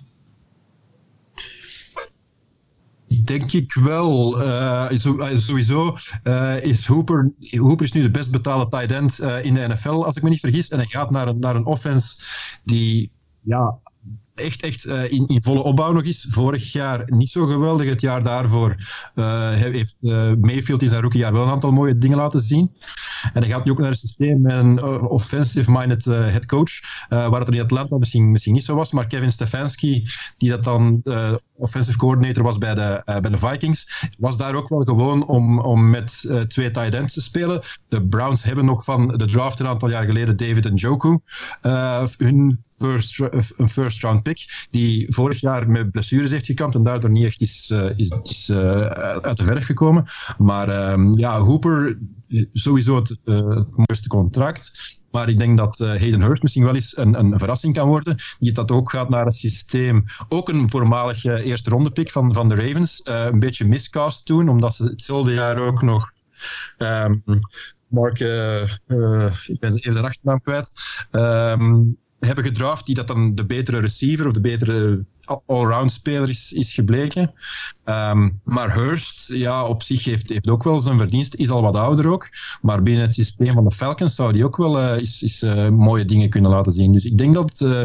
Denk 3.24 3.52
ik 3.52 3.74
wel. 3.74 4.42
Uh, 4.42 4.90
sowieso 5.36 5.98
is 6.62 6.86
Hooper, 6.86 7.34
Hooper 7.40 7.86
is 7.86 7.92
nu 7.92 8.02
de 8.02 8.12
best 8.12 8.32
betaalde 8.32 8.68
tight 8.70 8.92
end 8.92 9.20
in 9.46 9.54
de 9.54 9.68
NFL, 9.68 9.90
als 9.90 10.16
ik 10.16 10.24
me 10.24 10.30
niet 10.30 10.40
vergis. 10.40 10.70
En 10.70 10.78
hij 10.78 10.88
gaat 10.88 11.12
naar 11.12 11.28
een, 11.28 11.40
naar 11.40 11.56
een 11.56 11.66
offense 11.66 12.18
die 12.64 13.12
ja, 13.44 13.80
echt, 14.36 14.64
echt 14.64 14.86
uh, 14.86 15.12
in, 15.12 15.28
in 15.28 15.44
volle 15.44 15.64
opbouw 15.64 15.92
nog 15.92 16.04
is. 16.04 16.28
Vorig 16.30 16.72
jaar 16.72 17.04
niet 17.06 17.30
zo 17.30 17.46
geweldig. 17.46 17.88
Het 17.88 18.02
jaar 18.02 18.24
daarvoor 18.24 18.76
uh, 19.16 19.50
heeft 19.52 19.96
uh, 20.02 20.32
Mayfield 20.42 20.82
in 20.82 20.90
zijn 20.90 21.02
rookiejaar 21.02 21.34
wel 21.34 21.44
een 21.44 21.50
aantal 21.50 21.72
mooie 21.72 21.98
dingen 21.98 22.18
laten 22.18 22.42
zien. 22.42 22.72
En 23.34 23.42
hij 23.42 23.50
gaat 23.50 23.66
nu 23.66 23.72
ook 23.72 23.80
naar 23.80 23.90
een 23.90 23.96
systeem 23.96 24.42
met 24.42 24.54
een 24.54 24.84
offensive-minded 25.10 26.06
head 26.06 26.46
coach, 26.46 26.72
waar 27.10 27.40
het 27.40 27.48
er 27.48 27.54
in 27.54 27.62
Atlanta 27.62 27.98
misschien, 27.98 28.32
misschien 28.32 28.54
niet 28.54 28.64
zo 28.64 28.76
was. 28.76 28.92
Maar 28.92 29.08
Kevin 29.08 29.32
Stefanski, 29.32 30.08
die 30.38 30.50
dat 30.50 30.64
dan 30.64 31.02
offensive 31.56 31.98
coordinator 31.98 32.44
was 32.44 32.58
bij 32.58 32.76
de, 32.76 33.02
bij 33.06 33.32
de 33.32 33.38
Vikings, 33.38 34.08
was 34.20 34.38
daar 34.38 34.56
ook 34.56 34.70
wel 34.70 34.82
gewoon 34.82 35.28
om, 35.28 35.60
om 35.60 35.90
met 35.90 36.34
twee 36.48 36.72
tight 36.72 36.96
ends 36.96 37.14
te 37.14 37.22
spelen. 37.22 37.62
De 37.88 38.08
Browns 38.08 38.44
hebben 38.44 38.66
nog 38.66 38.84
van 38.84 39.08
de 39.08 39.26
draft 39.26 39.60
een 39.60 39.68
aantal 39.68 39.90
jaar 39.90 40.06
geleden 40.06 40.38
David 40.38 40.72
Njoku 40.74 41.20
hun 42.18 42.60
first, 42.78 43.20
een 43.58 43.70
first 43.70 44.02
round 44.02 44.24
pick, 44.24 44.68
die 44.72 45.06
vorig 45.14 45.40
jaar 45.40 45.70
met 45.70 45.92
blessures 45.92 46.32
heeft 46.32 46.46
gekampt 46.46 46.76
en 46.76 46.84
daardoor 46.84 47.10
niet 47.10 47.26
echt 47.26 47.42
is, 47.42 47.74
is, 47.96 48.14
is 48.24 48.52
uit 49.22 49.38
de 49.38 49.44
verf 49.44 49.66
gekomen. 49.66 50.04
Maar 50.38 50.92
um, 50.92 51.18
ja, 51.18 51.40
Hooper, 51.40 51.98
sowieso 52.54 52.96
het, 52.96 53.18
uh, 53.26 53.50
het, 53.50 53.68
mooiste 53.76 54.08
contract. 54.08 54.72
Maar 55.12 55.30
ik 55.30 55.38
denk 55.38 55.58
dat 55.58 55.78
Hayden 55.78 56.22
Hurst 56.22 56.42
misschien 56.42 56.64
wel 56.64 56.76
eens 56.76 56.98
een, 56.98 57.20
een 57.20 57.40
verrassing 57.40 57.74
kan 57.74 57.88
worden. 57.88 58.16
Die 58.40 58.52
dat 58.52 58.72
ook 58.72 58.90
gaat 58.90 59.10
naar 59.10 59.26
het 59.26 59.34
systeem. 59.34 60.04
Ook 60.30 60.50
een 60.50 60.70
voormalige 60.70 61.44
eerste 61.44 61.70
ronde 61.70 61.92
pick 61.92 62.12
van, 62.12 62.34
van 62.34 62.50
de 62.50 62.56
Ravens. 62.56 63.02
een 63.04 63.40
beetje 63.40 63.68
miscast 63.68 64.26
toen, 64.26 64.50
omdat 64.50 64.76
ze 64.76 64.84
hetzelfde 64.84 65.34
jaar 65.34 65.58
ook 65.58 65.82
nog. 65.82 66.12
Um, 66.78 67.24
Mark, 67.88 68.20
ik 68.20 69.60
ben 69.60 69.74
even 69.74 69.94
zijn 69.94 70.06
achternaam 70.06 70.40
kwijt. 70.40 70.74
Um, 71.12 71.98
hebben 72.26 72.44
gedraft 72.44 72.86
die 72.86 72.96
dat 72.96 73.08
dan 73.08 73.36
de 73.36 73.46
betere 73.46 73.80
receiver 73.80 74.28
of 74.28 74.34
de 74.34 74.42
betere 74.42 75.06
allround 75.46 75.92
speler 75.92 76.30
is, 76.30 76.54
is 76.54 76.74
gebleken. 76.74 77.34
Um, 77.86 78.40
maar 78.44 78.74
Hurst, 78.74 79.34
ja, 79.34 79.66
op 79.66 79.84
zich 79.84 80.04
heeft, 80.04 80.30
heeft 80.30 80.50
ook 80.50 80.64
wel 80.64 80.80
zijn 80.80 80.98
verdienst, 80.98 81.36
is 81.36 81.50
al 81.50 81.62
wat 81.62 81.76
ouder 81.76 82.08
ook. 82.08 82.30
Maar 82.62 82.82
binnen 82.82 83.04
het 83.06 83.14
systeem 83.14 83.52
van 83.52 83.64
de 83.64 83.72
Falcons 83.72 84.16
zou 84.16 84.34
die 84.34 84.46
ook 84.46 84.58
wel 84.58 84.82
uh, 84.82 85.02
is, 85.02 85.24
is, 85.24 85.44
uh, 85.44 85.70
mooie 85.70 86.06
dingen 86.06 86.30
kunnen 86.30 86.52
laten 86.52 86.72
zien. 86.72 86.94
Dus 86.94 87.06
ik 87.06 87.18
denk 87.18 87.34
dat 87.34 87.60
uh, 87.62 87.82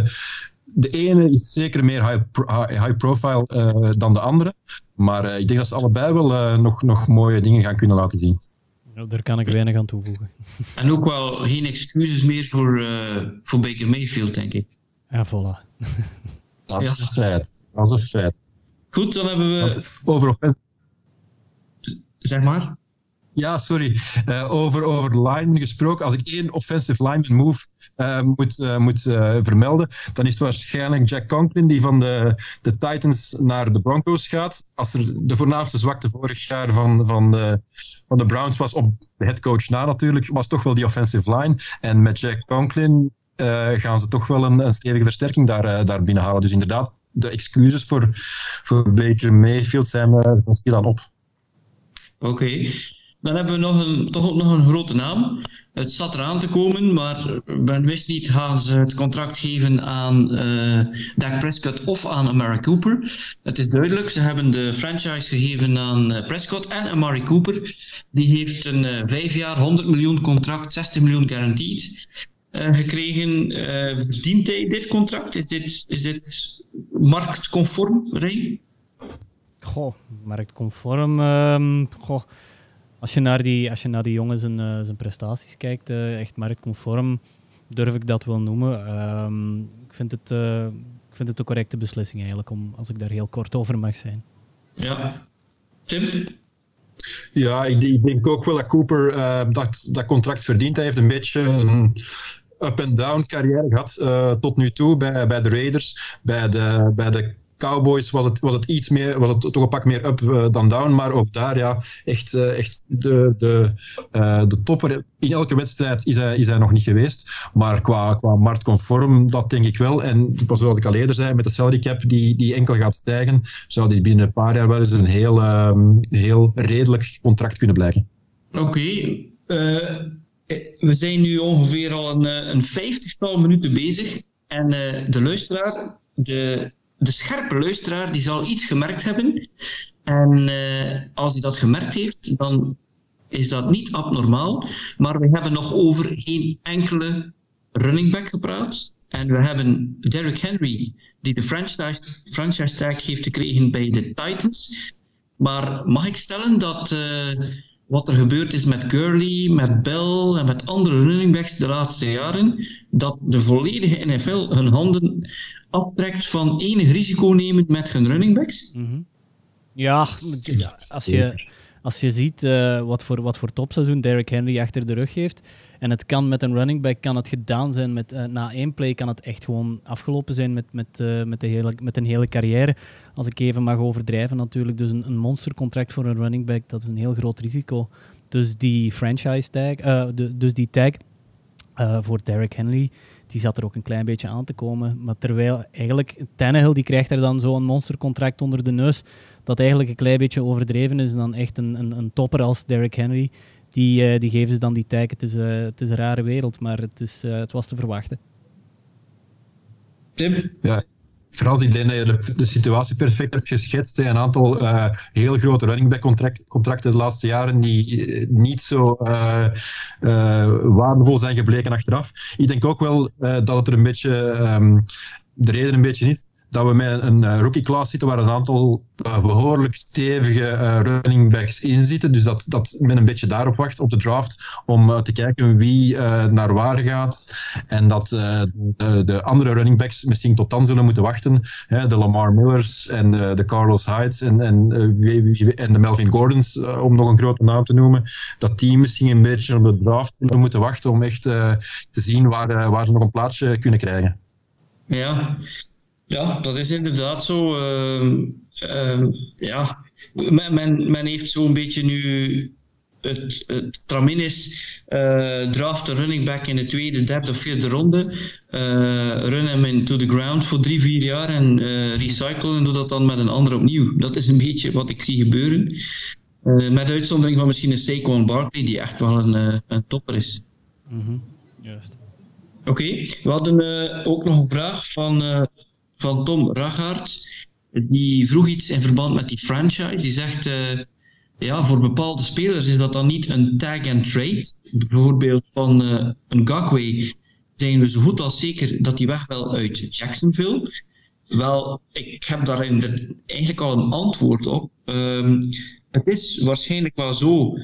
de 0.65 0.89
ene 0.89 1.31
is 1.31 1.53
zeker 1.53 1.85
meer 1.85 2.09
high, 2.09 2.23
high 2.69 2.97
profile 2.97 3.95
dan 3.97 4.13
de 4.13 4.21
andere. 4.21 4.55
Maar 4.95 5.41
ik 5.41 5.49
denk 5.49 5.61
dat 5.61 5.69
ze 5.69 5.75
allebei 5.75 6.13
wel 6.13 6.59
nog, 6.59 6.83
nog 6.83 7.07
mooie 7.07 7.41
dingen 7.41 7.63
gaan 7.63 7.77
kunnen 7.77 7.97
laten 7.97 8.19
zien. 8.19 8.39
Daar 9.07 9.23
kan 9.23 9.41
ik 9.41 9.47
weinig 9.47 9.77
aan 9.77 9.87
toevoegen. 9.87 10.31
En 10.77 10.91
ook 10.91 11.05
wel 11.05 11.37
geen 11.37 11.67
excuses 11.67 12.23
meer 12.23 12.47
voor, 12.47 12.79
uh, 12.79 13.29
voor 13.43 13.61
Baker 13.61 13.89
Mayfield, 13.89 14.35
denk 14.35 14.55
ik. 14.55 14.67
Ja, 15.11 15.27
voilà. 15.27 15.67
Dat 16.67 16.83
is 16.83 16.99
een 16.99 17.07
feit. 17.07 17.63
Dat 17.75 17.87
is 17.87 17.91
een 17.91 18.21
feit. 18.21 18.35
Goed, 18.91 19.15
dan 19.15 19.27
hebben 19.27 19.55
we... 19.55 19.61
Want 19.61 20.01
over. 20.05 20.55
Zeg 22.19 22.43
maar. 22.43 22.77
Ja, 23.39 23.59
sorry. 23.59 23.97
Uh, 24.27 24.51
over, 24.53 24.83
over 24.83 25.29
linemen 25.29 25.59
gesproken. 25.59 26.05
Als 26.05 26.15
ik 26.15 26.27
één 26.27 26.53
offensive 26.53 27.03
lineman 27.03 27.37
move 27.37 27.67
uh, 27.97 28.21
moet, 28.21 28.59
uh, 28.59 28.77
moet 28.77 29.01
vermelden, 29.43 29.89
dan 30.13 30.25
is 30.25 30.31
het 30.31 30.41
waarschijnlijk 30.41 31.09
Jack 31.09 31.29
Conklin 31.29 31.67
die 31.67 31.81
van 31.81 31.99
de, 31.99 32.43
de 32.63 32.79
Titans 32.79 33.37
naar 33.41 33.73
de 33.73 33.81
Broncos 33.81 34.29
gaat. 34.29 34.65
Als 34.75 34.95
er 34.95 35.27
de 35.27 35.37
voornaamste 35.37 35.79
zwakte 35.79 36.11
vorig 36.11 36.49
jaar 36.49 36.73
van, 36.73 37.07
van, 37.07 37.31
de, 37.31 37.61
van 38.09 38.19
de 38.19 38.27
Browns 38.27 38.57
was 38.57 38.75
op 38.75 39.01
de 39.01 39.25
headcoach 39.25 39.69
na 39.69 39.85
natuurlijk, 39.85 40.29
was 40.33 40.47
toch 40.47 40.63
wel 40.63 40.75
die 40.75 40.85
offensive 40.85 41.37
line. 41.37 41.57
En 41.81 42.03
met 42.03 42.21
Jack 42.21 42.47
Conklin 42.47 43.13
gaan 43.77 44.01
ze 44.01 44.09
toch 44.09 44.27
wel 44.27 44.45
een, 44.45 44.75
stevige 44.75 45.05
versterking 45.05 45.47
daar, 45.47 45.85
daar 45.85 46.03
binnenhalen. 46.03 46.41
Dus 46.41 46.53
inderdaad, 46.53 46.95
de 47.11 47.29
excuses 47.29 47.85
voor, 47.85 48.09
voor 48.63 48.93
Baker 48.93 49.33
Mayfield 49.33 49.89
zijn, 49.89 50.23
zijn 50.23 50.55
stilaan 50.55 50.85
op. 50.85 51.11
Oké. 52.19 52.71
Dan 53.29 53.37
hebben 53.37 53.55
we 53.55 53.61
nog 53.61 53.87
een, 53.87 54.11
toch 54.11 54.31
ook 54.31 54.37
nog 54.37 54.53
een 54.53 54.65
grote 54.65 54.95
naam. 54.95 55.41
Het 55.75 55.93
zat 55.93 56.15
eraan 56.15 56.41
te 56.41 56.49
komen, 56.49 56.93
maar 56.93 57.41
men 57.47 57.85
wist 57.85 58.09
niet, 58.09 58.31
gaan 58.31 58.61
ze 58.61 58.73
het 58.73 58.95
contract 58.95 59.39
geven 59.39 59.83
aan 59.83 60.41
uh, 60.41 60.87
Dak 61.17 61.39
Prescott 61.39 61.85
of 61.85 62.07
aan 62.07 62.29
Amari 62.29 62.61
Cooper? 62.61 63.21
Het 63.43 63.59
is 63.59 63.69
duidelijk, 63.69 64.11
ze 64.11 64.21
hebben 64.21 64.51
de 64.51 64.75
franchise 64.75 65.29
gegeven 65.29 65.79
aan 65.79 66.13
uh, 66.13 66.27
Prescott 66.27 66.67
en 66.67 66.91
Amari 66.91 67.23
Cooper. 67.23 67.75
Die 68.11 68.37
heeft 68.37 68.67
een 68.67 68.85
uh, 68.85 69.01
vijf 69.05 69.35
jaar 69.35 69.59
100 69.59 69.89
miljoen 69.89 70.21
contract, 70.21 70.73
60 70.73 71.03
miljoen 71.03 71.29
guaranteed 71.29 72.09
gekregen. 72.51 73.53
verdient 74.07 74.47
hij 74.47 74.65
dit 74.65 74.87
contract? 74.87 75.35
Is 75.35 75.47
dit, 75.47 75.85
is 75.89 76.03
dit 76.03 76.57
marktconform, 76.91 78.09
Ray? 78.11 78.61
Goh, 79.61 79.95
marktconform. 80.25 81.21
Uh, 81.21 81.85
goh 81.99 82.23
als 82.99 83.15
je 83.15 83.21
naar 83.21 83.43
die, 83.43 83.71
als 83.71 83.83
je 83.83 83.89
naar 83.89 84.03
die 84.03 84.13
jongen 84.13 84.39
zijn, 84.39 84.59
uh, 84.61 84.81
zijn 84.81 84.97
prestaties 84.97 85.57
kijkt, 85.57 85.91
uh, 85.91 86.21
echt 86.21 86.37
marktconform, 86.37 87.21
durf 87.69 87.95
ik 87.95 88.07
dat 88.07 88.25
wel 88.25 88.41
noemen. 88.41 88.99
Um, 88.99 89.59
ik, 89.61 89.93
vind 89.93 90.11
het, 90.11 90.31
uh, 90.31 90.65
ik 91.09 91.15
vind 91.15 91.29
het 91.29 91.37
de 91.37 91.45
correcte 91.45 91.77
beslissing 91.77 92.19
eigenlijk, 92.19 92.51
om, 92.51 92.75
als 92.77 92.91
ik 92.91 92.99
daar 92.99 93.11
heel 93.11 93.27
kort 93.27 93.55
over 93.55 93.79
mag 93.79 93.97
zijn. 93.97 94.25
Ja. 94.75 95.27
Tim? 95.85 96.27
Ja, 97.33 97.65
ik, 97.65 97.83
ik 97.83 98.03
denk 98.03 98.27
ook 98.27 98.45
wel 98.45 98.55
dat 98.55 98.67
Cooper 98.67 99.13
dat, 99.51 99.89
dat 99.93 100.07
contract 100.07 100.45
verdient. 100.45 100.77
Hij 100.77 100.85
heeft 100.85 100.97
een 100.97 101.09
beetje 101.09 101.41
een 101.41 101.97
up-and-down 102.59 103.23
carrière 103.27 103.67
gehad 103.69 103.95
tot 104.41 104.57
nu 104.57 104.71
toe 104.71 104.97
bij, 104.97 105.27
bij 105.27 105.41
de 105.41 105.49
Raiders, 105.49 106.19
bij 106.23 106.49
de, 106.49 106.93
bij 106.95 107.11
de 107.11 107.35
Cowboys 107.59 108.11
was 108.11 108.25
het, 108.25 108.39
was 108.41 108.53
het 108.53 108.65
iets 108.65 108.89
meer, 108.89 109.19
was 109.19 109.29
het 109.29 109.53
toch 109.53 109.63
een 109.63 109.69
pak 109.69 109.85
meer 109.85 110.07
up 110.07 110.21
uh, 110.21 110.47
dan 110.51 110.69
down. 110.69 110.95
Maar 110.95 111.13
ook 111.13 111.33
daar, 111.33 111.57
ja, 111.57 111.83
echt, 112.05 112.35
uh, 112.35 112.59
echt 112.59 112.85
de, 112.87 113.35
de, 113.37 113.73
uh, 114.13 114.43
de 114.47 114.63
topper. 114.63 115.05
In 115.19 115.33
elke 115.33 115.57
wedstrijd 115.57 116.07
is 116.07 116.15
hij, 116.15 116.37
is 116.37 116.47
hij 116.47 116.59
nog 116.59 116.73
niet 116.73 116.83
geweest. 116.83 117.49
Maar 117.55 117.81
qua, 117.81 118.15
qua 118.15 118.37
marktconform, 118.37 119.31
dat 119.31 119.51
denk 119.51 119.65
ik 119.65 119.77
wel. 119.77 120.03
En 120.03 120.35
zoals 120.55 120.77
ik 120.77 120.85
al 120.85 120.95
eerder 120.95 121.15
zei, 121.15 121.35
met 121.35 121.45
de 121.45 121.51
salary 121.51 121.79
cap 121.79 122.01
die, 122.09 122.37
die 122.37 122.55
enkel 122.55 122.75
gaat 122.75 122.95
stijgen, 122.95 123.41
zou 123.67 123.89
die 123.89 124.01
binnen 124.01 124.27
een 124.27 124.33
paar 124.33 124.55
jaar 124.55 124.69
wel 124.69 124.79
eens 124.79 124.91
een 124.91 125.05
heel, 125.05 125.45
um, 125.45 126.01
heel 126.11 126.53
redelijk 126.55 127.19
contract 127.23 127.57
kunnen 127.57 127.77
blijken. 127.77 128.09
Oké. 128.53 129.17
We 130.79 130.95
zijn 130.95 131.21
nu 131.21 131.39
ongeveer 131.39 131.93
al 131.93 132.11
een, 132.11 132.25
een 132.51 132.63
vijftigtal 132.63 133.39
minuten 133.39 133.73
bezig. 133.73 134.23
En 134.47 134.71
de 135.11 135.23
luisteraar, 135.23 135.99
de 136.15 136.73
de 136.99 137.13
scherpe 137.13 137.59
luisteraar 137.59 138.13
die 138.13 138.21
zal 138.21 138.47
iets 138.47 138.65
gemerkt 138.65 139.03
hebben. 139.03 139.49
En 140.05 140.49
uh, 140.49 141.01
als 141.15 141.33
hij 141.33 141.41
dat 141.41 141.57
gemerkt 141.57 141.95
heeft, 141.95 142.37
dan 142.37 142.77
is 143.29 143.49
dat 143.49 143.71
niet 143.71 143.93
abnormaal. 143.93 144.69
Maar 144.97 145.21
we 145.21 145.29
hebben 145.29 145.53
nog 145.53 145.73
over 145.73 146.13
geen 146.15 146.59
enkele 146.63 147.33
running 147.73 148.11
back 148.11 148.29
gepraat. 148.29 148.97
En 149.09 149.27
we 149.27 149.39
hebben 149.39 149.97
Derrick 150.01 150.39
Henry, 150.39 150.95
die 151.21 151.35
de 151.35 151.43
franchise, 151.43 152.03
franchise 152.25 152.77
tag 152.77 153.07
heeft 153.07 153.25
gekregen 153.25 153.71
bij 153.71 153.89
de 153.89 154.13
Titans. 154.13 154.93
Maar 155.37 155.89
mag 155.89 156.07
ik 156.07 156.17
stellen 156.17 156.59
dat 156.59 156.93
uh, 156.93 157.31
wat 157.89 158.09
er 158.09 158.15
gebeurd 158.15 158.55
is 158.55 158.65
met 158.65 158.85
Gurley, 158.89 159.49
met 159.49 159.83
Bell 159.83 160.35
en 160.39 160.47
met 160.47 160.67
andere 160.67 161.03
running 161.03 161.33
backs 161.33 161.57
de 161.57 161.67
laatste 161.67 162.11
jaren, 162.11 162.67
dat 162.91 163.25
de 163.27 163.41
volledige 163.41 164.05
NFL 164.05 164.55
hun 164.55 164.67
handen 164.67 165.29
aftrekt 165.71 166.27
van 166.27 166.61
enig 166.61 166.93
risico 166.93 167.29
nemen 167.29 167.65
met 167.69 167.93
hun 167.93 168.07
running 168.07 168.35
backs? 168.35 168.71
Mm 168.73 168.87
-hmm. 168.87 169.07
Ja, 169.73 170.09
als 170.89 171.05
je, 171.05 171.47
als 171.83 172.01
je 172.01 172.11
ziet 172.11 172.43
uh, 172.43 172.83
wat, 172.83 173.05
voor, 173.05 173.23
wat 173.23 173.39
voor 173.39 173.53
topseizoen 173.53 174.01
Derrick 174.01 174.29
Henry 174.29 174.61
achter 174.61 174.87
de 174.87 174.93
rug 174.93 175.15
heeft, 175.15 175.49
en 175.79 175.91
het 175.91 176.07
kan 176.07 176.29
met 176.29 176.43
een 176.43 176.55
running 176.55 176.83
back 176.83 177.01
kan 177.01 177.17
het 177.17 177.29
gedaan 177.29 177.73
zijn. 177.73 177.93
Met, 177.93 178.13
uh, 178.13 178.25
na 178.25 178.53
één 178.53 178.75
play 178.75 178.95
kan 178.95 179.09
het 179.09 179.21
echt 179.21 179.45
gewoon 179.45 179.81
afgelopen 179.83 180.35
zijn 180.35 180.53
met, 180.53 180.65
met, 180.71 181.01
uh, 181.01 181.23
met, 181.23 181.41
de 181.41 181.47
hele, 181.47 181.75
met 181.83 181.97
een 181.97 182.05
hele 182.05 182.29
carrière. 182.29 182.77
Als 183.15 183.27
ik 183.27 183.39
even 183.39 183.63
mag 183.63 183.79
overdrijven 183.79 184.37
natuurlijk. 184.37 184.79
Dus 184.79 184.91
een, 184.91 185.05
een 185.07 185.19
monstercontract 185.19 185.93
voor 185.93 186.07
een 186.07 186.17
running 186.17 186.47
back, 186.47 186.63
dat 186.67 186.83
is 186.83 186.89
een 186.89 186.97
heel 186.97 187.15
groot 187.15 187.41
risico. 187.41 187.89
Dus 188.29 188.57
die 188.57 188.93
franchise 188.93 189.51
tag, 189.51 189.81
uh, 189.81 190.09
de, 190.15 190.37
dus 190.37 190.55
die 190.55 190.69
tag 190.71 190.91
voor 192.01 192.21
Derrick 192.23 192.53
Henry, 192.53 192.91
die 193.27 193.41
zat 193.41 193.57
er 193.57 193.65
ook 193.65 193.75
een 193.75 193.83
klein 193.83 194.05
beetje 194.05 194.29
aan 194.29 194.45
te 194.45 194.53
komen. 194.53 195.05
Maar 195.05 195.19
terwijl 195.19 195.65
eigenlijk 195.71 196.25
Tannehill, 196.37 196.73
die 196.73 196.83
krijgt 196.83 197.11
er 197.11 197.21
dan 197.21 197.41
zo'n 197.41 197.65
monstercontract 197.65 198.43
onder 198.43 198.63
de 198.63 198.71
neus, 198.71 199.03
dat 199.45 199.59
eigenlijk 199.59 199.89
een 199.89 199.95
klein 199.95 200.19
beetje 200.19 200.43
overdreven 200.43 201.01
is 201.01 201.13
dan 201.13 201.35
echt 201.35 201.59
een, 201.59 201.75
een, 201.75 201.99
een 201.99 202.11
topper 202.13 202.43
als 202.43 202.65
Derrick 202.65 202.95
Henry 202.95 203.31
die, 203.71 204.13
uh, 204.13 204.19
die 204.19 204.31
geven 204.31 204.53
ze 204.53 204.59
dan 204.59 204.75
die 204.75 204.87
tag. 204.87 205.11
Het 205.11 205.23
is, 205.23 205.35
uh, 205.35 205.63
het 205.65 205.81
is 205.81 205.89
een 205.89 205.97
rare 205.97 206.23
wereld, 206.23 206.61
maar 206.61 206.79
het, 206.79 207.01
is, 207.01 207.25
uh, 207.25 207.39
het 207.39 207.53
was 207.53 207.67
te 207.67 207.77
verwachten. 207.77 208.19
Tim? 210.15 210.51
Ja, 210.63 210.85
vooral 211.27 211.59
die 211.59 211.69
dat 211.69 211.83
je 211.83 212.05
de, 212.05 212.35
de, 212.37 212.45
situatie 212.45 212.97
perfect 212.97 213.35
hebt 213.35 213.49
geschetst. 213.49 213.99
Een 213.99 214.19
aantal 214.19 214.63
uh, 214.63 214.89
heel 215.13 215.37
grote 215.37 215.67
running 215.67 215.89
back 215.89 216.01
contract, 216.01 216.45
contracten 216.49 216.91
de 216.91 216.97
laatste 216.97 217.27
jaren 217.27 217.61
die 217.61 218.27
niet 218.31 218.61
zo 218.61 218.97
uh, 219.01 219.47
uh, 220.01 220.75
waardevol 220.77 221.19
zijn 221.19 221.37
gebleken 221.37 221.73
achteraf. 221.73 222.11
Ik 222.37 222.49
denk 222.49 222.65
ook 222.65 222.81
wel 222.81 223.11
dat 223.19 223.49
het 223.49 223.67
er 223.67 223.73
een 223.73 223.83
beetje, 223.83 224.11
um, 224.55 224.83
de 225.35 225.53
reden 225.53 225.75
een 225.75 225.83
beetje 225.83 226.09
is 226.09 226.27
dat 226.51 226.67
we 226.67 226.75
met 226.75 227.03
een 227.03 227.23
uh, 227.23 227.41
rookie 227.41 227.63
class 227.63 227.91
zitten 227.91 228.09
waar 228.09 228.19
een 228.19 228.31
aantal 228.31 228.83
uh, 229.07 229.21
behoorlijk 229.21 229.75
stevige 229.75 230.41
uh, 230.41 230.81
running 230.83 231.31
backs 231.31 231.61
in 231.61 231.85
zitten. 231.85 232.13
Dus 232.13 232.23
dat, 232.23 232.45
dat 232.47 232.77
men 232.79 232.97
een 232.97 233.05
beetje 233.05 233.27
daarop 233.27 233.57
wacht 233.57 233.81
op 233.81 233.91
de 233.91 233.97
draft 233.97 234.61
om 234.67 235.03
te 235.03 235.13
kijken 235.13 235.57
wie 235.57 235.97
naar 236.31 236.55
waar 236.55 236.79
gaat. 236.79 237.35
En 237.67 237.89
dat 237.89 238.09
de, 238.09 239.03
de, 239.05 239.23
andere 239.23 239.53
running 239.53 239.79
backs 239.79 240.05
misschien 240.05 240.35
tot 240.35 240.51
dan 240.51 240.67
zullen 240.67 240.85
moeten 240.85 241.03
wachten. 241.03 241.41
Hè, 241.67 241.87
de 241.87 241.97
Lamar 241.97 242.33
Millers 242.33 242.89
en 242.89 243.11
de, 243.11 243.45
Carlos 243.47 243.87
Hydes 243.87 244.21
en, 244.21 244.41
en, 244.41 244.71
en 245.55 245.73
de 245.73 245.79
Melvin 245.79 246.13
Gordons, 246.13 246.59
om 246.59 246.97
nog 246.97 247.11
een 247.11 247.19
grote 247.19 247.45
naam 247.45 247.65
te 247.65 247.75
noemen. 247.75 248.03
Dat 248.39 248.59
die 248.59 248.79
misschien 248.79 249.11
een 249.11 249.23
beetje 249.23 249.57
op 249.57 249.63
de 249.63 249.77
draft 249.77 250.17
zullen 250.17 250.39
moeten 250.39 250.61
wachten 250.61 250.91
om 250.91 251.03
echt 251.03 251.23
te 251.23 251.61
zien 251.91 252.29
waar, 252.29 252.71
waar 252.71 252.85
ze 252.85 252.93
nog 252.93 253.03
een 253.03 253.11
plaatsje 253.11 253.59
kunnen 253.59 253.81
krijgen. 253.81 254.19
Ja, 254.87 255.37
ja, 256.09 256.41
dat 256.41 256.59
is 256.59 256.71
inderdaad 256.71 257.25
zo. 257.25 257.57
Uh, 257.57 258.23
uh, 258.63 259.07
ja, 259.37 259.79
men, 260.13 260.91
men 260.91 261.07
heeft 261.07 261.31
zo'n 261.31 261.53
beetje 261.53 261.83
nu 261.83 262.53
het, 263.01 263.45
het 263.47 263.77
Straminis 263.77 264.65
uh, 264.89 265.51
draft 265.51 265.87
de 265.87 265.95
running 265.95 266.25
back 266.25 266.47
in 266.47 266.57
de 266.57 266.67
tweede, 266.67 267.03
derde 267.03 267.31
of 267.31 267.37
vierde 267.37 267.69
ronde. 267.69 268.05
Uh, 268.51 268.61
run 269.29 269.47
hem 269.47 269.65
into 269.65 269.97
the 269.97 270.09
ground 270.09 270.45
voor 270.47 270.61
drie, 270.61 270.81
vier 270.81 271.03
jaar 271.03 271.29
en 271.29 271.59
uh, 271.59 271.97
recycle 271.97 272.57
en 272.57 272.65
doe 272.65 272.73
dat 272.73 272.89
dan 272.89 273.07
met 273.07 273.19
een 273.19 273.29
ander 273.29 273.55
opnieuw. 273.55 273.97
Dat 273.97 274.17
is 274.17 274.27
een 274.27 274.39
beetje 274.39 274.73
wat 274.73 274.91
ik 274.91 275.03
zie 275.03 275.17
gebeuren. 275.17 275.75
met 276.73 276.91
uitzondering 276.91 277.39
van 277.39 277.47
misschien 277.47 277.71
een 277.71 277.79
Saquon 277.79 278.27
Barkley, 278.27 278.65
die 278.65 278.81
echt 278.81 278.99
wel 278.99 279.19
een, 279.19 279.63
een 279.67 279.85
topper 279.87 280.15
is. 280.15 280.43
Mm 280.89 281.05
-hmm. 281.05 281.23
Juist. 281.63 281.97
Oké, 282.61 282.71
okay. 282.71 283.17
we 283.23 283.31
hadden 283.31 284.05
ook 284.05 284.25
nog 284.25 284.39
een 284.39 284.47
vraag 284.47 284.93
van 284.93 285.49
van 285.99 286.25
Tom 286.25 286.53
Ragaert. 286.53 287.27
Die 287.73 288.29
vroeg 288.29 288.49
iets 288.49 288.71
in 288.71 288.83
verband 288.83 289.15
met 289.15 289.29
die 289.29 289.39
franchise. 289.39 289.97
Die 289.97 290.11
zegt, 290.11 290.47
uh, 290.47 290.81
ja, 291.39 291.65
voor 291.65 291.81
bepaalde 291.81 292.23
spelers 292.23 292.67
is 292.67 292.79
dat 292.79 292.93
dan 292.93 293.07
niet 293.07 293.29
een 293.29 293.59
tag 293.59 293.87
and 293.87 294.11
trade. 294.11 294.53
Bijvoorbeeld 294.73 295.49
van 295.53 295.83
uh, 295.83 296.11
een 296.29 296.49
Gagway 296.49 297.15
zijn 297.55 297.81
we 297.81 297.89
zo 297.89 298.01
goed 298.01 298.21
als 298.21 298.39
zeker 298.39 298.83
dat 298.83 298.99
hij 298.99 299.07
weg 299.07 299.27
wil 299.27 299.55
uit 299.55 299.97
Jacksonville. 299.97 300.73
Wel, 301.29 301.81
ik 301.93 302.25
heb 302.25 302.45
daar 302.45 302.61
eigenlijk 303.27 303.61
al 303.61 303.79
een 303.79 303.93
antwoord 303.93 304.47
op. 304.47 304.71
Um, 304.85 305.41
het 305.91 306.09
is 306.09 306.39
waarschijnlijk 306.39 306.97
wel 306.97 307.15
zo 307.15 307.59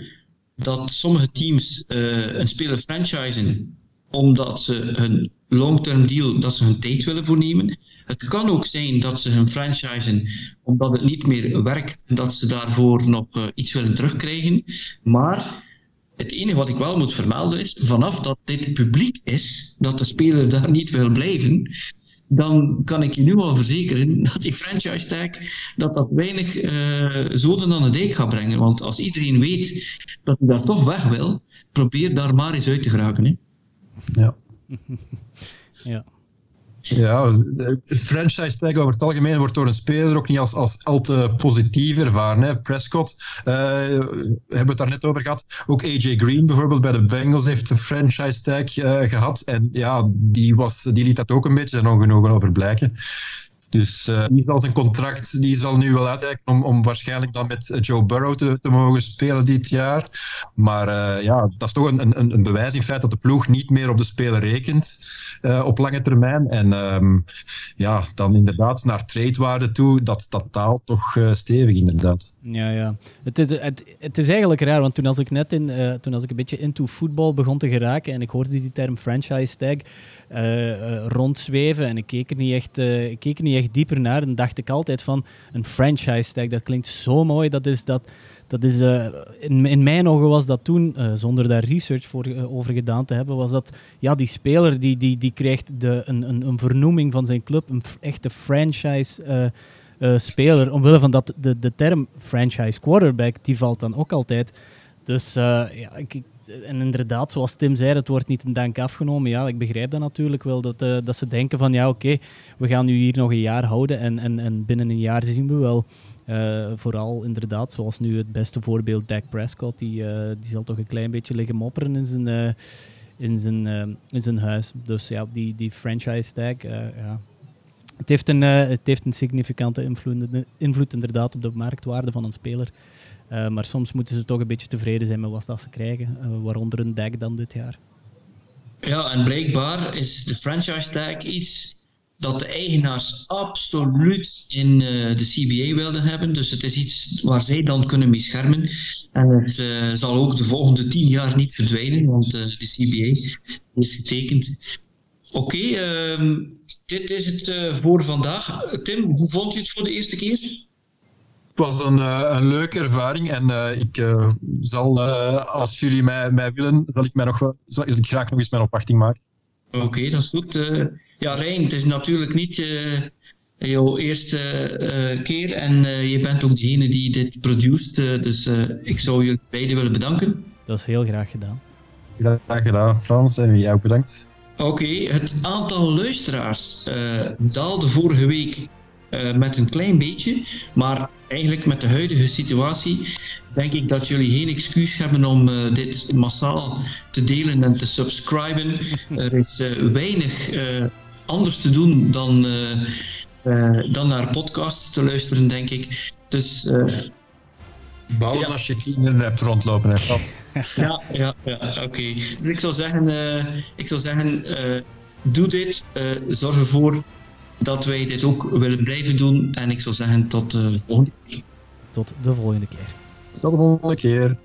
dat 0.57 0.91
sommige 0.91 1.31
teams 1.33 1.85
uh, 1.89 2.35
een 2.35 2.47
speler 2.47 2.79
franchisen 2.79 3.77
omdat 4.11 4.63
ze 4.63 4.75
hun 4.75 5.33
long-term 5.55 6.07
deal, 6.07 6.41
dat 6.41 6.57
ze 6.57 6.65
hun 6.65 6.81
tijd 6.81 7.05
willen 7.05 7.25
voornemen. 7.25 7.79
Het 8.05 8.25
kan 8.25 8.49
ook 8.49 8.67
zijn 8.67 9.01
dat 9.01 9.21
ze 9.21 9.31
hun 9.31 9.49
franchisen, 9.49 10.29
omdat 10.63 10.93
het 10.93 11.05
niet 11.05 11.27
meer 11.27 11.63
werkt, 11.63 12.05
dat 12.17 12.35
ze 12.35 12.47
daarvoor 12.47 13.09
nog 13.09 13.27
uh, 13.37 13.47
iets 13.55 13.73
willen 13.73 13.95
terugkrijgen. 13.95 14.65
Maar 15.03 15.65
het 16.17 16.33
enige 16.33 16.57
wat 16.57 16.69
ik 16.69 16.77
wel 16.77 16.97
moet 16.99 17.13
vermelden 17.13 17.59
is, 17.59 17.79
vanaf 17.83 18.21
dat 18.21 18.39
dit 18.45 18.73
publiek 18.73 19.21
is, 19.25 19.75
dat 19.79 19.99
de 19.99 20.05
speler 20.05 20.49
daar 20.49 20.71
niet 20.71 20.91
wil 20.91 21.11
blijven, 21.11 21.71
dan 22.29 22.83
kan 22.85 23.03
ik 23.03 23.15
je 23.15 23.23
nu 23.23 23.37
al 23.37 23.57
verzekeren 23.57 24.23
dat 24.33 24.43
die 24.43 24.53
franchise 24.53 25.07
tag 25.07 25.29
dat 25.77 25.95
dat 25.95 26.09
weinig 26.11 26.63
uh, 26.63 27.25
zoden 27.33 27.73
aan 27.73 27.83
de 27.83 27.99
dijk 27.99 28.15
gaat 28.15 28.29
brengen. 28.29 28.59
Want 28.59 28.83
als 28.83 28.99
iedereen 28.99 29.41
weet 29.41 29.99
dat 30.25 30.39
hij 30.39 30.49
daar 30.49 30.63
toch 30.63 30.85
weg 30.85 31.05
wil, 31.05 31.43
probeer 31.73 32.15
daar 32.15 32.35
maar 32.35 32.55
eens 32.55 32.69
uit 32.69 32.83
te 32.83 32.91
geraken. 32.91 33.25
Hè. 33.25 33.33
Ja. 34.21 34.37
ja. 35.85 36.05
Ja, 36.87 37.33
franchise 37.85 38.59
tag 38.59 38.77
over 38.77 38.93
het 38.93 39.03
algemeen 39.03 39.39
wordt 39.39 39.55
door 39.55 39.67
een 39.67 39.75
speler 39.75 40.17
ook 40.17 40.29
niet 40.29 40.39
als, 40.39 40.55
als 40.55 40.85
al 40.85 41.01
te 41.01 41.35
positief 41.37 41.99
ervaren. 41.99 42.43
Hè. 42.43 42.61
Prescott, 42.61 43.17
uh, 43.45 43.55
hebben 43.55 44.39
we 44.49 44.57
het 44.57 44.77
daar 44.77 44.89
net 44.89 45.05
over 45.05 45.23
gehad. 45.23 45.63
Ook 45.67 45.85
AJ 45.85 46.17
Green 46.17 46.47
bijvoorbeeld 46.47 46.81
bij 46.81 46.93
de 46.93 47.05
Bengals 47.05 47.45
heeft 47.45 47.71
een 47.71 47.77
franchise 47.77 48.41
tag 48.41 48.77
uh, 48.77 49.01
gehad. 49.01 49.41
En 49.41 49.69
ja, 49.73 50.09
die, 50.13 50.55
was, 50.55 50.83
die 50.83 51.05
liet 51.05 51.17
dat 51.17 51.31
ook 51.31 51.45
een 51.45 51.55
beetje 51.55 51.77
zijn 51.77 51.87
ongenoegen 51.87 52.31
over 52.31 52.53
blijken. 52.53 52.97
Dus 53.75 54.09
uh, 54.09 54.25
die 54.27 54.43
zal 54.43 54.61
zijn 54.61 54.73
contract 54.73 55.41
die 55.41 55.57
zal 55.57 55.77
nu 55.77 55.93
wel 55.93 56.09
uitreiken 56.09 56.47
om, 56.47 56.63
om 56.63 56.83
waarschijnlijk 56.83 57.33
dan 57.33 57.47
met 57.47 57.79
Joe 57.81 58.05
Burrow 58.05 58.35
te, 58.35 58.59
te 58.61 58.71
mogen 58.71 59.03
spelen 59.03 59.45
dit 59.45 59.69
jaar. 59.69 60.07
Maar 60.55 60.89
uh, 60.89 61.23
ja, 61.23 61.49
dat 61.59 61.69
is 61.69 61.75
toch 61.75 61.87
een, 61.87 62.19
een, 62.19 62.33
een 62.33 62.43
bewijs 62.43 62.75
in 62.75 62.83
feite 62.83 63.09
dat 63.09 63.21
de 63.21 63.29
ploeg 63.29 63.49
niet 63.49 63.71
meer 63.71 63.91
op 63.91 63.99
de 63.99 64.05
speler 64.05 64.41
rekent 64.41 64.99
uh, 65.43 65.65
op 65.65 65.79
lange 65.79 66.03
termijn. 66.03 66.49
En 66.49 66.73
um, 66.73 67.25
ja, 67.77 68.03
dan 68.15 68.35
inderdaad 68.35 68.85
naar 68.85 69.07
tradewaarde 69.07 69.73
toe, 69.73 70.03
dat, 70.03 70.27
dat 70.29 70.45
taalt 70.51 70.83
toch 70.85 71.17
stevig 71.33 71.77
inderdaad. 71.77 72.33
Ja, 72.41 72.71
ja. 72.71 72.97
Het 73.23 73.39
is, 73.39 73.51
het, 73.51 73.85
het 73.99 74.19
is 74.19 74.29
eigenlijk 74.29 74.61
raar, 74.61 74.81
want 74.81 74.95
toen 74.95 75.07
als 75.07 75.19
ik 75.19 75.31
net 75.31 75.53
in, 75.53 75.99
toen 76.01 76.15
als 76.15 76.23
ik 76.23 76.31
een 76.31 76.37
beetje 76.37 76.59
into 76.59 76.87
voetbal 76.87 77.35
begon 77.35 77.59
te 77.59 77.69
geraken 77.69 78.13
en 78.13 78.23
ik 78.23 78.31
hoorde 78.31 78.51
die 78.51 78.73
term 78.73 78.97
franchise 78.97 79.57
tag, 79.57 79.77
uh, 80.33 81.07
rondzweven. 81.07 81.87
En 81.87 81.97
ik 81.97 82.07
keek, 82.07 82.31
er 82.31 82.37
niet 82.37 82.53
echt, 82.53 82.79
uh, 82.79 83.11
ik 83.11 83.19
keek 83.19 83.43
niet 83.43 83.57
echt 83.57 83.75
dieper 83.75 84.01
naar. 84.01 84.23
En 84.23 84.35
dacht 84.35 84.59
ik 84.59 84.71
altijd 84.71 85.03
van 85.03 85.25
een 85.53 85.65
franchise 85.65 86.33
tag, 86.33 86.47
dat 86.47 86.63
klinkt 86.63 86.87
zo 86.87 87.25
mooi. 87.25 87.49
Dat 87.49 87.67
is 87.67 87.85
dat. 87.85 88.11
Dat 88.47 88.65
is, 88.65 88.81
in, 89.39 89.67
in 89.67 89.83
mijn 89.83 90.09
ogen 90.09 90.29
was 90.29 90.47
dat 90.47 90.61
toen, 90.63 90.97
zonder 91.15 91.49
daar 91.49 91.65
research 91.65 92.07
voor, 92.07 92.27
over 92.49 92.75
gedaan 92.75 93.05
te 93.05 93.15
hebben, 93.15 93.37
was 93.37 93.51
dat 93.51 93.71
ja, 93.99 94.15
die 94.15 94.27
speler 94.27 94.81
die, 94.81 94.97
die, 94.97 95.19
die 95.19 95.31
krijgt 95.31 95.71
de, 95.81 96.03
een, 96.05 96.29
een, 96.29 96.47
een 96.47 96.59
vernoeming 96.59 97.13
van 97.13 97.27
zijn 97.27 97.43
club, 97.43 97.71
een 97.71 97.83
echte 98.01 98.31
franchise 98.31 99.53
speler. 100.17 100.73
Omwille 100.73 101.01
van 101.01 101.11
dat 101.11 101.33
de, 101.37 101.59
de 101.59 101.73
term 101.75 102.07
franchise 102.19 102.81
quarterback, 102.81 103.37
die 103.43 103.57
valt 103.57 103.81
dan 103.81 103.97
ook 103.97 104.13
altijd. 104.13 104.61
Dus 105.05 105.33
ja, 105.33 105.97
ik, 105.97 106.23
en 106.47 106.81
inderdaad, 106.81 107.33
zoals 107.33 107.55
Tim 107.55 107.77
zei, 107.77 107.95
het 107.95 108.09
wordt 108.09 108.27
niet 108.27 108.45
een 108.45 108.53
dank 108.53 108.79
afgenomen. 108.79 109.31
Ja, 109.31 109.49
ik 109.49 109.59
begrijp 109.59 109.91
dat 109.91 110.01
natuurlijk 110.01 110.43
wel. 110.43 110.61
Dat, 110.61 110.83
uh, 110.83 110.99
dat 111.05 111.17
ze 111.17 111.27
denken 111.27 111.59
van 111.59 111.73
ja, 111.73 111.89
oké, 111.89 112.17
we 112.57 112.69
gaan 112.69 112.87
nu 112.87 112.95
hier 112.95 113.17
nog 113.17 113.31
een 113.31 113.41
jaar 113.41 113.65
houden 113.65 113.99
en, 113.99 114.19
en, 114.19 114.39
en 114.39 114.65
binnen 114.65 114.91
een 114.91 114.99
jaar 114.99 115.25
zien 115.25 115.49
we 115.49 115.55
wel. 115.55 115.85
Uh, 116.29 116.73
vooral 116.77 117.23
inderdaad, 117.23 117.73
zoals 117.73 117.99
nu 117.99 118.17
het 118.17 118.33
beste 118.33 118.61
voorbeeld, 118.61 119.09
Dak 119.09 119.23
Prescott, 119.31 119.79
die, 119.79 120.03
uh, 120.03 120.29
die 120.41 120.51
zal 120.51 120.63
toch 120.63 120.79
een 120.79 120.87
klein 120.87 121.11
beetje 121.11 121.35
liggen 121.35 121.57
mopperen 121.57 121.97
in 121.97 122.07
zijn, 122.07 122.57
in 123.17 123.39
zijn, 123.39 123.67
in 124.09 124.21
zijn 124.21 124.39
huis. 124.39 124.73
Dus 124.85 125.09
ja, 125.09 125.27
die, 125.33 125.55
die 125.57 125.71
franchise 125.71 126.33
tag, 126.33 126.63
ja. 126.63 127.21
Het 128.05 128.13
heeft, 128.13 128.29
een, 128.29 128.41
het 128.41 128.81
heeft 128.85 129.05
een 129.05 129.13
significante 129.13 129.83
invloed, 129.83 130.27
invloed 130.57 130.93
inderdaad 130.93 131.35
op 131.35 131.43
de 131.43 131.51
marktwaarde 131.55 132.13
van 132.13 132.25
een 132.25 132.33
speler. 132.33 132.71
Uh, 133.33 133.49
maar 133.49 133.65
soms 133.65 133.93
moeten 133.93 134.17
ze 134.17 134.25
toch 134.25 134.41
een 134.41 134.47
beetje 134.47 134.67
tevreden 134.67 135.07
zijn 135.07 135.21
met 135.21 135.31
wat 135.31 135.61
ze 135.61 135.69
krijgen, 135.71 136.19
uh, 136.21 136.43
waaronder 136.43 136.79
een 136.79 136.95
deck 136.95 137.21
dan 137.21 137.37
dit 137.37 137.53
jaar. 137.53 137.79
Ja, 138.81 139.11
en 139.13 139.25
blijkbaar 139.25 139.97
is 139.97 140.25
de 140.25 140.35
franchise 140.35 140.91
tag 140.91 141.23
iets 141.23 141.77
dat 142.19 142.39
de 142.39 142.47
eigenaars 142.47 143.25
absoluut 143.27 144.45
in 144.49 144.79
de 144.79 145.15
CBA 145.25 145.75
wilden 145.75 146.03
hebben. 146.03 146.33
Dus 146.33 146.51
het 146.51 146.65
is 146.65 146.77
iets 146.77 147.21
waar 147.23 147.43
zij 147.43 147.63
dan 147.63 147.87
kunnen 147.87 148.11
mee 148.11 148.21
schermen. 148.21 148.71
En 149.13 149.29
het 149.29 149.99
zal 149.99 150.15
ook 150.15 150.37
de 150.37 150.45
volgende 150.45 150.89
tien 150.89 151.09
jaar 151.09 151.37
niet 151.37 151.55
verdwijnen, 151.55 152.05
want 152.05 152.31
de 152.31 152.57
CBA 152.57 153.29
is 153.75 153.95
getekend. 153.95 154.57
Oké, 155.35 155.57
okay, 155.57 155.75
ehm, 155.75 156.43
dit 156.87 157.11
is 157.11 157.27
het 157.27 157.77
voor 157.81 158.05
vandaag. 158.05 158.63
Tim, 158.83 159.11
hoe 159.11 159.29
vond 159.29 159.53
je 159.53 159.59
het 159.59 159.71
voor 159.71 159.83
de 159.83 159.91
eerste 159.91 160.17
keer? 160.17 160.31
Het 161.49 161.59
was 161.59 161.85
een, 161.85 161.99
een 162.37 162.49
leuke 162.49 162.79
ervaring 162.79 163.31
en 163.31 163.51
ik 163.81 164.17
zal, 164.61 165.03
als 165.41 165.81
jullie 165.81 166.03
mij, 166.03 166.31
mij 166.31 166.53
willen, 166.53 166.85
zal 166.93 167.05
ik, 167.05 167.15
mij 167.15 167.25
nog, 167.25 167.55
zal 167.67 167.87
ik 167.87 168.07
graag 168.07 168.31
nog 168.31 168.39
eens 168.39 168.51
mijn 168.51 168.63
opwachting 168.63 168.99
maken. 168.99 169.21
Oké, 169.73 169.85
okay, 169.85 170.11
dat 170.11 170.23
is 170.23 170.29
goed. 170.29 170.59
Ja, 171.19 171.35
Rijn, 171.35 171.63
het 171.63 171.73
is 171.73 171.85
natuurlijk 171.85 172.35
niet 172.35 172.59
uh, 172.59 173.01
jouw 173.59 173.99
eerste 173.99 174.39
uh, 175.17 175.23
keer 175.23 175.53
en 175.53 175.85
uh, 175.85 176.11
je 176.11 176.21
bent 176.21 176.45
ook 176.45 176.57
degene 176.57 176.89
die 176.89 177.11
dit 177.11 177.41
produceert. 177.41 178.23
dus 178.23 178.51
ik 178.83 178.99
zou 178.99 179.25
jullie 179.25 179.41
beiden 179.51 179.77
willen 179.77 179.93
bedanken. 179.93 180.45
Dat 180.65 180.79
is 180.79 180.85
heel 180.85 181.05
graag 181.05 181.31
gedaan. 181.31 181.61
Graag 182.19 182.63
gedaan, 182.63 182.97
Frans, 182.97 183.39
en 183.39 183.59
jij 183.59 183.73
ook 183.73 183.83
bedankt. 183.83 184.29
Oké, 184.57 184.87
het 184.87 185.35
aantal 185.43 185.93
luisteraars 185.93 186.85
daalde 187.39 187.89
vorige 187.89 188.27
week 188.27 188.69
met 189.37 189.59
een 189.59 189.69
klein 189.69 189.99
beetje, 189.99 190.43
maar 190.73 191.09
eigenlijk 191.29 191.67
met 191.67 191.81
de 191.81 191.89
huidige 191.89 192.27
situatie 192.27 193.15
denk 193.55 193.73
ik 193.73 193.89
dat 193.89 194.09
jullie 194.09 194.31
geen 194.31 194.49
excuus 194.49 194.97
hebben 194.97 195.25
om 195.25 195.49
uh, 195.49 195.75
dit 195.75 196.13
massaal 196.15 196.79
te 197.11 197.25
delen 197.25 197.63
en 197.63 197.77
te 197.77 197.87
subscriben. 197.87 198.79
er 199.17 199.35
is 199.35 199.63
weinig 199.93 200.51
anders 201.27 201.57
te 201.57 201.71
doen 201.71 202.11
dan, 202.11 202.47
dan 203.93 204.09
naar 204.09 204.31
podcasts 204.31 204.91
te 204.91 205.03
luisteren, 205.03 205.49
denk 205.49 205.71
ik. 205.71 206.13
Dus... 206.29 206.71
Behalve 208.19 208.41
ja. 208.41 208.47
als 208.47 208.67
je 208.67 208.77
kinderen 208.77 209.21
hebt 209.21 209.41
rondlopen, 209.41 209.91
hè, 209.91 210.17
ja, 210.83 211.03
ja, 211.13 211.35
ja 211.43 211.83
oké. 211.83 212.15
Dus 212.37 212.47
ik 212.47 212.61
zou 212.61 212.73
zeggen, 212.73 213.09
ik 213.75 213.89
zou 213.89 214.01
zeggen 214.01 214.45
doe 215.23 215.49
dit. 215.49 215.83
zorg 216.29 216.57
ervoor 216.57 217.03
dat 217.59 217.85
wij 217.85 218.07
dit 218.07 218.25
ook 218.25 218.51
willen 218.51 218.85
blijven 218.85 219.17
doen. 219.17 219.55
En 219.55 219.71
ik 219.71 219.81
zou 219.81 219.95
zeggen 219.95 220.29
tot 220.29 220.51
de 220.51 220.81
volgende 220.87 221.11
keer. 221.29 221.43
Tot 221.91 222.13
de 222.23 222.35
volgende 222.35 222.67
keer. 222.67 222.89
Tot 223.41 223.51
de 223.51 223.57
volgende 223.57 223.95
keer. 223.95 224.37